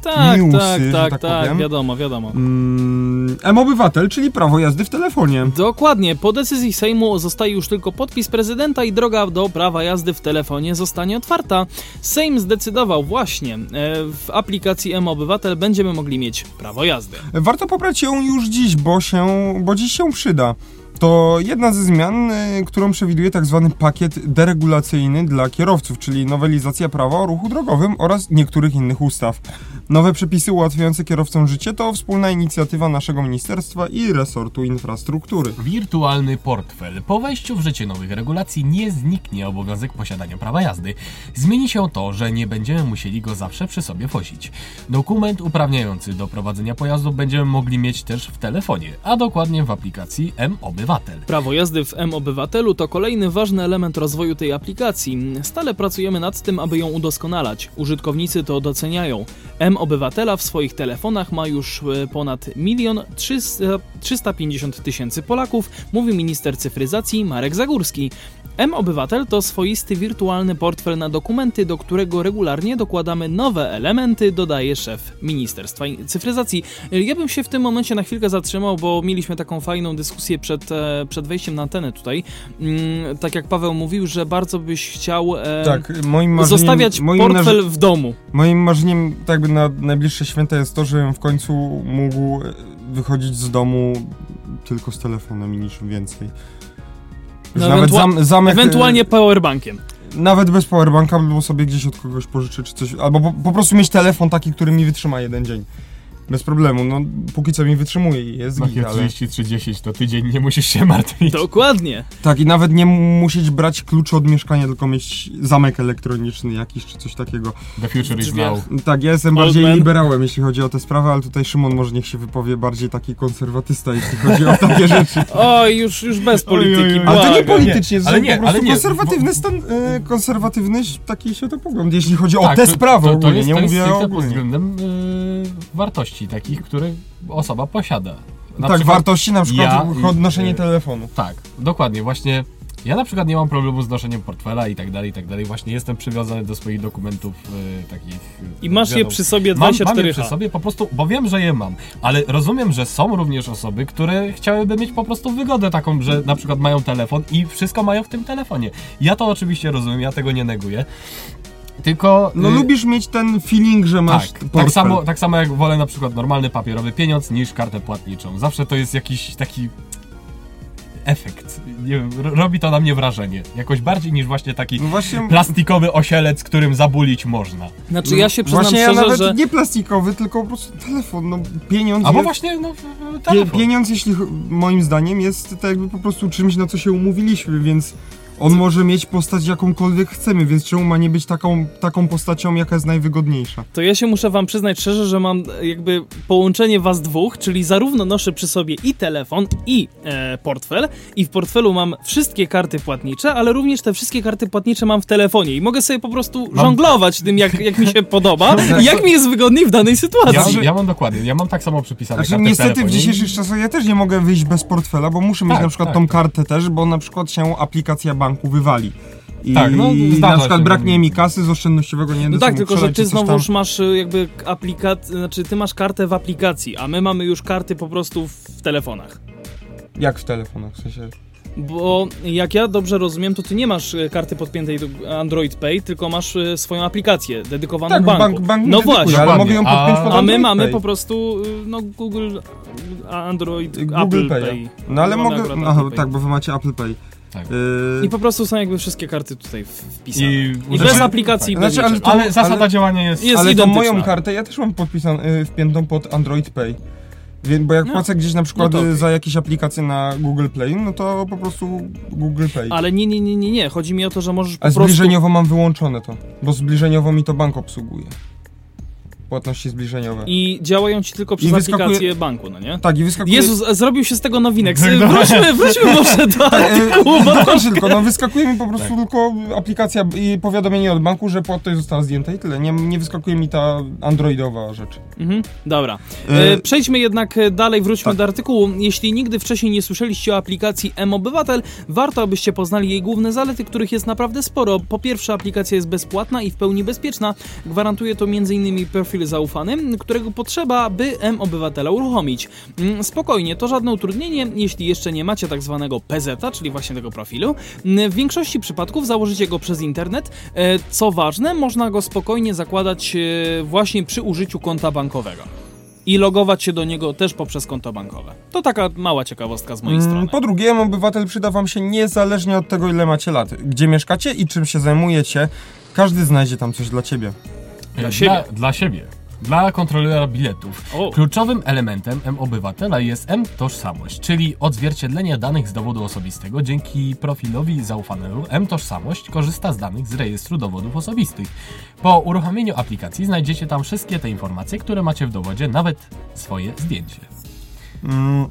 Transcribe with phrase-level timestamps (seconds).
[0.01, 2.31] Tak, Newsy, tak, tak, tak tak, wiadomo, wiadomo.
[2.35, 5.45] Mm, M-Obywatel, czyli prawo jazdy w telefonie.
[5.57, 10.21] Dokładnie, po decyzji Sejmu zostaje już tylko podpis prezydenta i droga do prawa jazdy w
[10.21, 11.65] telefonie zostanie otwarta.
[12.01, 13.59] Sejm zdecydował właśnie, e,
[14.03, 17.17] w aplikacji M-Obywatel będziemy mogli mieć prawo jazdy.
[17.33, 19.27] Warto pobrać ją już dziś, bo, się,
[19.61, 20.55] bo dziś się przyda.
[20.99, 26.89] To jedna ze zmian, y, którą przewiduje tak zwany pakiet deregulacyjny dla kierowców, czyli nowelizacja
[26.89, 29.41] prawa o ruchu drogowym oraz niektórych innych ustaw.
[29.89, 35.53] Nowe przepisy ułatwiające kierowcom życie to wspólna inicjatywa naszego ministerstwa i resortu infrastruktury.
[35.59, 37.01] Wirtualny portfel.
[37.03, 40.93] Po wejściu w życie nowych regulacji nie zniknie obowiązek posiadania prawa jazdy.
[41.35, 44.51] Zmieni się to, że nie będziemy musieli go zawsze przy sobie wozić.
[44.89, 50.33] Dokument uprawniający do prowadzenia pojazdu będziemy mogli mieć też w telefonie, a dokładnie w aplikacji
[50.37, 50.88] M-Obywatel.
[51.27, 55.17] Prawo jazdy w M-Obywatelu to kolejny ważny element rozwoju tej aplikacji.
[55.41, 57.69] Stale pracujemy nad tym, aby ją udoskonalać.
[57.75, 59.25] Użytkownicy to doceniają.
[59.59, 62.99] M-Obywatela w swoich telefonach ma już e, ponad 1
[63.99, 68.11] 350 tysięcy Polaków, mówi minister cyfryzacji Marek Zagórski.
[68.59, 75.17] M-Obywatel to swoisty wirtualny portfel na dokumenty, do którego regularnie dokładamy nowe elementy, dodaje szef
[75.21, 76.63] Ministerstwa Cyfryzacji.
[76.91, 80.71] Ja bym się w tym momencie na chwilkę zatrzymał, bo mieliśmy taką fajną dyskusję przed,
[80.71, 82.23] e, przed wejściem na antenę tutaj.
[82.61, 87.19] Mm, Tak jak Paweł mówił, że bardzo byś chciał e, Tak, moim marzeniem, zostawiać moim
[87.21, 88.13] portfel w domu.
[88.33, 91.53] Moim marzeniem tak jakby na najbliższe święta jest to, żebym w końcu
[91.85, 92.53] mógł e,
[92.93, 93.93] wychodzić z domu
[94.65, 96.29] tylko z telefonem i niczym więcej.
[97.55, 99.77] No, nawet ewentua- zam, zamek, Ewentualnie powerbankiem.
[100.15, 103.75] Nawet bez powerbanka, albo sobie gdzieś od kogoś pożyczyć czy coś, albo po, po prostu
[103.75, 105.65] mieć telefon taki, który mi wytrzyma jeden dzień.
[106.29, 107.01] Bez problemu, no
[107.33, 109.07] póki co mi wytrzymuje i jest git, Nokia ale...
[109.07, 111.33] 3310 to tydzień, nie musisz się martwić.
[111.33, 112.03] Dokładnie.
[112.21, 116.85] Tak, i nawet nie mu- musieć brać kluczy od mieszkania, tylko mieć zamek elektroniczny jakiś,
[116.85, 117.53] czy coś takiego.
[117.81, 118.59] The future is now.
[118.85, 119.75] Tak, ja jestem Old bardziej man.
[119.75, 123.15] liberałem, jeśli chodzi o te sprawy, ale tutaj Szymon może niech się wypowie bardziej taki
[123.15, 125.23] konserwatysta, jeśli chodzi o takie rzeczy.
[125.33, 126.81] Oj, już, już bez polityki.
[126.83, 127.07] oj, oj.
[127.07, 129.99] Ale to nie politycznie, to ale są nie, po prostu ale nie, konserwatywny stan, e,
[129.99, 133.53] konserwatywny taki światopogląd, jeśli chodzi o Tak, te to- sprawy to, to ogólnie, jest, nie
[133.55, 134.27] to jest mówię stricte pod ogólnie.
[134.27, 136.91] względem y, wartości takich, które
[137.29, 138.15] osoba posiada.
[138.59, 141.07] Na tak, przykład- wartości na przykład ja- odnoszenie y, telefonu.
[141.15, 142.43] Tak, dokładnie, właśnie
[142.85, 145.45] ja na przykład nie mam problemu z noszeniem portfela i tak dalej, i tak dalej.
[145.45, 147.33] Właśnie jestem przywiązany do swoich dokumentów
[147.79, 148.13] y, takich...
[148.15, 149.09] y, I masz je wiadomo.
[149.11, 150.05] przy sobie Mam, mam 24H.
[150.05, 153.49] je przy sobie po prostu, bo wiem, że je mam, ale rozumiem, że są również
[153.49, 157.83] osoby, które chciałyby mieć po prostu wygodę taką, że na przykład mają telefon i wszystko
[157.83, 158.71] mają w tym telefonie.
[159.01, 160.85] Ja to oczywiście rozumiem, ja tego nie neguję.
[161.83, 162.31] Tylko...
[162.35, 164.61] No y, lubisz mieć ten feeling, że masz tak, portfel.
[164.61, 168.39] tak samo, tak samo jak wolę na przykład normalny papierowy pieniądz niż kartę płatniczą.
[168.39, 169.69] Zawsze to jest jakiś taki
[171.05, 171.61] efekt.
[171.83, 173.43] Nie wiem, ro- robi to na mnie wrażenie.
[173.55, 175.27] Jakoś bardziej niż właśnie taki No właśnie...
[175.29, 177.67] plastikowy osielec, którym zabulić można.
[177.89, 179.33] Znaczy ja się przyznam Właśnie ja szczerze, nawet że...
[179.33, 182.05] nie plastikowy, tylko po prostu telefon, no pieniądz...
[182.05, 182.73] Albo jest- właśnie, no,
[183.23, 183.59] telefon.
[183.59, 184.15] pieniądz, jeśli
[184.49, 187.93] moim zdaniem, jest tak jakby po prostu czymś, na co się umówiliśmy, więc
[188.39, 192.75] on może mieć postać jakąkolwiek chcemy, więc czemu ma nie być taką, taką postacią, jaka
[192.75, 193.63] jest najwygodniejsza?
[193.73, 197.63] To ja się muszę wam przyznać szczerze, że mam e, jakby połączenie was dwóch, czyli
[197.63, 202.79] zarówno noszę przy sobie i telefon, i e, portfel, i w portfelu mam wszystkie karty
[202.79, 206.49] płatnicze, ale również te wszystkie karty płatnicze mam w telefonie i mogę sobie po prostu
[206.55, 209.99] żonglować tym, jak, jak mi się podoba i jak mi jest wygodniej w danej Ja,
[209.99, 210.59] sytuacji.
[210.61, 213.85] ja mam dokładnie, ja mam tak samo przypisane Znaczy, niestety w dzisiejszych czasach ja też
[213.85, 216.11] nie mogę wyjść bez portfela, bo muszę mieć Tak, na przykład tak, tą tak.
[216.11, 218.91] kartę też, bo na przykład się aplikacja banku wywali.
[219.43, 220.99] I Tak, no, na przykład braknie no.
[220.99, 223.25] mi kasy z oszczędnościowego, nie No tak, tylko że ty coś tam.
[223.25, 227.41] znowuż masz e, jakby aplikację, znaczy ty masz kartę w aplikacji, a my mamy już
[227.41, 229.21] karty po prostu w telefonach.
[229.99, 231.09] Jak w telefonach, w sensie...
[231.57, 235.81] Bo jak ja dobrze rozumiem, to ty nie masz e, karty podpiętej do Android Pay,
[235.81, 238.21] tylko masz e, swoją aplikację dedykowaną Tak, banku.
[238.23, 239.21] bank, bank no dedykuje, właśnie.
[239.21, 240.71] ale mogę ją A- podpiąć pod A my Android mamy Pay.
[240.71, 242.39] po prostu y, no Google,
[243.11, 244.41] a Android, Google Apple Pay.
[244.41, 244.69] Pay.
[244.89, 245.35] No ale mogę...
[245.35, 245.91] akurat Aha, Pay.
[245.97, 246.95] tak, bo wy macie Apple Pay.
[247.33, 247.49] Tak.
[247.51, 250.27] Yy, I po prostu są jakby wszystkie karty tutaj wpisane.
[250.31, 251.63] I, I, bez aplikacji, tak.
[251.63, 253.23] bez Znaczy, ale to- Ale zasada ale- działania jest...
[253.23, 253.91] Jest ale tą identyczna.
[253.91, 256.75] moją kartę ja też mam podpisaną, y, wpiętą pod Android Pay.
[257.43, 257.93] Więc, bo jak No.
[257.93, 258.95] płacę gdzieś na przykład No y, okej.
[258.97, 262.67] za jakieś aplikacje na Google Play, no to po prostu Google Pay.
[262.71, 263.69] Ale nie, nie, nie, nie, nie.
[263.69, 264.83] Chodzi mi o to, że możesz po A prostu...
[264.83, 268.05] zbliżeniowo mam wyłączone to, bo zbliżeniowo mi to bank obsługuje.
[269.29, 270.23] Płatności zbliżeniowe.
[270.27, 272.79] I działają ci tylko przez wyskakuje- aplikację banku, no nie?
[272.79, 273.35] Tak, i wyskakuje...
[273.35, 274.79] Jezus, zrobił się z tego nowinek.
[274.79, 275.07] Tak, no.
[275.07, 277.45] Wróćmy, wróćmy może do Tak, artykułu, no, to...
[277.45, 278.97] kończę tylko, no wyskakuje mi po prostu Tak.
[278.97, 282.59] tylko aplikacja i powiadomienie od banku, że płatność została zdjęta i tyle.
[282.59, 284.99] Nie, nie wyskakuje mi ta androidowa rzecz.
[285.19, 285.97] Mhm, dobra.
[286.29, 288.15] E, E, przejdźmy jednak e, dalej, wróćmy tak.
[288.17, 288.69] do artykułu.
[288.77, 293.91] Jeśli nigdy wcześniej nie słyszeliście o aplikacji M-Obywatel, warto abyście poznali jej główne zalety, których
[293.91, 294.79] jest naprawdę sporo.
[294.89, 297.35] Po pierwsze, aplikacja jest bezpłatna i w pełni bezpieczna.
[297.65, 298.85] Gwarantuje to m.in.
[298.85, 302.49] profil zaufany, którego potrzeba, by M-Obywatela uruchomić.
[302.79, 307.11] Mm, Spokojnie, to żadne utrudnienie, jeśli jeszcze nie macie tak zwanego PZ, czyli właśnie tego
[307.11, 307.55] profilu.
[307.85, 310.31] Mm, W większości przypadków założycie go przez internet.
[310.55, 315.43] E, Co ważne, można go spokojnie zakładać e, właśnie przy użyciu konta bankowego.
[316.05, 318.31] I logować się do niego też poprzez konto bankowe.
[318.51, 320.27] To taka mała ciekawostka z mojej Mm, strony.
[320.27, 323.53] Po drugie, obywatel przyda wam się niezależnie od tego, ile macie lat.
[323.53, 325.47] Gdzie mieszkacie i czym się zajmujecie,
[325.93, 327.31] każdy znajdzie tam coś dla ciebie.
[327.99, 328.31] Dla siebie.
[328.31, 329.19] Dla, dla siebie.
[329.41, 330.95] Dla kontrolera biletów.
[330.95, 331.11] O.
[331.11, 336.61] Kluczowym elementem M-Obywatela jest M-Tożsamość, czyli odzwierciedlenie danych z dowodu osobistego.
[336.61, 341.47] Dzięki profilowi zaufanemu M-Tożsamość korzysta z danych z rejestru dowodów osobistych.
[342.01, 347.21] Po uruchomieniu aplikacji znajdziecie tam wszystkie te informacje, które macie w dowodzie, nawet swoje zdjęcie.
[348.03, 348.47] Mm,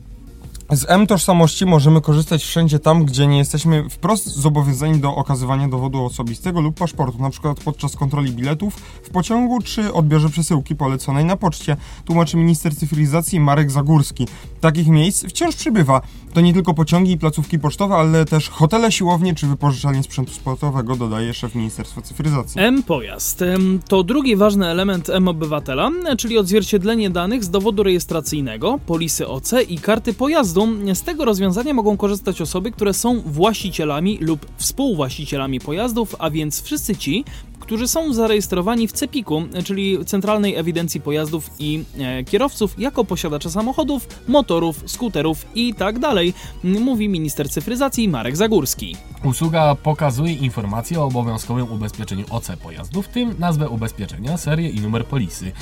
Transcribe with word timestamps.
Z 0.73 0.91
M-tożsamości 0.91 1.67
możemy 1.67 2.01
korzystać 2.01 2.45
wszędzie 2.45 2.79
tam, 2.79 3.05
gdzie 3.05 3.27
nie 3.27 3.39
jesteśmy 3.39 3.91
wprost 3.91 4.27
zobowiązani 4.27 5.01
do 5.01 5.17
okazywania 5.17 5.69
dowodu 5.69 6.05
osobistego 6.05 6.61
lub 6.61 6.79
paszportu, 6.79 7.19
przykład 7.31 7.61
podczas 7.61 7.97
kontroli 7.97 8.33
biletów 8.33 8.75
w 8.77 9.11
pociągu 9.11 9.63
czy 9.63 9.93
odbiorze 9.93 10.29
przesyłki 10.29 10.77
poleconej 10.77 11.25
na 11.25 11.37
poczcie, 11.37 11.77
tłumaczy 12.05 12.37
minister 12.37 12.77
cyfryzacji 12.77 13.41
Marek 13.41 13.71
Zagórski. 13.71 14.27
Takich 14.61 14.89
miejsc 14.89 15.27
wciąż 15.27 15.57
przybywa. 15.57 16.01
To 16.35 16.41
nie 16.41 16.55
tylko 16.55 16.75
pociągi 16.75 17.13
i 17.13 17.19
placówki 17.19 17.59
pocztowe, 17.59 17.95
ale 17.95 18.25
też 18.25 18.49
hotele, 18.49 18.93
siłownie 18.93 19.35
czy 19.35 19.47
wypożyczalnie 19.47 20.03
sprzętu 20.03 20.33
sportowego, 20.33 20.97
dodaje 20.97 21.35
szef 21.35 21.55
Ministerstwa 21.55 22.03
Cyfryzacji. 22.03 22.61
M-Pojazd 22.61 23.45
to 23.89 24.03
drugi 24.03 24.37
ważny 24.37 24.67
element 24.67 25.11
M-Obywatela, 25.11 25.91
czyli 26.19 26.39
odzwierciedlenie 26.39 27.11
danych 27.11 27.45
z 27.45 27.51
dowodu 27.51 27.83
rejestracyjnego, 27.83 28.79
polisy 28.87 29.29
OC 29.29 29.53
i 29.69 29.79
karty 29.79 30.15
pojazdu. 30.15 30.69
Z 30.95 31.03
tego 31.03 31.25
rozwiązania 31.25 31.75
mogą 31.75 31.97
korzystać 31.97 32.41
osoby, 32.41 32.71
które 32.71 32.95
są 32.95 33.21
właścicielami 33.21 34.19
lub 34.21 34.47
współwłaścicielami 34.57 35.61
pojazdów, 35.61 36.17
a 36.19 36.31
więc 36.31 36.63
wszyscy 36.63 36.97
ci, 36.97 37.25
którzy 37.69 37.89
są 37.89 38.13
zarejestrowani 38.13 38.89
w 38.89 38.93
CEPiK-u, 38.93 39.43
czyli 39.65 40.05
Centralnej 40.05 40.57
Ewidencji 40.57 41.01
Pojazdów 41.01 41.51
i 41.59 41.85
e, 41.99 42.25
Kierowców, 42.25 42.79
jako 42.79 43.05
posiadacze 43.05 43.51
samochodów, 43.51 44.09
motorów, 44.29 44.83
skuterów 44.87 45.47
i 45.55 45.75
tak 45.75 45.99
dalej, 45.99 46.35
mówi 46.65 47.09
minister 47.09 47.51
cyfryzacji 47.51 48.09
Marek 48.09 48.37
Zagórski. 48.37 48.97
Usługa 49.25 49.75
pokazuje 49.75 50.33
informacje 50.33 51.01
o 51.01 51.05
obowiązkowym 51.05 51.73
ubezpieczeniu 51.73 52.25
OC 52.31 52.51
pojazdu, 52.63 53.03
w 53.03 53.09
tym 53.09 53.35
nazwę 53.39 53.69
ubezpieczenia, 53.69 54.37
serię 54.37 54.69
i 54.69 54.81
numer 54.81 55.05
polisy. 55.05 55.53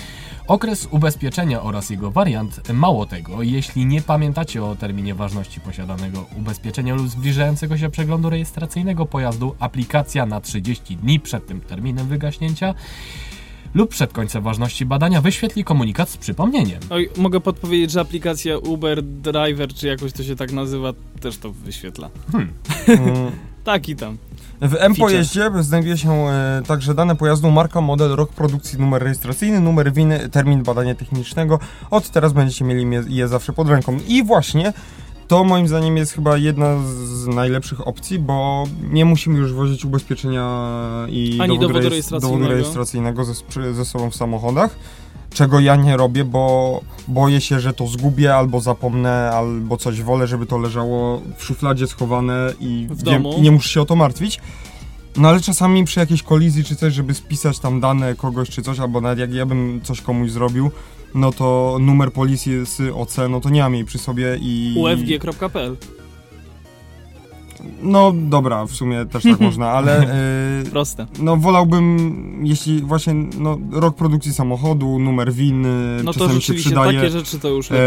Okres 0.47 0.89
ubezpieczenia 0.91 1.63
oraz 1.63 1.91
jego 1.91 2.11
wariant. 2.11 2.73
Mało 2.73 3.07
tego, 3.07 3.43
jeśli 3.43 3.87
nie 3.87 4.03
pamiętacie 4.03 4.65
o 4.65 4.77
terminie 4.77 5.15
ważności 5.15 5.61
posiadanego 5.61 6.27
ubezpieczenia 6.39 6.95
lub 6.95 7.09
zbliżającego 7.09 7.79
się 7.79 7.91
przeglądu 7.91 8.31
rejestracyjnego 8.31 9.07
pojazdu, 9.07 9.55
aplikacja 9.59 10.27
na 10.27 10.41
30 10.41 10.97
dni 10.97 11.21
przed 11.21 11.47
tym 11.47 11.61
terminem 11.61 12.07
wygaśnięcia 12.07 12.75
lub 13.75 13.91
przed 13.91 14.13
końcem 14.13 14.43
ważności 14.43 14.87
badania 14.87 15.21
wyświetli 15.21 15.65
komunikat 15.65 16.09
z 16.09 16.17
przypomnieniem. 16.17 16.81
Oj, 16.91 17.09
mogę 17.17 17.41
podpowiedzieć, 17.41 17.91
że 17.91 18.01
aplikacja 18.01 18.59
Uber 18.59 19.03
Driver, 19.03 19.75
czy 19.75 19.87
jakoś 19.87 20.13
to 20.13 20.23
się 20.23 20.37
tak 20.37 20.53
nazywa, 20.53 20.93
też 21.21 21.39
to 21.39 21.53
wyświetla. 21.53 22.11
Mm. 22.89 23.31
Tak 23.65 23.89
i 23.89 23.97
tam. 23.97 24.19
W 24.61 24.75
M-pojeździe 24.79 25.51
znajduje 25.61 25.99
się 25.99 26.13
e, 26.13 26.63
także 26.67 26.95
dane 26.95 27.17
pojazdu, 27.17 27.51
marka, 27.51 27.81
model, 27.81 28.11
rok 28.17 28.33
produkcji, 28.33 28.79
numer 28.79 29.03
rejestracyjny, 29.03 29.61
numer 29.61 29.93
winy, 29.93 30.29
termin 30.29 30.63
badania 30.63 30.95
technicznego. 30.95 31.59
Od 31.91 32.11
teraz 32.11 32.33
będziecie 32.33 32.65
mieli 32.65 32.91
je, 32.95 33.05
je 33.09 33.29
zawsze 33.29 33.53
pod 33.53 33.69
ręką. 33.69 33.99
I 34.09 34.25
właśnie 34.25 34.73
to 35.29 35.45
moim 35.45 35.69
zdaniem 35.69 35.97
jest 35.97 36.13
chyba 36.13 36.37
jedna 36.37 36.77
z 37.05 37.27
najlepszych 37.27 37.89
opcji, 37.89 38.19
bo 38.19 38.65
nie 38.91 39.05
musimy 39.05 39.39
już 39.39 39.53
wozić 39.53 39.85
ubezpieczenia 39.85 40.71
i 41.09 41.39
Ani 41.41 41.59
dowodu 41.59 41.79
rejestr- 41.79 41.91
rejestracyjnego. 41.91 42.39
dowodu 42.39 42.53
rejestracyjnego 42.55 43.25
ze, 43.25 43.35
ze 43.75 43.85
sobą 43.85 44.11
w 44.11 44.17
samochodach. 44.17 44.77
Czego 45.37 45.61
ja 45.61 45.77
nie 45.77 45.97
robię, 45.97 46.25
bo 46.25 46.81
boję 47.09 47.41
się, 47.41 47.61
że 47.61 47.73
to 47.73 47.87
zgubię 47.87 48.35
albo 48.37 48.61
zapomnę, 48.61 49.31
albo 49.31 49.77
coś 49.77 50.03
wolę, 50.03 50.27
żeby 50.27 50.47
to 50.47 50.59
leżało 50.59 51.23
w 51.37 51.45
szufladzie 51.45 51.87
schowane 51.87 52.53
i 52.61 52.89
wiem- 52.91 53.23
domu. 53.23 53.43
nie 53.43 53.51
muszę 53.51 53.69
się 53.69 53.81
o 53.81 53.85
to 53.85 53.97
martwić. 53.97 54.41
No 55.17 55.29
ale 55.29 55.41
czasami 55.41 55.85
przy 55.85 56.01
jakiejś 56.01 56.23
kolizji 56.23 56.65
czy 56.65 56.77
coś, 56.77 56.95
żeby 56.95 57.15
spisać 57.15 57.59
tam 57.59 57.81
dane 57.81 58.15
kogoś 58.15 58.51
czy 58.51 58.63
coś, 58.63 58.79
albo 58.79 59.01
nawet 59.01 59.19
jak 59.19 59.35
ja 59.35 59.47
bym 59.47 59.81
coś 59.83 60.01
komuś 60.01 60.31
zrobił, 60.31 60.71
no 61.15 61.33
to 61.33 61.77
numer 61.81 62.13
polisy 62.13 62.67
z 62.67 62.81
OC, 62.95 63.17
no 63.31 63.41
to 63.41 63.51
nie 63.51 63.63
mam 63.63 63.75
jej 63.75 63.85
przy 63.85 63.99
sobie 63.99 64.39
i... 64.41 64.75
ufg.pl 64.79 65.77
No 67.83 68.13
dobra, 68.17 68.67
w 68.67 68.71
sumie 68.73 69.07
też 69.07 69.23
tak 69.23 69.41
można, 69.49 69.69
ale 69.71 70.01
e, 70.01 70.65
Proste. 70.71 71.07
no 71.19 71.37
wolałbym, 71.37 72.41
jeśli 72.43 72.81
właśnie 72.83 73.15
no, 73.15 73.59
rok 73.73 73.97
produkcji 73.97 74.33
samochodu, 74.35 74.99
numer 74.99 75.33
win, 75.33 75.67
e, 75.67 75.69
No 76.05 76.13
to 76.13 76.19
czasami 76.21 76.43
się 76.43 76.55
przydaje. 76.55 76.99
takie 77.01 77.11
rzeczy 77.11 77.39
to 77.39 77.49
już 77.49 77.71
lepiej. 77.71 77.87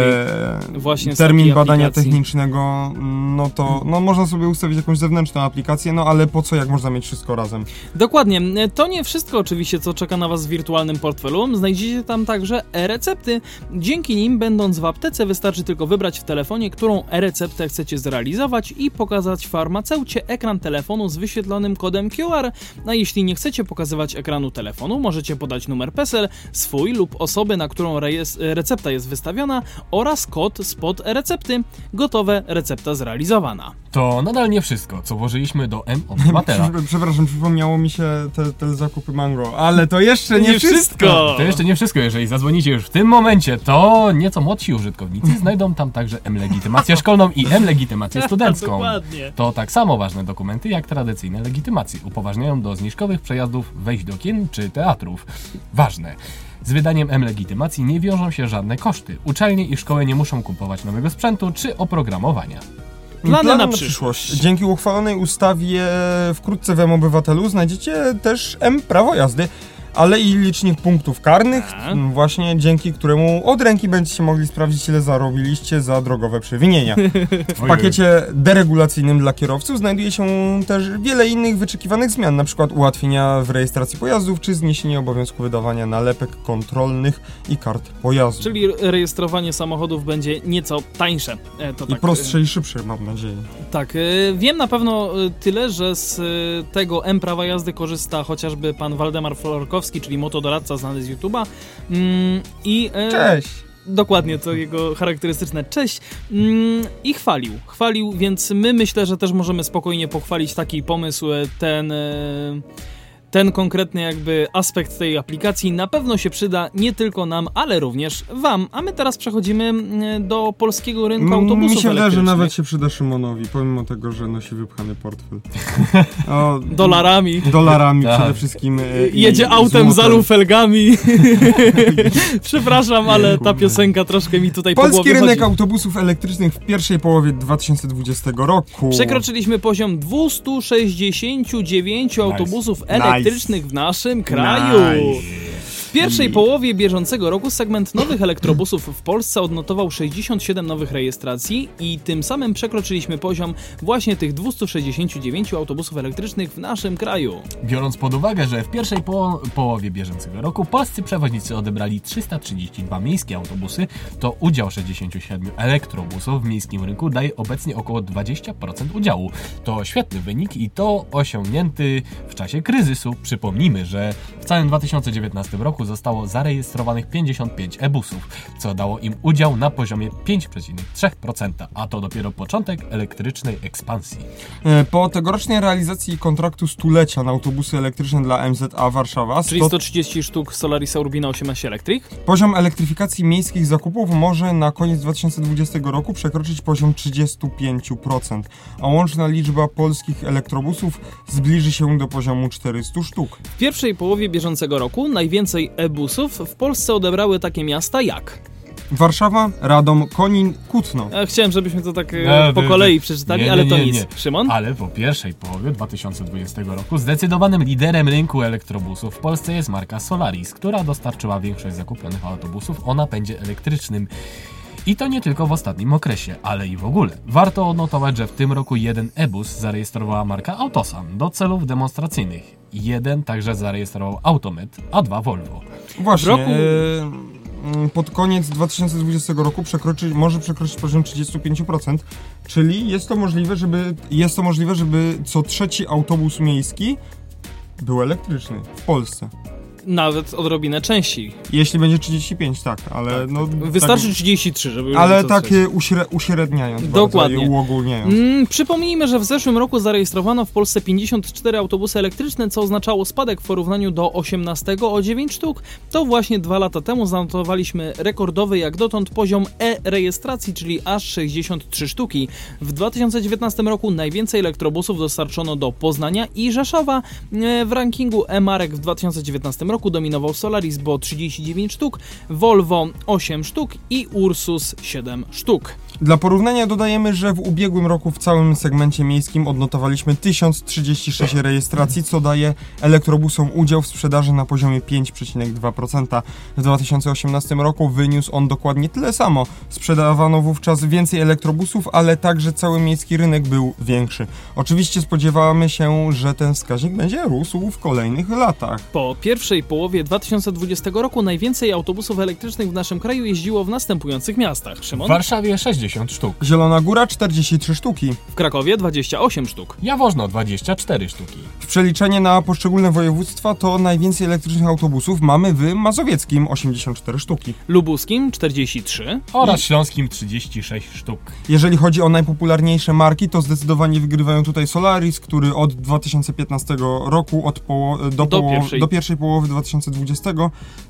e, 0.76 0.80
Właśnie 0.80 1.16
termin 1.16 1.54
badania 1.54 1.86
aplikacji. 1.86 2.12
technicznego, 2.12 2.92
no 3.36 3.50
to 3.56 3.82
no, 3.86 4.00
można 4.00 4.26
sobie 4.28 4.48
ustawić 4.48 4.78
jakąś 4.78 4.98
zewnętrzną 4.98 5.42
aplikację, 5.42 5.94
no 5.94 6.06
ale 6.06 6.28
po 6.28 6.42
co, 6.42 6.56
jak 6.56 6.70
można 6.70 6.90
mieć 6.90 7.06
wszystko 7.06 7.36
razem? 7.36 7.66
Dokładnie. 7.96 8.42
To 8.76 8.88
nie 8.88 9.04
wszystko 9.04 9.40
oczywiście, 9.40 9.80
co 9.80 9.94
czeka 9.94 10.18
na 10.18 10.28
Was 10.28 10.46
w 10.46 10.50
wirtualnym 10.50 11.00
portfelu. 11.00 11.56
Znajdziecie 11.56 12.04
tam 12.04 12.26
także 12.26 12.62
e-recepty. 12.74 13.42
Dzięki 13.74 14.16
nim, 14.16 14.40
będąc 14.40 14.80
w 14.80 14.86
aptece, 14.86 15.26
wystarczy 15.26 15.64
tylko 15.64 15.88
wybrać 15.88 16.20
w 16.20 16.24
telefonie, 16.24 16.70
którą 16.70 17.04
e-receptę 17.12 17.68
chcecie 17.68 17.98
zrealizować 17.98 18.74
i 18.78 18.92
pokazać 18.92 19.48
farmaceucie 19.74 20.28
ekran 20.28 20.60
telefonu 20.60 21.10
z 21.10 21.18
wyświetlonym 21.18 21.76
kodem 21.76 22.10
QR. 22.10 22.52
A 22.88 22.94
jeśli 22.94 23.24
nie 23.24 23.36
chcecie 23.36 23.64
pokazywać 23.64 24.16
ekranu 24.16 24.52
telefonu, 24.52 25.00
możecie 25.00 25.36
podać 25.36 25.68
numer 25.68 25.94
PESEL, 25.94 26.30
swój 26.52 26.94
lub 26.94 27.16
osoby, 27.22 27.58
na 27.58 27.68
którą 27.68 28.00
recepta 28.40 28.92
jest 28.92 29.10
wystawiona 29.10 29.62
oraz 29.92 30.28
kod 30.28 30.58
spod 30.68 31.02
e-recepty. 31.06 31.64
Gotowe, 31.94 32.44
recepta 32.48 32.96
zrealizowana. 32.96 33.72
To 33.92 34.22
nadal 34.22 34.50
nie 34.50 34.62
wszystko, 34.62 35.02
co 35.04 35.16
włożyliśmy 35.16 35.68
do 35.68 35.88
M-Obywatela. 35.88 36.70
Prze- 36.70 36.88
Przepraszam, 36.88 37.26
przypomniało 37.26 37.78
mi 37.78 37.90
się 37.90 38.04
te, 38.36 38.54
te 38.54 38.76
zakupy 38.76 39.12
mango, 39.12 39.58
ale 39.58 39.88
to 39.88 40.00
jeszcze 40.00 40.42
nie, 40.42 40.50
Nie 40.52 40.60
wszystko! 40.60 41.34
To 41.38 41.44
jeszcze 41.44 41.64
nie 41.64 41.76
wszystko, 41.76 42.00
jeżeli 42.00 42.28
zadzwonicie 42.28 42.72
już 42.72 42.86
w 42.86 42.90
tym 42.90 43.08
momencie, 43.08 43.58
to 43.58 44.12
nieco 44.12 44.42
młodsi 44.42 44.74
użytkownicy 44.74 45.28
znajdą 45.42 45.74
tam 45.74 45.92
także 45.92 46.18
M-legitymację 46.24 46.98
szkolną 46.98 47.30
i 47.36 47.46
M-legitymację 47.52 48.22
studencką. 48.28 48.72
Dokładnie. 48.72 49.32
To 49.36 49.52
tak 49.60 49.72
samo 49.72 49.98
ważne 49.98 50.24
dokumenty 50.24 50.70
jak 50.70 50.88
tradycyjne 50.88 51.42
legitymacje. 51.42 52.00
Upoważniają 52.04 52.62
do 52.62 52.76
zniżkowych 52.76 53.22
przejazdów 53.22 53.72
wejść 53.76 54.04
do 54.04 54.18
kin 54.18 54.48
czy 54.52 54.70
teatrów. 54.70 55.26
Ważne. 55.74 56.16
Z 56.66 56.72
wydaniem 56.72 57.12
M-legitymacji 57.12 57.84
nie 57.84 58.00
wiążą 58.00 58.32
się 58.32 58.48
żadne 58.48 58.78
koszty. 58.78 59.18
Uczelnie 59.26 59.66
i 59.66 59.78
szkoły 59.78 60.06
nie 60.06 60.16
muszą 60.16 60.44
kupować 60.44 60.84
nowego 60.84 61.10
sprzętu 61.10 61.52
czy 61.52 61.78
oprogramowania. 61.78 62.60
Plany 63.22 63.58
na 63.58 63.68
przyszłość. 63.68 64.32
Dzięki 64.32 64.66
uchwalonej 64.66 65.16
ustawie 65.16 65.82
wkrótce 66.34 66.76
w 66.76 66.80
M-Obywatelu 66.80 67.50
znajdziecie 67.50 68.16
też 68.22 68.58
M-Prawo 68.60 69.16
jazdy, 69.16 69.48
ale 69.96 70.20
i 70.20 70.34
licznik 70.38 70.82
punktów 70.82 71.22
karnych, 71.22 71.66
Tak. 71.72 71.98
właśnie 72.14 72.58
dzięki 72.58 72.94
któremu 72.94 73.50
od 73.50 73.62
ręki 73.62 73.88
będziecie 73.90 74.24
mogli 74.24 74.48
sprawdzić, 74.48 74.90
ile 74.90 75.02
zarobiliście 75.02 75.82
za 75.82 76.02
drogowe 76.02 76.40
przewinienia. 76.40 76.96
W 77.56 77.68
pakiecie 77.68 78.24
deregulacyjnym 78.34 79.20
dla 79.20 79.34
kierowców 79.34 79.78
znajduje 79.78 80.12
się 80.12 80.26
też 80.68 80.90
wiele 81.02 81.28
innych 81.28 81.58
wyczekiwanych 81.58 82.12
zmian, 82.12 82.36
przykład 82.46 82.72
ułatwienia 82.72 83.42
w 83.44 83.50
rejestracji 83.50 84.00
pojazdów, 84.00 84.40
czy 84.40 84.56
zniesienie 84.56 85.00
obowiązku 85.00 85.44
wydawania 85.44 85.86
nalepek 85.86 86.30
kontrolnych 86.44 87.22
i 87.50 87.58
kart 87.58 87.90
pojazdu. 87.90 88.44
Czyli 88.44 88.68
rejestrowanie 88.82 89.54
samochodów 89.54 90.06
będzie 90.06 90.40
nieco 90.40 90.78
tańsze. 90.98 91.38
E, 91.60 91.74
To 91.74 91.86
I 91.86 91.88
tak, 91.88 92.00
prostsze 92.00 92.40
i 92.42 92.48
szybsze, 92.48 92.80
mam 92.86 93.06
nadzieję. 93.06 93.34
e, 93.62 93.72
Tak, 93.72 93.96
e, 93.96 94.00
wiem 94.36 94.58
na 94.58 94.68
pewno 94.68 95.12
e, 95.26 95.30
tyle, 95.30 95.70
że 95.70 95.96
z 95.96 96.20
e, 96.20 96.24
tego 96.74 97.06
M 97.06 97.20
prawa 97.20 97.46
jazdy 97.46 97.74
korzysta 97.74 98.24
chociażby 98.24 98.74
pan 98.74 98.96
Waldemar 98.98 99.38
Florkowski, 99.80 100.02
czyli 100.02 100.18
motodoradca 100.18 100.78
znany 100.78 101.04
z 101.04 101.10
YouTube'a. 101.10 101.46
Mm, 101.92 102.42
I 102.66 102.90
e, 102.94 103.12
Cześć! 103.12 103.50
Dokładnie, 103.86 104.40
to 104.40 104.54
jego 104.54 104.96
charakterystyczne 104.96 105.64
cześć. 105.64 106.02
Mm, 106.32 106.84
I 107.04 107.14
chwalił. 107.14 107.54
Chwalił, 107.68 108.12
więc 108.12 108.52
my 108.52 108.74
myślę, 108.74 109.06
że 109.06 109.18
też 109.18 109.32
możemy 109.32 109.64
spokojnie 109.64 110.08
pochwalić 110.08 110.54
taki 110.54 110.84
pomysł, 110.84 111.32
e, 111.32 111.44
ten. 111.60 111.94
Ten 113.32 113.52
konkretny 113.52 114.02
jakby 114.02 114.48
aspekt 114.54 115.00
tej 115.00 115.18
aplikacji 115.18 115.72
na 115.72 115.88
pewno 115.88 116.18
się 116.18 116.30
przyda 116.30 116.70
nie 116.74 116.94
tylko 116.94 117.26
nam, 117.26 117.48
ale 117.54 117.80
również 117.80 118.24
wam. 118.34 118.68
A 118.72 118.82
my 118.82 118.94
teraz 118.94 119.18
przechodzimy 119.18 119.64
mm, 119.64 120.28
do 120.28 120.54
polskiego 120.58 121.08
rynku 121.08 121.34
autobusów 121.34 121.76
Mi 121.76 121.82
się 121.82 121.90
wydaje, 121.90 122.12
że 122.12 122.24
nawet 122.24 122.54
się 122.54 122.64
przyda 122.64 122.90
Szymonowi, 122.90 123.46
pomimo 123.54 123.84
tego, 123.84 124.12
że 124.12 124.28
nosi 124.28 124.56
wypchany 124.56 124.96
portfel. 124.96 125.40
O, 126.30 126.60
Dolarami. 126.72 127.42
Dolarami 127.42 128.04
Tak. 128.04 128.18
przede 128.20 128.34
wszystkim. 128.34 128.80
e, 128.80 129.08
i 129.08 129.22
Jedzie 129.22 129.50
autem 129.50 129.92
z 129.92 129.96
złotem. 129.96 130.12
alufelgami. 130.12 130.92
Przepraszam, 132.44 133.10
ale 133.10 133.38
ta 133.38 133.54
piosenka 133.54 134.06
troszkę 134.06 134.40
mi 134.40 134.52
tutaj 134.52 134.76
po 134.76 134.82
Polski 134.82 134.96
głowie 134.96 135.14
rynek 135.14 135.30
chodzi. 135.40 135.44
autobusów 135.52 135.98
elektrycznych 135.98 136.54
w 136.54 136.60
pierwszej 136.60 137.00
połowie 137.00 137.32
2020 137.32 138.32
roku. 138.38 138.90
Przekroczyliśmy 138.90 139.60
poziom 139.60 140.00
269 140.00 142.20
autobusów 142.20 142.84
elektrycznych 142.88 143.19
w 143.68 143.74
naszym 143.74 144.24
kraju. 144.24 144.80
Nice. 144.80 145.22
W 145.90 145.92
pierwszej 145.92 146.30
połowie 146.30 146.74
bieżącego 146.74 147.30
roku 147.30 147.50
segment 147.50 147.96
nowych 147.96 148.22
elektrobusów 148.22 148.88
w 148.98 149.02
Polsce 149.02 149.42
odnotował 149.42 149.92
67 149.92 150.68
nowych 150.68 150.92
rejestracji 150.92 151.70
i 151.80 152.00
tym 152.00 152.24
samym 152.24 152.54
przekroczyliśmy 152.54 153.18
poziom 153.18 153.54
właśnie 153.82 154.16
tych 154.16 154.34
269 154.34 155.54
autobusów 155.54 155.98
elektrycznych 155.98 156.52
w 156.52 156.58
naszym 156.58 156.98
kraju. 156.98 157.42
Biorąc 157.64 157.98
pod 157.98 158.14
uwagę, 158.14 158.48
że 158.48 158.64
w 158.64 158.70
pierwszej 158.70 159.04
po 159.04 159.42
połowie 159.56 159.92
bieżącego 159.92 160.42
roku 160.42 160.66
polscy 160.66 161.04
przewoźnicy 161.04 161.58
odebrali 161.58 162.02
332 162.02 163.00
miejskie 163.00 163.36
autobusy, 163.36 163.88
to 164.20 164.36
udział 164.40 164.72
67 164.72 165.52
elektrobusów 165.58 166.44
w 166.44 166.46
miejskim 166.46 166.84
rynku 166.84 167.10
daje 167.10 167.36
obecnie 167.36 167.76
około 167.76 168.02
20% 168.02 168.54
udziału. 168.94 169.32
To 169.64 169.84
świetny 169.84 170.20
wynik 170.20 170.58
i 170.58 170.70
to 170.70 171.06
osiągnięty 171.12 172.02
w 172.28 172.36
czasie 172.36 172.62
kryzysu. 172.62 173.16
Przypomnijmy, 173.24 173.86
że 173.86 174.14
w 174.40 174.46
całym 174.46 174.68
2019 174.68 175.58
roku 175.58 175.79
zostało 175.86 176.28
zarejestrowanych 176.28 177.10
55 177.10 177.78
e-busów, 177.80 178.28
co 178.60 178.74
dało 178.74 179.00
im 179.00 179.16
udział 179.22 179.58
na 179.58 179.70
poziomie 179.70 180.10
5,3%, 180.10 181.52
a 181.74 181.88
to 181.88 182.02
dopiero 182.02 182.32
początek 182.32 182.80
elektrycznej 182.90 183.58
ekspansji. 183.64 184.20
E, 184.66 184.86
Po 184.86 185.10
tegorocznej 185.10 185.60
realizacji 185.62 186.18
kontraktu 186.18 186.68
stulecia 186.68 187.24
na 187.24 187.32
autobusy 187.32 187.78
elektryczne 187.78 188.24
dla 188.24 188.50
MZA 188.50 188.90
Warszawa, 188.90 189.44
Czyli 189.44 189.62
sto- 189.62 189.68
130 189.68 190.24
sztuk 190.24 190.56
Solarisa 190.56 191.00
Urbina 191.00 191.28
18 191.28 191.68
Electric. 191.68 192.04
poziom 192.26 192.56
elektryfikacji 192.56 193.24
miejskich 193.24 193.66
zakupów 193.66 194.10
może 194.10 194.54
na 194.54 194.72
koniec 194.72 195.00
2020 195.02 195.80
roku 195.92 196.14
przekroczyć 196.14 196.62
poziom 196.62 196.94
35%, 196.94 198.44
a 198.82 198.88
łączna 198.88 199.28
liczba 199.28 199.68
polskich 199.68 200.24
elektrobusów 200.24 201.02
zbliży 201.28 201.72
się 201.72 201.98
do 201.98 202.08
poziomu 202.08 202.50
400 202.50 203.04
sztuk. 203.04 203.38
W 203.44 203.58
pierwszej 203.58 203.96
połowie 203.96 204.30
bieżącego 204.30 204.80
roku 204.80 205.08
najwięcej 205.08 205.69
e-busów 205.78 206.38
w 206.38 206.56
Polsce 206.56 206.94
odebrały 206.94 207.40
takie 207.40 207.64
miasta 207.64 208.02
jak. 208.02 208.40
Warszawa, 208.92 209.50
Radom, 209.62 210.08
Konin, 210.08 210.54
Kutno. 210.68 211.10
Ja 211.12 211.26
chciałem, 211.26 211.52
żebyśmy 211.52 211.82
to 211.82 211.94
tak 211.94 212.14
e, 212.14 212.18
No, 212.48 212.54
po 212.54 212.64
kolei 212.64 212.94
nie. 212.94 213.00
przeczytali, 213.00 213.44
Nie, 213.44 213.52
ale 213.52 213.64
nie, 213.64 213.70
to 213.70 213.78
nie, 213.78 213.86
nic. 213.86 214.08
Szymon? 214.16 214.52
Ale 214.52 214.74
po 214.76 214.88
pierwszej 214.88 215.34
połowie 215.34 215.72
2020 215.72 216.62
roku 216.66 216.98
zdecydowanym 216.98 217.64
liderem 217.64 218.10
rynku 218.10 218.42
elektrobusów 218.42 219.16
w 219.16 219.18
Polsce 219.20 219.54
jest 219.54 219.70
marka 219.70 220.00
Solaris, 220.00 220.54
która 220.54 220.84
dostarczyła 220.84 221.40
większość 221.40 221.76
zakupionych 221.76 222.26
autobusów 222.26 222.88
o 222.88 222.94
napędzie 222.94 223.40
elektrycznym. 223.42 224.08
I 224.86 224.96
to 224.96 225.08
nie 225.08 225.22
tylko 225.22 225.48
w 225.48 225.52
ostatnim 225.52 225.94
okresie, 225.94 226.36
ale 226.44 226.68
i 226.68 226.78
w 226.78 226.86
ogóle. 226.86 227.18
Warto 227.28 227.70
odnotować, 227.70 228.18
że 228.18 228.28
w 228.28 228.32
tym 228.32 228.54
roku 228.54 228.76
jeden 228.76 229.10
e-bus 229.16 229.60
zarejestrowała 229.60 230.26
marka 230.26 230.58
Autosan 230.58 231.18
do 231.18 231.30
celów 231.30 231.66
demonstracyjnych. 231.66 232.56
Jeden 232.74 233.24
także 233.24 233.56
zarejestrował 233.56 234.20
Automet, 234.24 234.78
a 234.92 235.02
dwa 235.02 235.22
Volvo. 235.22 235.62
Właśnie. 236.00 236.26
W 236.26 236.28
roku- 236.28 236.52
e, 237.86 237.90
pod 237.94 238.12
koniec 238.12 238.50
2020 238.50 239.34
roku 239.44 239.64
przekroczy, 239.64 240.10
może 240.10 240.40
przekroczyć 240.40 240.76
poziom 240.76 241.04
35%, 241.04 242.04
czyli 242.48 242.90
jest 242.90 243.08
to 243.10 243.16
możliwe, 243.16 243.56
żeby 243.56 243.96
jest 244.12 244.36
to 244.36 244.44
możliwe, 244.44 244.76
żeby 244.76 245.20
co 245.26 245.44
trzeci 245.44 245.88
autobus 245.88 246.40
miejski 246.40 246.98
był 247.82 248.02
elektryczny 248.02 248.60
w 248.76 248.82
Polsce. 248.82 249.30
Nawet 249.90 250.34
odrobinę 250.34 250.82
częściej. 250.82 251.34
Jeśli 251.54 251.80
będzie 251.80 252.00
35, 252.00 252.62
tak, 252.62 252.80
ale 252.92 253.28
no 253.28 253.48
Wystarczy 253.48 254.06
tak, 254.08 254.14
33, 254.16 254.72
żeby... 254.72 254.98
ale 254.98 255.22
to 255.24 255.30
tak 255.30 255.44
coś- 255.44 255.52
e, 255.58 255.70
uśre, 255.70 256.08
uśredniając 256.08 256.90
Dokładnie. 256.92 257.38
bardzo 257.38 257.52
uogólniając. 257.52 258.14
Mm, 258.14 258.48
przypomnijmy, 258.48 259.08
że 259.08 259.20
w 259.20 259.24
zeszłym 259.24 259.58
roku 259.58 259.80
zarejestrowano 259.80 260.46
w 260.46 260.52
Polsce 260.52 260.82
54 260.82 261.58
autobusy 261.58 262.00
elektryczne, 262.00 262.50
co 262.50 262.62
oznaczało 262.62 263.06
spadek 263.06 263.42
w 263.42 263.48
porównaniu 263.48 263.92
do 263.92 264.14
18 264.14 264.76
o 264.82 265.02
9 265.02 265.34
sztuk. 265.34 265.64
To 265.92 266.06
właśnie 266.06 266.40
dwa 266.40 266.60
lata 266.60 266.82
temu 266.82 267.06
zanotowaliśmy 267.06 267.94
rekordowy 267.98 268.58
jak 268.58 268.78
dotąd 268.78 269.10
poziom 269.10 269.46
e-rejestracji, 269.60 270.54
czyli 270.54 270.80
aż 270.86 271.04
63 271.04 271.88
sztuki. 271.88 272.28
W 272.62 272.72
2019 272.72 273.64
roku 273.64 273.92
najwięcej 273.92 274.40
elektrobusów 274.40 275.00
dostarczono 275.00 275.56
do 275.56 275.72
Poznania 275.72 276.28
i 276.36 276.52
Rzeszowa. 276.52 277.02
E, 277.34 277.66
W 277.66 277.72
rankingu 277.72 278.26
e-marek 278.28 278.76
w 278.76 278.80
2019 278.80 279.66
roku 279.66 279.79
dominował 279.88 280.34
Solaris, 280.34 280.78
bo 280.78 281.00
39 281.00 281.74
sztuk, 281.74 282.00
Volvo 282.30 282.88
8 283.08 283.44
sztuk 283.44 283.72
i 283.90 284.08
Ursus 284.14 284.76
7 284.82 285.26
sztuk. 285.32 285.76
Dla 286.02 286.18
porównania 286.18 286.68
dodajemy, 286.68 287.14
że 287.14 287.34
w 287.34 287.40
ubiegłym 287.40 287.88
roku 287.88 288.12
w 288.12 288.18
całym 288.18 288.56
segmencie 288.56 289.04
miejskim 289.04 289.48
odnotowaliśmy 289.48 290.16
1036 290.16 291.34
rejestracji, 291.34 292.04
co 292.04 292.22
daje 292.22 292.54
elektrobusom 292.82 293.50
udział 293.54 293.82
w 293.82 293.88
sprzedaży 293.88 294.34
na 294.34 294.46
poziomie 294.46 294.82
5,2%. 294.82 296.22
W 296.58 296.62
2018 296.62 297.56
roku 297.56 297.90
wyniósł 297.90 298.36
on 298.36 298.48
dokładnie 298.48 298.90
tyle 298.90 299.14
samo. 299.14 299.46
Sprzedawano 299.70 300.42
wówczas 300.42 300.86
więcej 300.86 301.20
elektrobusów, 301.20 301.88
ale 301.92 302.18
także 302.18 302.54
cały 302.54 302.80
miejski 302.80 303.18
rynek 303.18 303.48
był 303.48 303.74
większy. 303.80 304.28
Oczywiście 304.56 305.02
spodziewamy 305.02 305.70
się, 305.70 306.14
że 306.14 306.34
ten 306.34 306.54
wskaźnik 306.54 306.94
będzie 306.94 307.24
rósł 307.24 307.72
w 307.72 307.80
kolejnych 307.80 308.30
latach. 308.30 308.80
Po 308.82 309.16
pierwszej 309.22 309.64
połowie 309.70 310.04
2020 310.04 310.90
roku 310.94 311.22
najwięcej 311.22 311.72
autobusów 311.72 312.20
elektrycznych 312.20 312.70
w 312.70 312.74
naszym 312.74 313.00
kraju 313.00 313.26
jeździło 313.26 313.64
w 313.64 313.70
następujących 313.70 314.38
miastach. 314.38 314.78
W 314.80 314.86
Szymon? 314.86 315.08
Warszawie 315.08 315.58
60 315.58 316.12
sztuk. 316.12 316.36
Zielona 316.44 316.82
Góra 316.82 317.08
43 317.08 317.76
sztuki. 317.76 318.14
W 318.30 318.36
Krakowie 318.36 318.78
28 318.78 319.46
sztuk. 319.48 319.78
Jaworzno 319.84 320.28
24 320.28 321.10
sztuki. 321.10 321.38
W 321.60 321.68
przeliczenie 321.68 322.20
na 322.20 322.42
poszczególne 322.42 322.92
województwa 322.92 323.56
to 323.56 323.78
najwięcej 323.78 324.28
elektrycznych 324.28 324.68
autobusów 324.68 325.22
mamy 325.22 325.54
w 325.54 325.74
Mazowieckim 325.74 326.48
84 326.48 327.20
sztuki. 327.20 327.54
Lubuskim 327.68 328.32
43. 328.32 329.22
Oraz 329.34 329.62
Śląskim 329.62 330.10
36 330.10 330.88
sztuk. 330.96 331.20
Jeżeli 331.50 331.78
chodzi 331.78 332.02
o 332.02 332.10
najpopularniejsze 332.10 332.94
marki, 332.94 333.30
to 333.30 333.42
zdecydowanie 333.42 334.00
wygrywają 334.00 334.44
tutaj 334.44 334.68
Solaris, 334.68 335.20
który 335.20 335.56
od 335.56 335.74
2015 335.74 336.76
roku 337.06 337.48
od 337.48 337.60
poło- 337.60 337.98
do, 337.98 338.10
Do 338.10 338.26
poło- 338.26 338.52
pierwszej. 338.52 338.80
do 338.80 338.88
pierwszej 338.88 339.18
połowy 339.18 339.48
2020 339.50 340.34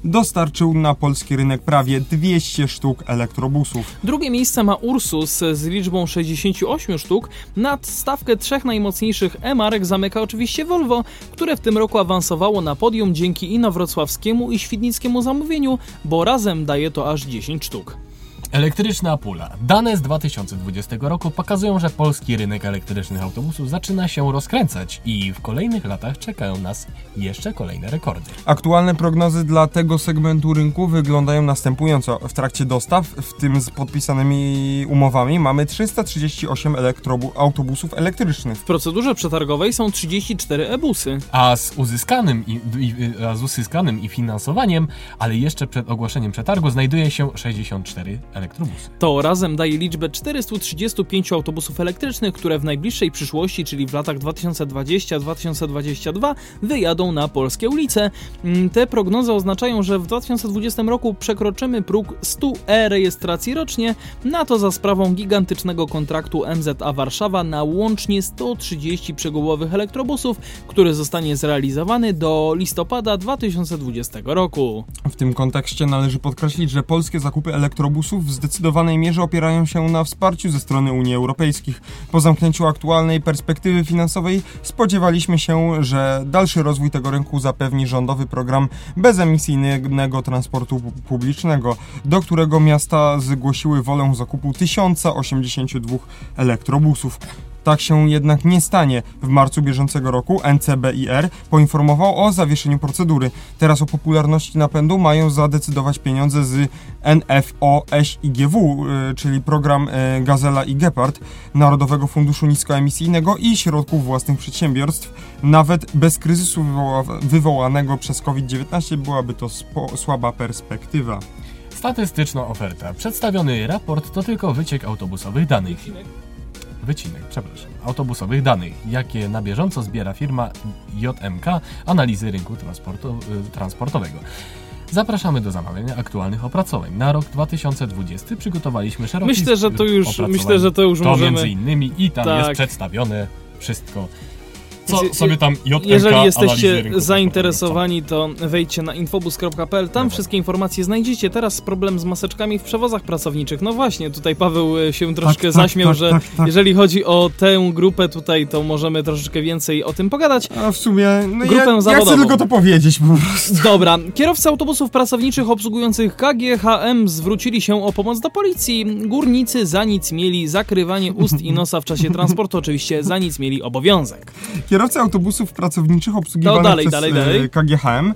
dostarczył 0.04 0.74
na 0.74 0.96
polski 0.96 1.36
rynek 1.36 1.62
prawie 1.62 2.02
200 2.02 2.68
sztuk 2.68 3.04
elektrobusów. 3.08 3.96
Drugie 4.04 4.30
miejsce 4.30 4.64
ma 4.64 4.76
Ursus 4.76 5.38
z 5.52 5.64
liczbą 5.64 6.08
68 6.08 6.98
sztuk. 6.98 7.30
Nad 7.56 7.88
stawkę 7.88 8.38
trzech 8.38 8.66
najmocniejszych 8.66 9.38
e-marek 9.42 9.86
zamyka 9.86 10.22
oczywiście 10.22 10.66
Volvo, 10.66 11.04
które 11.32 11.58
w 11.58 11.60
tym 11.60 11.78
roku 11.78 11.98
awansowało 11.98 12.62
na 12.62 12.76
podium 12.76 13.16
dzięki 13.16 13.54
inowrocławskiemu 13.54 14.52
i 14.52 14.60
świdnickiemu 14.60 15.22
zamówieniu, 15.22 15.80
bo 16.06 16.24
razem 16.24 16.66
daje 16.66 16.92
to 16.92 17.12
aż 17.12 17.22
10 17.22 17.66
sztuk. 17.66 18.09
Elektryczna 18.52 19.18
pula. 19.18 19.50
Dane 19.62 19.98
z 19.98 20.02
2020 20.02 20.96
roku 21.02 21.32
pokazują, 21.32 21.80
że 21.80 21.90
polski 21.90 22.38
rynek 22.38 22.66
elektrycznych 22.66 23.22
autobusów 23.22 23.70
zaczyna 23.70 24.08
się 24.08 24.32
rozkręcać 24.32 25.02
i 25.06 25.34
w 25.34 25.42
kolejnych 25.42 25.86
latach 25.86 26.18
czekają 26.18 26.58
nas 26.58 26.88
jeszcze 27.18 27.54
kolejne 27.54 27.90
rekordy. 27.90 28.32
Aktualne 28.46 28.96
prognozy 28.96 29.44
dla 29.44 29.68
tego 29.68 29.98
segmentu 29.98 30.54
rynku 30.54 30.88
wyglądają 30.88 31.42
następująco. 31.42 32.20
W 32.20 32.34
trakcie 32.34 32.66
dostaw, 32.66 33.08
w 33.08 33.34
tym 33.34 33.62
z 33.62 33.70
podpisanymi 33.70 34.86
umowami, 34.90 35.40
mamy 35.40 35.66
338 35.66 36.74
elektrobu- 36.74 37.32
autobusów 37.36 37.94
elektrycznych. 37.94 38.58
W 38.58 38.64
procedurze 38.64 39.16
przetargowej 39.16 39.74
są 39.74 39.92
34 39.92 40.70
e-busy. 40.70 41.18
A 41.32 41.56
z 41.56 41.74
uzyskanym 41.78 42.44
i, 42.48 42.60
i, 42.80 42.96
a 43.26 43.36
z 43.36 43.44
uzyskanym 43.44 44.02
i 44.02 44.08
finansowaniem, 44.08 44.88
ale 45.20 45.38
jeszcze 45.38 45.68
przed 45.68 45.90
ogłoszeniem 45.90 46.32
przetargu 46.32 46.70
znajduje 46.70 47.12
się 47.12 47.30
64 47.36 48.20
elektrobusy. 48.40 48.90
To 49.00 49.22
razem 49.22 49.56
daje 49.56 49.78
liczbę 49.78 50.10
435 50.10 51.32
autobusów 51.32 51.80
elektrycznych, 51.80 52.34
które 52.34 52.60
w 52.60 52.64
najbliższej 52.64 53.12
przyszłości, 53.12 53.66
czyli 53.66 53.88
w 53.88 53.94
latach 53.94 54.20
2020-2022, 54.20 56.36
wyjadą 56.62 57.12
na 57.12 57.28
polskie 57.28 57.70
ulice. 57.70 58.12
Mm, 58.44 58.70
Te 58.70 58.88
prognozy 58.88 59.34
oznaczają, 59.34 59.84
że 59.84 60.00
w 60.00 60.08
2020 60.08 60.84
roku 60.84 61.14
przekroczymy 61.14 61.82
próg 61.82 62.16
100 62.22 62.54
e-rejestracji 62.68 63.54
rocznie, 63.54 63.96
na 64.26 64.46
to 64.46 64.60
za 64.60 64.72
sprawą 64.72 65.14
gigantycznego 65.14 65.88
kontraktu 65.88 66.44
MZA 66.56 66.94
Warszawa 66.94 67.44
na 67.44 67.64
łącznie 67.64 68.22
130 68.22 69.14
przegubowych 69.14 69.74
elektrobusów, 69.74 70.38
który 70.68 70.94
zostanie 70.94 71.38
zrealizowany 71.38 72.14
do 72.14 72.54
listopada 72.58 73.18
2020 73.18 74.20
roku. 74.26 74.84
W 75.10 75.16
tym 75.16 75.34
kontekście 75.34 75.86
należy 75.86 76.20
podkreślić, 76.20 76.72
że 76.72 76.84
polskie 76.84 77.20
zakupy 77.20 77.54
elektrobusów 77.54 78.29
w 78.30 78.34
zdecydowanej 78.34 78.98
mierze 78.98 79.22
opierają 79.22 79.66
się 79.66 79.82
na 79.82 80.04
wsparciu 80.04 80.52
ze 80.52 80.60
strony 80.60 80.92
Unii 80.92 81.16
Europejskiej. 81.16 81.76
Po 82.12 82.20
zamknięciu 82.20 82.68
aktualnej 82.68 83.22
perspektywy 83.22 83.86
finansowej 83.86 84.42
spodziewaliśmy 84.62 85.40
się, 85.40 85.84
że 85.84 86.24
dalszy 86.26 86.64
rozwój 86.64 86.92
tego 86.92 87.12
rynku 87.12 87.40
zapewni 87.40 87.88
rządowy 87.88 88.26
program 88.26 88.70
bezemisyjnego 88.98 90.22
transportu 90.22 90.78
pu- 90.78 90.92
publicznego, 90.92 91.76
do 92.06 92.22
którego 92.22 92.60
miasta 92.60 93.20
zgłosiły 93.20 93.84
wolę 93.84 94.12
zakupu 94.16 94.54
1082 94.54 95.98
elektrobusów. 96.38 97.20
Tak 97.64 97.82
się 97.82 98.10
jednak 98.10 98.46
nie 98.46 98.62
stanie. 98.62 99.04
W 99.22 99.28
marcu 99.28 99.62
bieżącego 99.62 100.12
roku 100.12 100.42
NCBIR 100.54 101.30
poinformował 101.50 102.24
o 102.26 102.32
zawieszeniu 102.32 102.80
procedury. 102.80 103.32
Teraz 103.58 103.82
o 103.82 103.86
popularności 103.86 104.58
napędu 104.58 104.98
mają 104.98 105.30
zadecydować 105.30 106.00
pieniądze 106.00 106.44
z 106.46 106.70
NFOŚIGW, 107.06 108.86
y, 109.12 109.16
czyli 109.16 109.42
program 109.42 109.88
y, 109.90 110.24
Gazela 110.24 110.64
i 110.64 110.76
Gepard, 110.76 111.20
Narodowego 111.54 112.08
Funduszu 112.08 112.46
Niskoemisyjnego 112.46 113.38
i 113.38 113.58
środków 113.58 114.06
własnych 114.06 114.40
przedsiębiorstw. 114.40 115.14
Nawet 115.44 115.96
bez 115.96 116.18
kryzysu 116.18 116.64
wywoła- 116.64 117.20
wywołanego 117.22 117.98
przez 117.98 118.22
COVID-19 118.22 118.98
byłaby 118.98 119.34
to 119.34 119.50
słaba 119.96 120.32
perspektywa. 120.32 121.20
Statystyczna 121.70 122.48
oferta. 122.48 122.94
Przedstawiony 122.94 123.68
raport 123.68 124.12
to 124.14 124.24
tylko 124.24 124.54
wyciek 124.54 124.84
autobusowych 124.86 125.46
danych. 125.46 125.86
Wycinek, 126.90 127.22
przepraszam. 127.30 127.72
Autobusowych 127.86 128.42
danych, 128.42 128.74
jakie 128.90 129.30
na 129.30 129.42
bieżąco 129.42 129.84
zbiera 129.84 130.14
firma 130.14 130.50
JMK 130.96 131.46
Analizy 131.86 132.32
Rynku 132.32 132.56
transportu, 132.56 133.20
y, 133.48 133.52
Transportowego. 133.52 134.20
Zapraszamy 134.92 135.42
do 135.42 135.52
zamawiania 135.52 135.96
aktualnych 135.96 136.46
opracowań. 136.46 136.96
Na 136.98 137.12
rok 137.12 137.26
2020 137.26 138.36
przygotowaliśmy 138.36 139.08
szeroki 139.08 139.28
Myślę, 139.32 139.58
że 139.58 139.72
to 139.72 139.84
już- 139.84 140.20
myślę, 140.20 140.60
że 140.60 140.72
to 140.72 140.82
już 140.82 141.00
to 141.00 141.06
możemy- 141.06 141.32
między 141.32 141.50
innymi 141.50 141.92
i 141.98 142.12
tam 142.12 142.26
Tak. 142.26 142.38
jest 142.40 142.52
przedstawione 142.52 143.28
wszystko. 143.60 144.08
Co 144.98 145.04
Je- 145.04 145.14
sobie 145.14 145.38
tam 145.38 145.56
JMK 145.66 145.86
Jeżeli 145.86 146.24
jesteście 146.24 146.84
zainteresowani, 146.96 148.04
to 148.04 148.30
wejdźcie 148.38 148.82
na 148.82 148.96
infobus.pl, 148.96 149.90
tam 149.90 150.04
Dobra. 150.04 150.10
wszystkie 150.10 150.38
informacje 150.38 150.84
znajdziecie. 150.84 151.30
Teraz 151.30 151.62
problem 151.62 152.00
z 152.00 152.06
maseczkami 152.06 152.60
w 152.60 152.64
przewozach 152.64 153.02
pracowniczych. 153.02 153.62
No 153.62 153.74
właśnie, 153.74 154.10
tutaj 154.10 154.36
Paweł 154.36 154.80
e, 154.80 154.94
się 154.94 155.16
troszkę 155.16 155.42
tak, 155.44 155.52
zaśmiał, 155.52 155.90
tak, 155.90 155.98
że 155.98 156.10
tak, 156.10 156.24
tak. 156.38 156.48
jeżeli 156.48 156.74
chodzi 156.74 157.06
o 157.06 157.30
tę 157.38 157.72
grupę 157.74 158.10
tutaj, 158.10 158.48
to 158.48 158.64
możemy 158.64 159.04
troszeczkę 159.04 159.42
więcej 159.42 159.84
o 159.84 159.94
tym 159.94 160.10
pogadać. 160.10 160.50
A 160.58 160.72
w 160.72 160.78
sumie, 160.78 161.08
no 161.28 161.46
Grupę 161.46 161.56
ja, 161.66 161.72
ja 161.76 161.82
zawodową. 161.82 162.12
chcę 162.12 162.18
tylko 162.18 162.38
to 162.38 162.48
powiedzieć 162.48 163.00
po 163.00 163.06
prostu. 163.06 163.64
Dobra, 163.64 163.98
kierowcy 164.16 164.50
autobusów 164.50 164.92
pracowniczych 164.92 165.50
obsługujących 165.50 166.16
KGHM 166.16 167.08
zwrócili 167.08 167.62
się 167.62 167.84
o 167.84 167.94
pomoc 167.94 168.20
do 168.20 168.30
policji. 168.30 168.86
Górnicy 169.06 169.66
za 169.66 169.84
nic 169.84 170.12
mieli 170.12 170.48
zakrywanie 170.48 171.14
ust 171.14 171.42
i 171.42 171.52
nosa 171.52 171.82
w 171.82 171.86
czasie 171.86 172.12
transportu, 172.12 172.58
oczywiście 172.58 173.04
za 173.04 173.18
nic 173.18 173.40
mieli 173.40 173.62
obowiązek. 173.62 174.32
Kierowcy 174.80 175.00
autobusów 175.00 175.54
pracowniczych 175.54 176.16
obsługiwanych 176.16 176.64
To 176.64 176.70
dalej, 176.70 176.86
przez 176.86 176.92
dalej, 176.92 177.12
e, 177.12 177.14
dalej. 177.14 177.50
KGHM. 177.50 178.14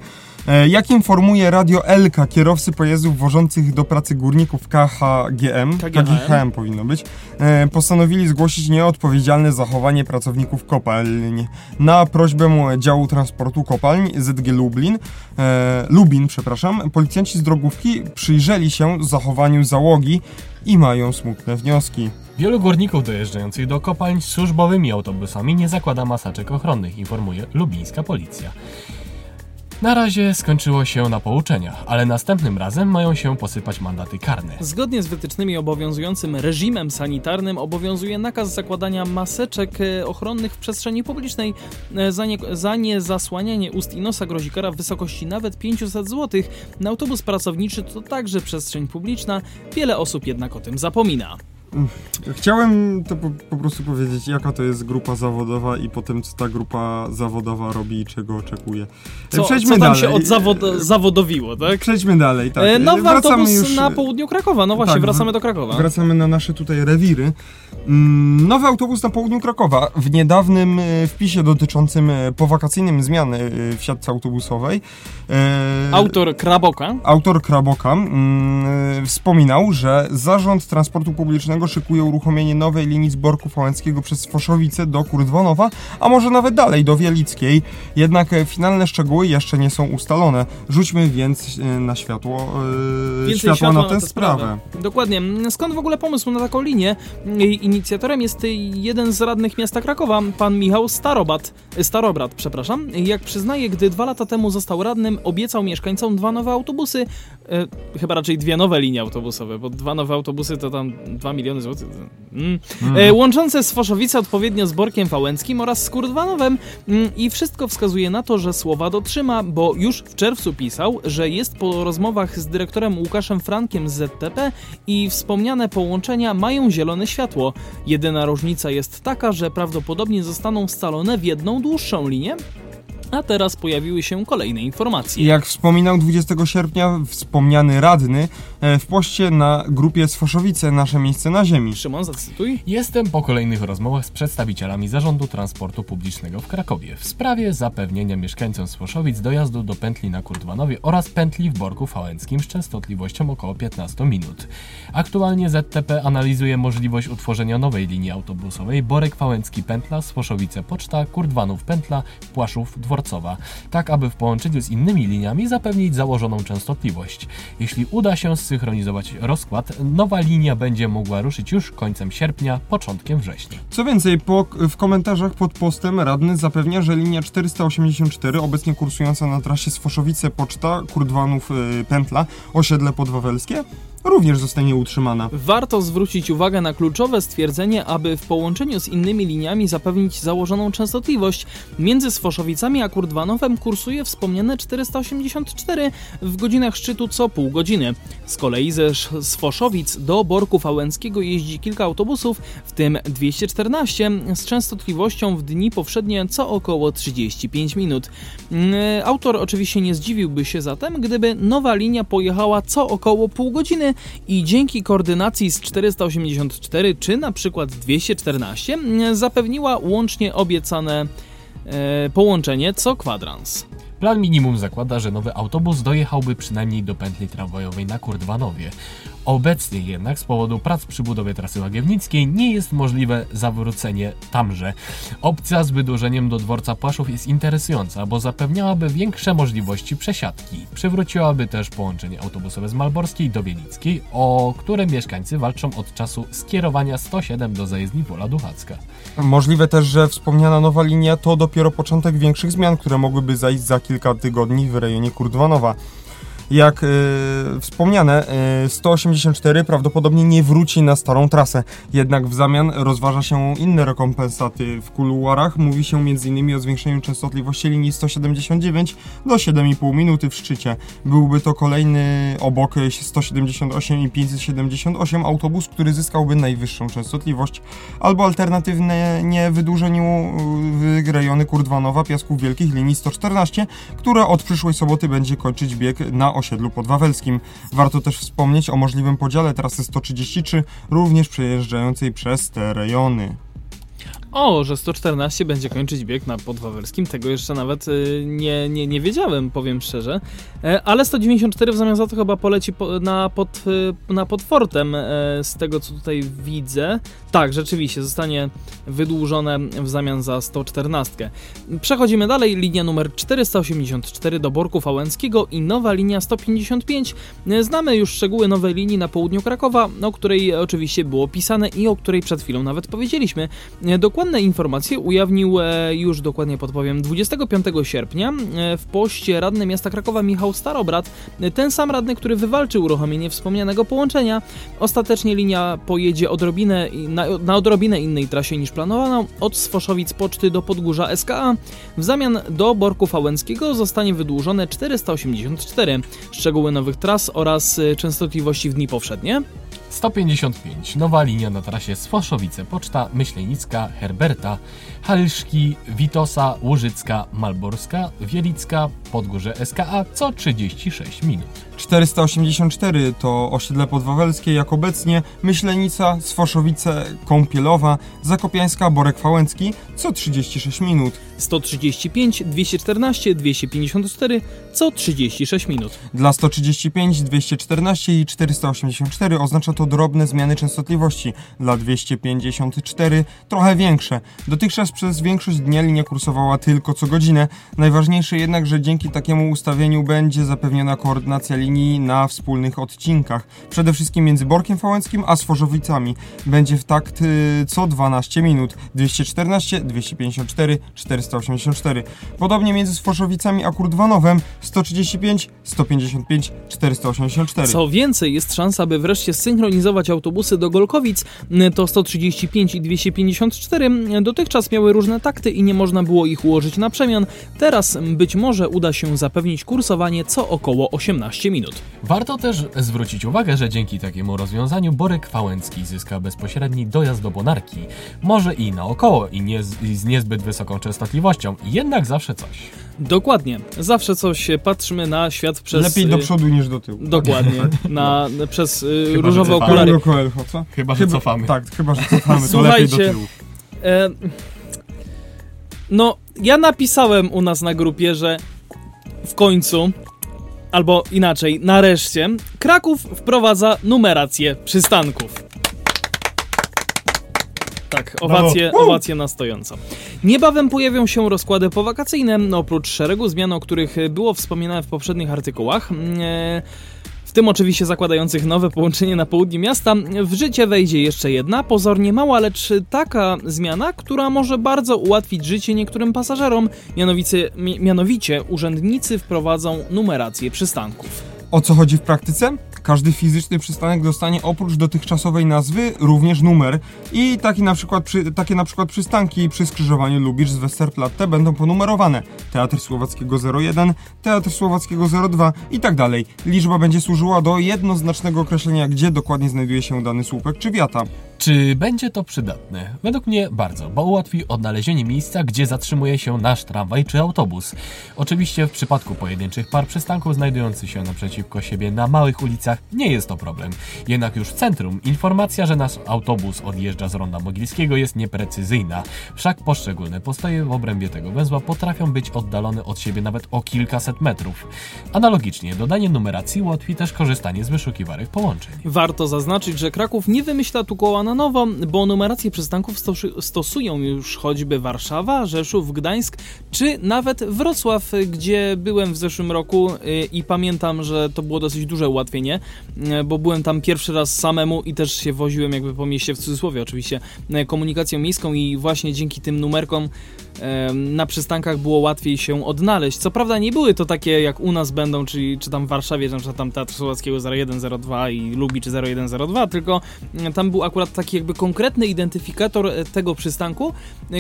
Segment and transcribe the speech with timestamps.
[0.47, 6.05] E, Jak informuje Radio Elka, kierowcy pojazdów wożących do pracy górników KHGM, KGHM.
[6.05, 7.03] KGHM powinno być,
[7.39, 11.47] e, postanowili zgłosić nieodpowiedzialne zachowanie pracowników kopalń.
[11.79, 14.99] Na prośbę działu transportu kopalń ZG Lublin,
[15.39, 20.21] e, Lubin, przepraszam, policjanci z drogówki przyjrzeli się zachowaniu załogi
[20.65, 22.09] i mają smutne wnioski.
[22.37, 28.51] Wielu górników dojeżdżających do kopalń służbowymi autobusami nie zakłada maseczek ochronnych, informuje lubińska policja.
[29.82, 34.57] Na razie skończyło się na pouczeniach, ale następnym razem mają się posypać mandaty karne.
[34.59, 41.53] Zgodnie z wytycznymi obowiązującym reżimem sanitarnym obowiązuje nakaz zakładania maseczek e, ochronnych w przestrzeni publicznej.
[41.95, 46.41] E, Za, nie, za niezasłanianie ust i nosa grozi kara w wysokości nawet 500 zł.
[46.80, 49.41] Na autobus pracowniczy to także przestrzeń publiczna.
[49.76, 51.38] Wiele osób jednak o tym zapomina.
[52.32, 56.49] Chciałem to po, po, prostu powiedzieć, jaka to jest grupa zawodowa i potem co ta
[56.49, 58.88] grupa zawodowa robi i czego oczekuje.
[59.30, 60.01] Co, Przejdźmy co tam dalej.
[60.01, 61.80] się od zawod zawodowiło, tak?
[61.80, 62.63] Przejdźmy dalej, tak.
[62.63, 63.76] E, nowy wracamy autobus już...
[63.76, 65.78] na południu Krakowa, no właśnie, tak, wracamy do Krakowa.
[65.78, 67.32] Wracamy na nasze tutaj rewiry.
[67.88, 69.88] Mm, nowy autobus na południu Krakowa.
[69.95, 73.36] W niedawnym e, wpisie dotyczącym e, powakacyjnym zmian
[73.78, 74.82] w siatce autobusowej
[75.91, 83.16] Autor Kraboka Autor Kraboka mm, wspominał, że Zarząd Transportu Publicznego szykuje uruchomienie nowej linii z
[83.16, 87.61] Borku Fałęckiego przez Foszowice do Kurdwonowa, a może nawet dalej do Wielickiej.
[87.95, 90.45] Jednak e, finalne szczegóły jeszcze nie są ustalone.
[90.70, 92.47] Rzućmy więc e, na światło,
[93.28, 94.38] yy, światło na tę sprawę.
[94.39, 94.57] sprawę.
[94.82, 95.22] Dokładnie.
[95.49, 96.95] Skąd w ogóle pomysł na taką linię?
[97.61, 98.38] Inicjatorem jest
[98.74, 102.89] jeden z radnych miasta Krakowa, pan Michał Starobat, Starobrat, przepraszam.
[102.89, 107.05] Jak przyznaje, gdy dwa lata temu został radnym, obiecał mieszkańcom dwa nowe autobusy,
[107.49, 107.67] e,
[107.99, 111.87] chyba raczej dwie nowe linie autobusowe, bo dwa nowe autobusy to tam 2 miliony złotych.
[112.33, 112.59] Mm.
[112.81, 112.97] Mm.
[112.97, 118.23] E, łączące Sfoszowice odpowiednio z Borkiem Fałęckim oraz z Kurdwanowem mm, i wszystko wskazuje na
[118.23, 122.97] to, że słowa dotrzyma, bo już w czerwcu pisał, że jest po rozmowach z dyrektorem
[122.99, 124.51] Łukaszem Frankiem z ZTP
[124.87, 127.53] i wspomniane połączenia mają zielone światło.
[127.87, 132.35] Jedyna różnica jest taka, że prawdopodobnie zostaną scalone w jedną dłuższą linię,
[133.14, 135.26] a teraz pojawiły się kolejne informacje.
[135.26, 138.28] Jak wspominał 20 sierpnia wspomniany radny
[138.80, 141.76] w poście na grupie Sfoszowice Nasze Miejsce na Ziemi.
[141.76, 142.59] Szymon, zacytuj.
[142.68, 148.68] Jestem po kolejnych rozmowach z przedstawicielami Zarządu Transportu Publicznego w Krakowie w sprawie zapewnienia mieszkańcom
[148.68, 154.05] Sfoszowic dojazdu do pętli na Kurdwanowie oraz pętli w Borku Fałęckim z częstotliwością około 15
[154.05, 154.47] minut.
[154.93, 162.03] Aktualnie ZTP analizuje możliwość utworzenia nowej linii autobusowej Borek Fałęcki Pętla, Sfoszowice Poczta, Kurdwanów Pętla,
[162.34, 163.14] Płaszów Dworca
[163.72, 167.28] tak aby w połączeniu z innymi liniami zapewnić założoną częstotliwość.
[167.59, 173.58] Jeśli uda się zsynchronizować rozkład, nowa linia będzie mogła ruszyć już końcem sierpnia, początkiem września.
[173.70, 179.41] Co więcej, po, w komentarzach pod postem radny zapewnia, że linia 484, obecnie kursująca na
[179.41, 183.64] trasie Sfoszowice Poczta, Kurdwanów yy, Pętla, osiedle podwawelskie,
[184.04, 185.30] również zostanie utrzymana.
[185.32, 191.45] Warto zwrócić uwagę na kluczowe stwierdzenie, aby w połączeniu z innymi liniami zapewnić założoną częstotliwość.
[191.80, 195.91] Między Sfoszowicami a Kurdwanowem kursuje wspomniane 484
[196.22, 197.93] w godzinach szczytu co pół godziny.
[198.26, 205.38] Z kolei ze Sfoszowic do Borku Fałęckiego jeździ kilka autobusów, w tym 214 z częstotliwością
[205.38, 208.10] w dni powszednie co około 35 minut.
[209.04, 213.92] Autor oczywiście nie zdziwiłby się zatem, gdyby nowa linia pojechała co około pół godziny,
[214.27, 218.77] i dzięki koordynacji z 484 czy na przykład 214
[219.11, 221.05] zapewniła łącznie obiecane
[221.65, 223.65] e, połączenie co kwadrans.
[223.99, 228.69] Plan minimum zakłada, że nowy autobus dojechałby przynajmniej do pętli tramwajowej na Kurdwanowie.
[229.26, 234.74] Obecnie jednak z powodu prac przy budowie trasy Łagiewnickiej nie jest możliwe zawrócenie tamże.
[235.21, 240.65] Opcja z wydłużeniem do dworca Płaszów jest interesująca, bo zapewniałaby większe możliwości przesiadki.
[240.76, 246.97] Przywróciłaby też połączenie autobusowe z Malborskiej do Bielickiej, o które mieszkańcy walczą od czasu skierowania
[246.97, 248.78] 107 do zajezdni Wola Duchacka.
[249.17, 253.80] Możliwe też, że wspomniana nowa linia to dopiero początek większych zmian, które mogłyby zajść za
[253.80, 255.76] kilka tygodni w rejonie Kurdwanowa.
[256.51, 256.87] Jak y,
[257.59, 258.25] wspomniane,
[258.65, 261.63] y, 184 prawdopodobnie nie wróci na starą trasę,
[261.93, 264.81] jednak w zamian rozważa się inne rekompensaty.
[264.81, 266.55] W kuluarach mówi się m.in.
[266.55, 270.75] o zwiększeniu częstotliwości linii 179 do 7,5 minuty w szczycie.
[271.05, 277.61] Byłby to kolejny obok 178 i 578 autobus, który zyskałby najwyższą częstotliwość,
[277.99, 280.33] albo alternatywne nie wydłużeniu
[281.07, 283.67] y, rejony Kurdwanowa Piasków Wielkich linii 114,
[283.97, 287.39] która od przyszłej soboty będzie kończyć bieg na osiedlu podwawelskim.
[287.73, 293.36] Warto też wspomnieć o możliwym podziale trasy 133, również przejeżdżającej przez te rejony.
[294.34, 299.01] O, że 114 będzie kończyć bieg na Podwawelskim, tego jeszcze nawet y, nie, nie, nie
[299.01, 300.21] wiedziałem, powiem szczerze.
[300.63, 303.63] E, ale 194 w zamian za to chyba poleci na, pod,
[304.09, 304.99] y, na Podfortem, e,
[305.43, 306.99] z tego co tutaj widzę.
[307.31, 308.49] Tak, rzeczywiście, zostanie
[308.88, 311.29] wydłużone w zamian za 114.
[311.81, 317.15] Przechodzimy dalej, linia numer 484 do Borku Fałęckiego i nowa linia 155.
[317.47, 321.88] E, znamy już szczegóły nowej linii na południu Krakowa, o której oczywiście było pisane i
[321.88, 323.49] o której przed chwilą nawet powiedzieliśmy.
[323.99, 329.89] Dokładnie Dokładne informacje ujawnił e, już dokładnie podpowiem 25 sierpnia e, w poście radny miasta
[329.89, 331.09] Krakowa Michał Starobrat,
[331.53, 334.41] ten sam radny, który wywalczył uruchomienie wspomnianego połączenia.
[334.80, 340.61] Ostatecznie linia pojedzie odrobinę, na, na odrobinę innej trasie niż planowano, od Sfoszowic Poczty do
[340.61, 341.55] Podgórza SKA.
[341.97, 345.99] W zamian do Borku Fałęckiego zostanie wydłużone 484
[346.32, 349.41] szczegóły nowych tras oraz e, częstotliwości w dni powszednie.
[349.93, 350.95] 155.
[350.95, 354.57] Nowa linia na trasie Sfoszowice, Poczta Myślenicka, Herberta,
[355.04, 361.47] Halszki, Witosa, Łużycka, Malborska, Wielicka, Podgórze SKA co 36 minut.
[361.78, 371.14] 484 to osiedle podwawelskie, jak obecnie Myślenica, Sfoszowice, Kąpielowa, Zakopiańska, Borek Fałęcki co 36 minut.
[371.38, 374.41] 135, 214, 254
[374.74, 375.99] co 36 minut.
[376.14, 381.34] Dla 135, 214 i 484 oznacza to drobne zmiany częstotliwości.
[381.60, 384.22] Dla 254 trochę większe.
[384.47, 387.47] Dotychczas przez większość dnia linia kursowała tylko co godzinę.
[387.77, 393.47] Najważniejsze jednak, że dzięki takiemu ustawieniu będzie zapewniona koordynacja linii na wspólnych odcinkach.
[393.69, 396.15] Przede wszystkim między Borkiem Fałęckim a Sforzowicami.
[396.45, 398.77] Będzie w takt y, co 12 minut.
[398.95, 402.03] 214, 254, 484.
[402.37, 407.67] Podobnie między Sforzowicami a Kurdwanowem 135, 155, 484.
[407.67, 411.25] Co więcej, jest szansa, by wreszcie synchronizować autobusy do Golkowic.
[411.75, 413.89] To 135 i 254
[414.21, 417.25] dotychczas miały różne takty i nie można było ich ułożyć na przemian.
[417.57, 421.75] Teraz być może uda się zapewnić kursowanie co około 18 minut.
[422.03, 427.77] Warto też zwrócić uwagę, że dzięki takiemu rozwiązaniu Borek Fałęcki zyska bezpośredni dojazd do Bonarki.
[428.21, 432.49] Może i naokoło i, nie, i z niezbyt wysoką częstotliwością, jednak zawsze coś.
[432.99, 433.59] Dokładnie.
[433.79, 435.84] Zawsze coś patrzymy na świat przez...
[435.84, 436.97] Lepiej do y, przodu niż do tyłu.
[437.01, 437.61] Dokładnie.
[437.89, 439.99] Na, przez y, Chyba, różowe okulary.
[440.75, 441.47] Chyba, że cofamy.
[441.47, 443.27] Tak, chyba, że cofamy, to Słuchajcie, lepiej do tyłu.
[443.84, 444.09] E,
[445.93, 448.37] no, ja napisałem u nas na grupie, że
[449.25, 449.91] w końcu,
[450.71, 452.29] albo inaczej, nareszcie,
[452.59, 455.43] Kraków wprowadza numerację przystanków.
[457.89, 459.77] Tak, owacje, owacje na stojąco.
[460.23, 465.31] Niebawem pojawią się rozkłady powakacyjne, no oprócz szeregu zmian, o których było wspominane w poprzednich
[465.31, 465.89] artykułach.
[466.19, 466.61] E,
[467.34, 472.13] w tym oczywiście zakładających nowe połączenie na południe miasta, w życie wejdzie jeszcze jedna, pozornie
[472.13, 476.69] mała, lecz taka zmiana, która może bardzo ułatwić życie niektórym pasażerom.
[476.97, 481.23] Mianowicie, mi- mianowicie urzędnicy wprowadzą numerację przystanków.
[481.51, 482.57] O co chodzi w praktyce?
[482.84, 486.79] Każdy fizyczny przystanek dostanie oprócz dotychczasowej nazwy również numer
[487.13, 491.53] i taki na przykład przy, takie na przykład przystanki przy skrzyżowaniu Lubicz z Westerplatte będą
[491.53, 492.23] ponumerowane.
[492.51, 496.25] Teatr Słowackiego 01, Teatr Słowackiego 02 i tak dalej.
[496.45, 501.03] Liczba będzie służyła do jednoznacznego określenia, gdzie dokładnie znajduje się dany słupek czy wiata.
[501.43, 502.95] Czy będzie to przydatne?
[503.03, 507.75] Według mnie bardzo, bo ułatwi odnalezienie miejsca, gdzie zatrzymuje się nasz tramwaj czy autobus.
[508.15, 513.27] Oczywiście w przypadku pojedynczych par przystanków znajdujących się naprzeciwko siebie na małych ulicach nie jest
[513.27, 513.71] to problem.
[514.07, 519.03] Jednak już w centrum informacja, że nasz autobus odjeżdża z Ronda Mogilskiego jest nieprecyzyjna.
[519.35, 524.21] Wszak poszczególne postoje w obrębie tego węzła potrafią być oddalone od siebie nawet o kilkaset
[524.21, 524.67] metrów.
[525.13, 528.73] Analogicznie dodanie numeracji ułatwi też korzystanie z wyszukiwarek połączeń.
[528.85, 532.97] Warto zaznaczyć, że Kraków nie wymyśla tu koła na nowo, bo numerację przystanków
[533.39, 536.38] stosują już choćby Warszawa, Rzeszów, Gdańsk,
[536.74, 539.97] czy nawet Wrocław, gdzie byłem w zeszłym roku y,
[540.32, 542.59] i pamiętam, że to było dosyć duże ułatwienie,
[542.97, 546.38] y, bo byłem tam pierwszy raz samemu i też się woziłem jakby po mieście, w
[546.38, 547.19] cudzysłowie oczywiście,
[547.55, 550.09] y, komunikacją miejską i właśnie dzięki tym numerkom
[550.93, 553.17] na przystankach było łatwiej się odnaleźć.
[553.17, 556.30] Co prawda nie były to takie jak u nas będą, czyli czy tam w Warszawie,
[556.30, 560.01] na przykład tam Teatr Słowackiego 0102 i Lubicz 0102, tylko
[560.53, 563.93] tam był akurat taki jakby konkretny identyfikator tego przystanku,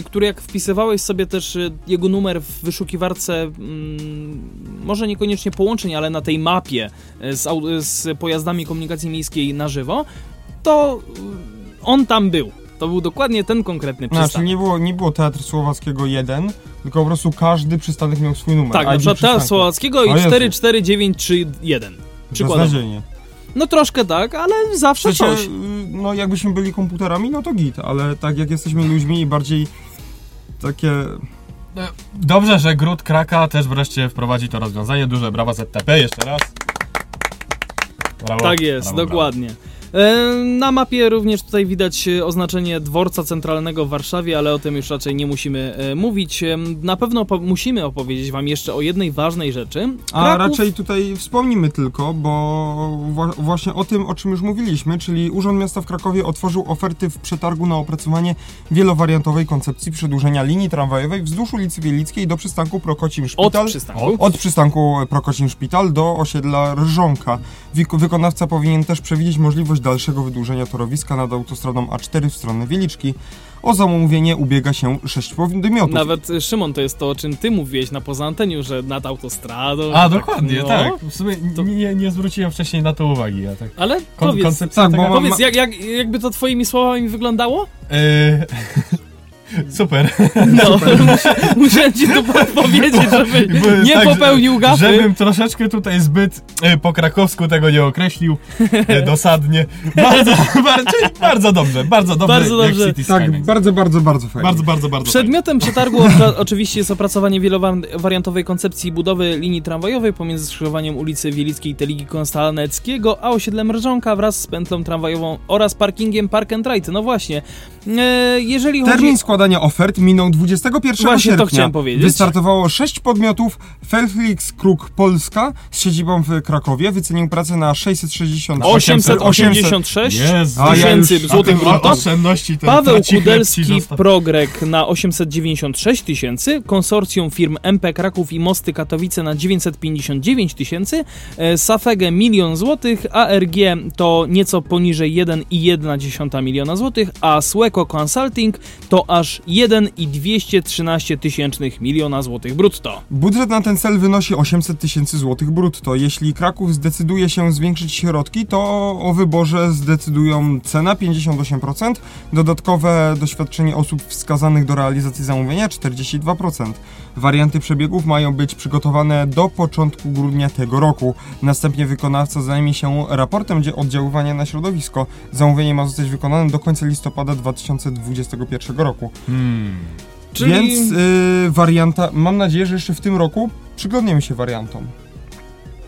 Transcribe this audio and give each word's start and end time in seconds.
który 0.05 0.25
jak 0.25 0.41
wpisywałeś 0.41 1.01
sobie 1.01 1.25
też 1.25 1.57
jego 1.87 2.09
numer 2.09 2.22
w 2.39 2.63
wyszukiwarce, 2.63 3.41
mm, 3.41 4.49
może 4.83 5.07
niekoniecznie 5.07 5.51
połączeń, 5.51 5.95
ale 5.95 6.09
na 6.09 6.21
tej 6.21 6.39
mapie 6.39 6.89
e, 7.19 7.35
z, 7.35 7.47
z 7.85 8.17
pojazdami 8.19 8.65
komunikacji 8.65 9.09
miejskiej 9.09 9.53
na 9.53 9.67
żywo, 9.67 10.05
to 10.63 10.99
mm, 11.19 11.37
on 11.83 12.05
tam 12.05 12.29
był. 12.29 12.51
To 12.79 12.87
był 12.87 13.01
dokładnie 13.01 13.43
ten 13.43 13.63
konkretny 13.63 14.09
przystanek. 14.09 14.31
Znaczy 14.31 14.45
nie 14.45 14.57
było, 14.57 14.77
nie 14.77 14.93
było 14.93 15.11
Teatr 15.11 15.43
Słowackiego 15.43 16.05
1, 16.05 16.51
tylko 16.83 16.99
po 16.99 17.05
prostu 17.05 17.31
każdy 17.31 17.77
przystanek 17.77 18.19
miał 18.19 18.35
swój 18.35 18.55
numer. 18.55 18.73
Tak, 18.73 18.87
na 18.87 18.97
przykład 18.97 19.19
Teatr. 19.19 19.45
Słowackiego 19.45 20.03
i 20.03 20.09
Jezu. 20.09 20.29
44931. 20.29 21.93
Przykładowo. 22.33 22.63
Beznadziejnie. 22.63 23.01
No 23.55 23.67
troszkę 23.67 24.05
tak, 24.05 24.35
ale 24.35 24.77
zawsze 24.77 25.13
sensie, 25.13 25.35
coś. 25.35 25.49
no 25.91 26.13
jakbyśmy 26.13 26.53
byli 26.53 26.73
komputerami, 26.73 27.29
no 27.29 27.41
to 27.41 27.53
git, 27.53 27.79
ale 27.79 28.15
tak 28.15 28.37
jak 28.37 28.51
jesteśmy 28.51 28.87
ludźmi 28.87 29.21
i 29.21 29.25
bardziej 29.25 29.67
takie... 30.61 30.91
E, 31.77 31.87
Dobrze, 32.13 32.59
że 32.59 32.75
Gród 32.75 33.03
Kraka 33.03 33.47
też 33.47 33.67
wreszcie 33.67 34.09
wprowadzi 34.09 34.49
to 34.49 34.59
rozwiązanie. 34.59 35.07
Duże 35.07 35.31
brawa 35.31 35.53
ZTP, 35.53 35.99
jeszcze 35.99 36.25
raz. 36.25 36.41
Brawo, 38.25 38.43
Tak 38.43 38.59
jest, 38.61 38.87
brawo, 38.87 38.95
brawo. 38.95 39.09
dokładnie. 39.09 39.49
E, 39.49 39.53
Na 40.59 40.71
mapie 40.71 41.09
również 41.09 41.43
tutaj 41.43 41.65
widać 41.65 42.07
e, 42.07 42.25
oznaczenie 42.25 42.79
dworca 42.79 43.23
centralnego 43.23 43.85
w 43.85 43.89
Warszawie, 43.89 44.37
ale 44.37 44.53
o 44.53 44.59
tym 44.59 44.75
już 44.75 44.89
raczej 44.89 45.15
nie 45.15 45.27
musimy 45.27 45.75
e, 45.75 45.95
mówić. 45.95 46.43
E, 46.43 46.57
Na 46.81 46.97
pewno 46.97 47.25
po- 47.25 47.37
musimy 47.39 47.85
opowiedzieć 47.85 48.31
Wam 48.31 48.47
jeszcze 48.47 48.73
o 48.73 48.81
jednej 48.81 49.11
ważnej 49.11 49.53
rzeczy. 49.53 49.89
A 50.13 50.23
Kraków- 50.35 50.37
raczej 50.51 50.73
tutaj 50.73 51.15
wspomnimy 51.17 51.69
tylko, 51.69 52.13
bo 52.13 52.29
wła- 53.15 53.33
właśnie 53.37 53.73
o 53.73 53.83
tym, 53.83 54.05
o 54.05 54.15
czym 54.15 54.31
już 54.31 54.41
mówiliśmy, 54.41 54.97
czyli 54.99 55.29
Urząd 55.31 55.59
Miasta 55.59 55.81
w 55.81 55.85
Krakowie 55.85 56.25
otworzył 56.25 56.63
oferty 56.67 57.09
w 57.09 57.17
przetargu 57.17 57.65
na 57.67 57.75
opracowanie 57.75 58.35
wielowariantowej 58.71 59.45
koncepcji 59.45 59.91
przedłużenia 59.91 60.43
linii 60.43 60.69
tramwajowej 60.69 61.23
wzdłuż 61.23 61.53
ulicy 61.53 61.81
Wielickiej 61.81 62.27
do 62.27 62.37
przystanku 62.37 62.79
Prokocim 62.79 63.23
Od 63.25 63.29
Szpital. 63.31 63.67
przystanku. 63.67 64.15
Od 64.19 64.37
przystanku 64.37 64.95
Prokocim 65.09 65.49
Szpital 65.49 65.93
do 65.93 66.15
osiedla 66.15 66.75
Rżonka. 66.75 67.39
Wykonawca 67.93 68.47
powinien 68.47 68.83
też 68.83 69.01
przewidzieć 69.01 69.37
możliwość 69.37 69.81
dalszego 69.83 70.23
wydłużenia 70.23 70.65
torowiska 70.65 71.15
nad 71.15 71.33
autostradą 71.33 71.85
A4 71.85 72.29
w 72.29 72.35
stronę 72.35 72.67
Wieliczki. 72.67 73.13
O 73.63 73.73
zamówienie 73.73 74.35
ubiega 74.35 74.73
się 74.73 74.97
sześć 75.05 75.33
podmiotów. 75.33 75.93
Nawet 75.93 76.29
y, 76.29 76.41
Szymon, 76.41 76.73
to 76.73 76.81
jest 76.81 76.97
to, 76.97 77.09
o 77.09 77.15
czym 77.15 77.37
ty 77.37 77.51
mówiłeś 77.51 77.91
na 77.91 78.01
poza 78.01 78.25
anteniu, 78.25 78.63
że 78.63 78.81
nad 78.81 79.05
autostradą. 79.05 79.93
A, 79.93 80.09
tak, 80.09 80.11
dokładnie, 80.11 80.59
no. 80.61 80.67
tak. 80.67 80.93
W 80.99 81.15
sumie 81.15 81.35
To- 81.55 81.63
nie, 81.63 81.95
nie 81.95 82.11
zwróciłem 82.11 82.51
wcześniej 82.51 82.83
na 82.83 82.93
to 82.93 83.05
uwagi. 83.05 83.41
Ja 83.41 83.55
tak. 83.55 83.69
Ale 83.77 83.95
Kon- 83.95 84.29
powiedz, 84.29 84.43
koncepcja 84.43 84.83
tak, 84.83 84.91
taka... 84.91 85.07
powiedz 85.07 85.39
jak, 85.39 85.55
jak, 85.55 85.85
jakby 85.85 86.19
to 86.19 86.29
twoimi 86.29 86.65
słowami 86.65 87.09
wyglądało? 87.09 87.67
E, 87.91 88.45
Super. 89.69 90.09
No, 90.47 90.63
musia- 91.05 91.35
musiałem 91.57 91.93
ci 91.93 92.07
to 92.07 92.23
powiedzieć, 92.61 93.01
żeby 93.11 93.47
nie 93.85 93.93
tak, 93.93 94.03
popełnił 94.09 94.59
gafy. 94.59 94.77
Żebym 94.77 95.15
troszeczkę 95.15 95.69
tutaj 95.69 95.99
zbyt 95.99 96.41
e, 96.61 96.77
po 96.77 96.93
krakowsku 96.93 97.47
tego 97.47 97.69
nie 97.69 97.83
określił 97.83 98.37
e, 98.87 99.01
dosadnie. 99.11 99.65
Bardzo, 99.95 100.31
bardzo, 100.63 100.91
bardzo 101.19 101.51
dobrze, 101.51 101.83
bardzo 101.83 102.15
dobrze. 102.15 102.27
Bardzo 102.27 102.63
jak 102.63 102.71
dobrze. 102.75 102.87
City 102.93 103.03
Tak, 103.07 103.21
Skyline. 103.23 103.43
bardzo, 103.45 103.73
bardzo, 103.73 104.01
bardzo 104.01 104.27
fajnie. 104.27 104.43
bardzo, 104.47 104.63
bardzo, 104.63 104.89
bardzo. 104.89 105.09
Przedmiotem 105.09 105.59
przetargu 105.59 105.99
opra- 105.99 106.33
oczywiście 106.37 106.79
jest 106.79 106.91
opracowanie 106.91 107.39
wielowariantowej 107.41 108.43
koncepcji 108.43 108.91
budowy 108.91 109.37
linii 109.39 109.61
tramwajowej 109.61 110.13
pomiędzy 110.13 110.45
skrzyżowaniem 110.45 110.97
ulicy 110.97 111.31
Wielickiej 111.31 111.71
i 111.71 111.75
Teligi 111.75 112.05
Konstaneckiego, 112.05 113.23
a 113.23 113.29
osiedlem 113.29 113.71
Rżonka 113.71 114.15
wraz 114.15 114.39
z 114.39 114.47
pętlą 114.47 114.83
tramwajową 114.83 115.37
oraz 115.47 115.73
parkingiem 115.73 116.29
Park 116.29 116.53
and 116.53 116.67
Ride. 116.67 116.91
No 116.91 117.03
właśnie, 117.03 117.41
e, 117.97 118.01
jeżeli 118.41 118.79
chodzi... 118.81 118.91
Termin 118.91 119.17
składania 119.43 119.61
ofert 119.61 119.97
minął 119.97 120.29
21 120.29 120.95
Właśnie 120.95 121.31
to 121.31 121.37
sierpnia. 121.37 121.45
chciałem 121.45 121.71
powiedzieć. 121.71 122.01
Wystartowało 122.03 122.69
sześć 122.69 122.99
podmiotów. 122.99 123.59
Felix 123.87 124.53
Kruk 124.53 124.89
Polska 124.89 125.53
z 125.71 125.81
siedzibą 125.81 126.21
w 126.23 126.41
Krakowie 126.41 126.91
wycenił 126.91 127.29
pracę 127.29 127.57
na 127.57 127.75
660 127.75 128.63
886 128.65 130.17
Jezu. 130.19 130.61
A 130.61 130.65
ja 130.75 130.95
już- 130.95 131.07
tysięcy 131.07 131.27
złotych 131.27 131.59
ty 131.59 131.65
brutto. 131.65 131.95
Paweł 132.65 133.01
Kudelski. 133.09 133.63
Progrek 133.97 134.61
na 134.61 134.87
896 134.87 136.01
tysięcy, 136.03 136.61
konsorcjum 136.65 137.31
firm 137.31 137.57
MP 137.63 137.93
Kraków 137.93 138.33
i 138.33 138.39
Mosty 138.39 138.73
Katowice 138.73 139.23
na 139.23 139.35
959 139.35 140.53
tysięcy, 140.53 141.03
e, 141.37 141.57
Safege 141.57 142.11
milion 142.11 142.55
złotych, 142.55 143.05
ARG 143.11 143.55
to 143.95 144.25
nieco 144.29 144.61
poniżej 144.61 145.13
1,1 145.13 146.41
miliona 146.43 146.75
złotych, 146.75 147.09
a 147.21 147.41
Sweco 147.41 147.85
Consulting 147.85 148.59
to 148.89 149.09
aż 149.09 149.32
1,213 149.47 151.17
tysięcznych 151.17 151.81
miliona 151.81 152.21
złotych 152.21 152.55
brutto. 152.55 153.01
Budżet 153.11 153.49
na 153.49 153.61
ten 153.61 153.77
cel 153.77 153.99
wynosi 153.99 154.35
800 154.35 154.79
tysięcy 154.79 155.17
złotych 155.17 155.51
brutto. 155.51 155.95
Jeśli 155.95 156.33
Kraków 156.33 156.73
zdecyduje 156.73 157.29
się 157.29 157.51
zwiększyć 157.51 157.93
środki, 157.93 158.45
to 158.45 158.59
o 159.01 159.13
wyborze 159.13 159.71
zdecydują 159.71 160.59
cena 160.63 160.95
58%, 160.95 161.93
dodatkowe 162.33 163.15
doświadczenie 163.19 163.75
osób 163.75 164.01
wskazanych 164.07 164.65
do 164.65 164.75
realizacji 164.75 165.23
zamówienia 165.25 165.67
42%. 165.67 166.73
Warianty 167.17 167.59
przebiegów 167.59 168.05
mają 168.05 168.33
być 168.33 168.55
przygotowane 168.55 169.27
do 169.27 169.49
początku 169.49 170.09
grudnia 170.09 170.49
tego 170.49 170.79
roku. 170.79 171.15
Następnie 171.41 171.85
wykonawca 171.85 172.41
zajmie 172.41 172.73
się 172.73 173.05
raportem 173.09 173.63
dzie- 173.63 173.75
oddziaływania 173.75 174.33
na 174.33 174.45
środowisko. 174.45 175.05
Zamówienie 175.31 175.73
ma 175.73 175.85
zostać 175.87 176.09
wykonane 176.09 176.49
do 176.49 176.59
końca 176.59 176.85
listopada 176.85 177.35
2021 177.35 178.77
roku. 178.77 179.11
Hmm. 179.27 179.75
Czyli 180.33 180.51
Więc 180.51 180.91
y, 180.91 181.51
warianta, 181.51 182.09
mam 182.13 182.37
nadzieję, 182.37 182.65
że 182.65 182.73
jeszcze 182.73 182.93
w 182.93 183.01
tym 183.01 183.17
roku 183.17 183.49
przyglądniemy 183.75 184.21
się 184.21 184.35
wariantom. 184.35 184.87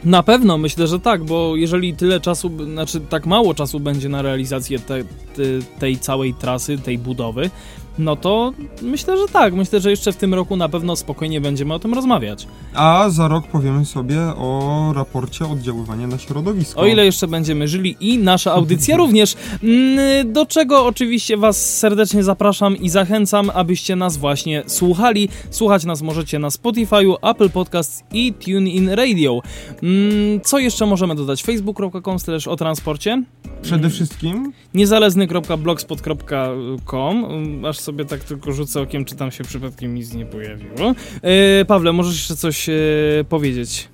na 0.04 0.24
pewno 0.24 0.58
myślę, 0.58 0.88
że 0.88 1.00
tak, 1.00 1.24
bo 1.24 1.56
jeżeli 1.56 1.94
tyle 1.94 2.20
czasu, 2.20 2.52
znaczy 2.66 3.02
tak 3.02 3.26
mało 3.26 3.54
czasu 3.54 3.80
będzie 3.80 4.10
na 4.10 4.22
realizację 4.22 4.80
te, 4.80 5.04
te, 5.04 5.44
tej 5.80 5.98
całej 5.98 6.34
trasy, 6.34 6.78
tej 6.78 6.98
budowy, 6.98 7.50
no 7.98 8.16
to 8.16 8.54
myślę, 8.82 9.18
że 9.18 9.24
tak. 9.34 9.54
Myślę, 9.54 9.80
że 9.80 9.90
jeszcze 9.90 10.12
w 10.12 10.16
tym 10.16 10.34
roku 10.34 10.56
na 10.56 10.70
pewno 10.70 10.96
spokojnie 10.96 11.42
będziemy 11.42 11.74
o 11.74 11.80
tym 11.80 11.94
rozmawiać. 11.94 12.48
A 12.74 13.06
za 13.10 13.28
rok 13.28 13.48
powiemy 13.48 13.86
sobie 13.86 14.20
o 14.22 14.92
raporcie 14.96 15.46
oddziaływania 15.46 16.08
na 16.08 16.18
środowisko. 16.18 16.82
O 16.82 16.86
ile 16.86 17.06
jeszcze 17.06 17.28
będziemy 17.28 17.68
żyli 17.68 17.96
i 18.00 18.18
nasza 18.18 18.54
audycja 18.54 18.98
również, 19.04 19.36
Mm, 19.64 20.34
do 20.34 20.46
czego 20.46 20.86
oczywiście 20.86 21.38
Was 21.38 21.78
serdecznie 21.78 22.24
zapraszam 22.24 22.78
i 22.78 22.90
zachęcam, 22.90 23.52
abyście 23.54 23.96
nas 23.96 24.18
właśnie 24.18 24.64
słuchali. 24.68 25.30
Słuchać 25.50 25.86
nas 25.86 26.02
możecie 26.02 26.40
na 26.40 26.50
Spotify'u, 26.50 27.16
Apple 27.22 27.50
Podcasts 27.50 28.04
i 28.14 28.34
TuneIn 28.34 28.90
Radio. 28.90 29.42
Mm, 29.84 30.42
Co 30.42 30.60
jeszcze 30.60 30.86
możemy 30.86 31.16
dodać? 31.16 31.44
facebook.com 31.44 32.18
o 32.48 32.56
transporcie, 32.56 33.24
Przede 33.62 33.90
wszystkim 33.90 34.54
niezależny.blogspot.com 34.74 37.26
Aż 37.66 37.80
sobie 37.86 38.06
tak 38.06 38.24
tylko 38.24 38.52
rzucę 38.52 38.82
okiem, 38.82 39.06
czy 39.06 39.16
tam 39.16 39.32
się 39.32 39.44
przypadkiem 39.44 39.96
nic 39.96 40.14
nie 40.14 40.26
pojawiło. 40.26 40.96
E, 41.22 41.66
Pawle, 41.66 41.94
możesz 41.94 42.14
jeszcze 42.14 42.36
coś 42.36 42.70
e, 42.70 42.74
powiedzieć? 43.30 43.90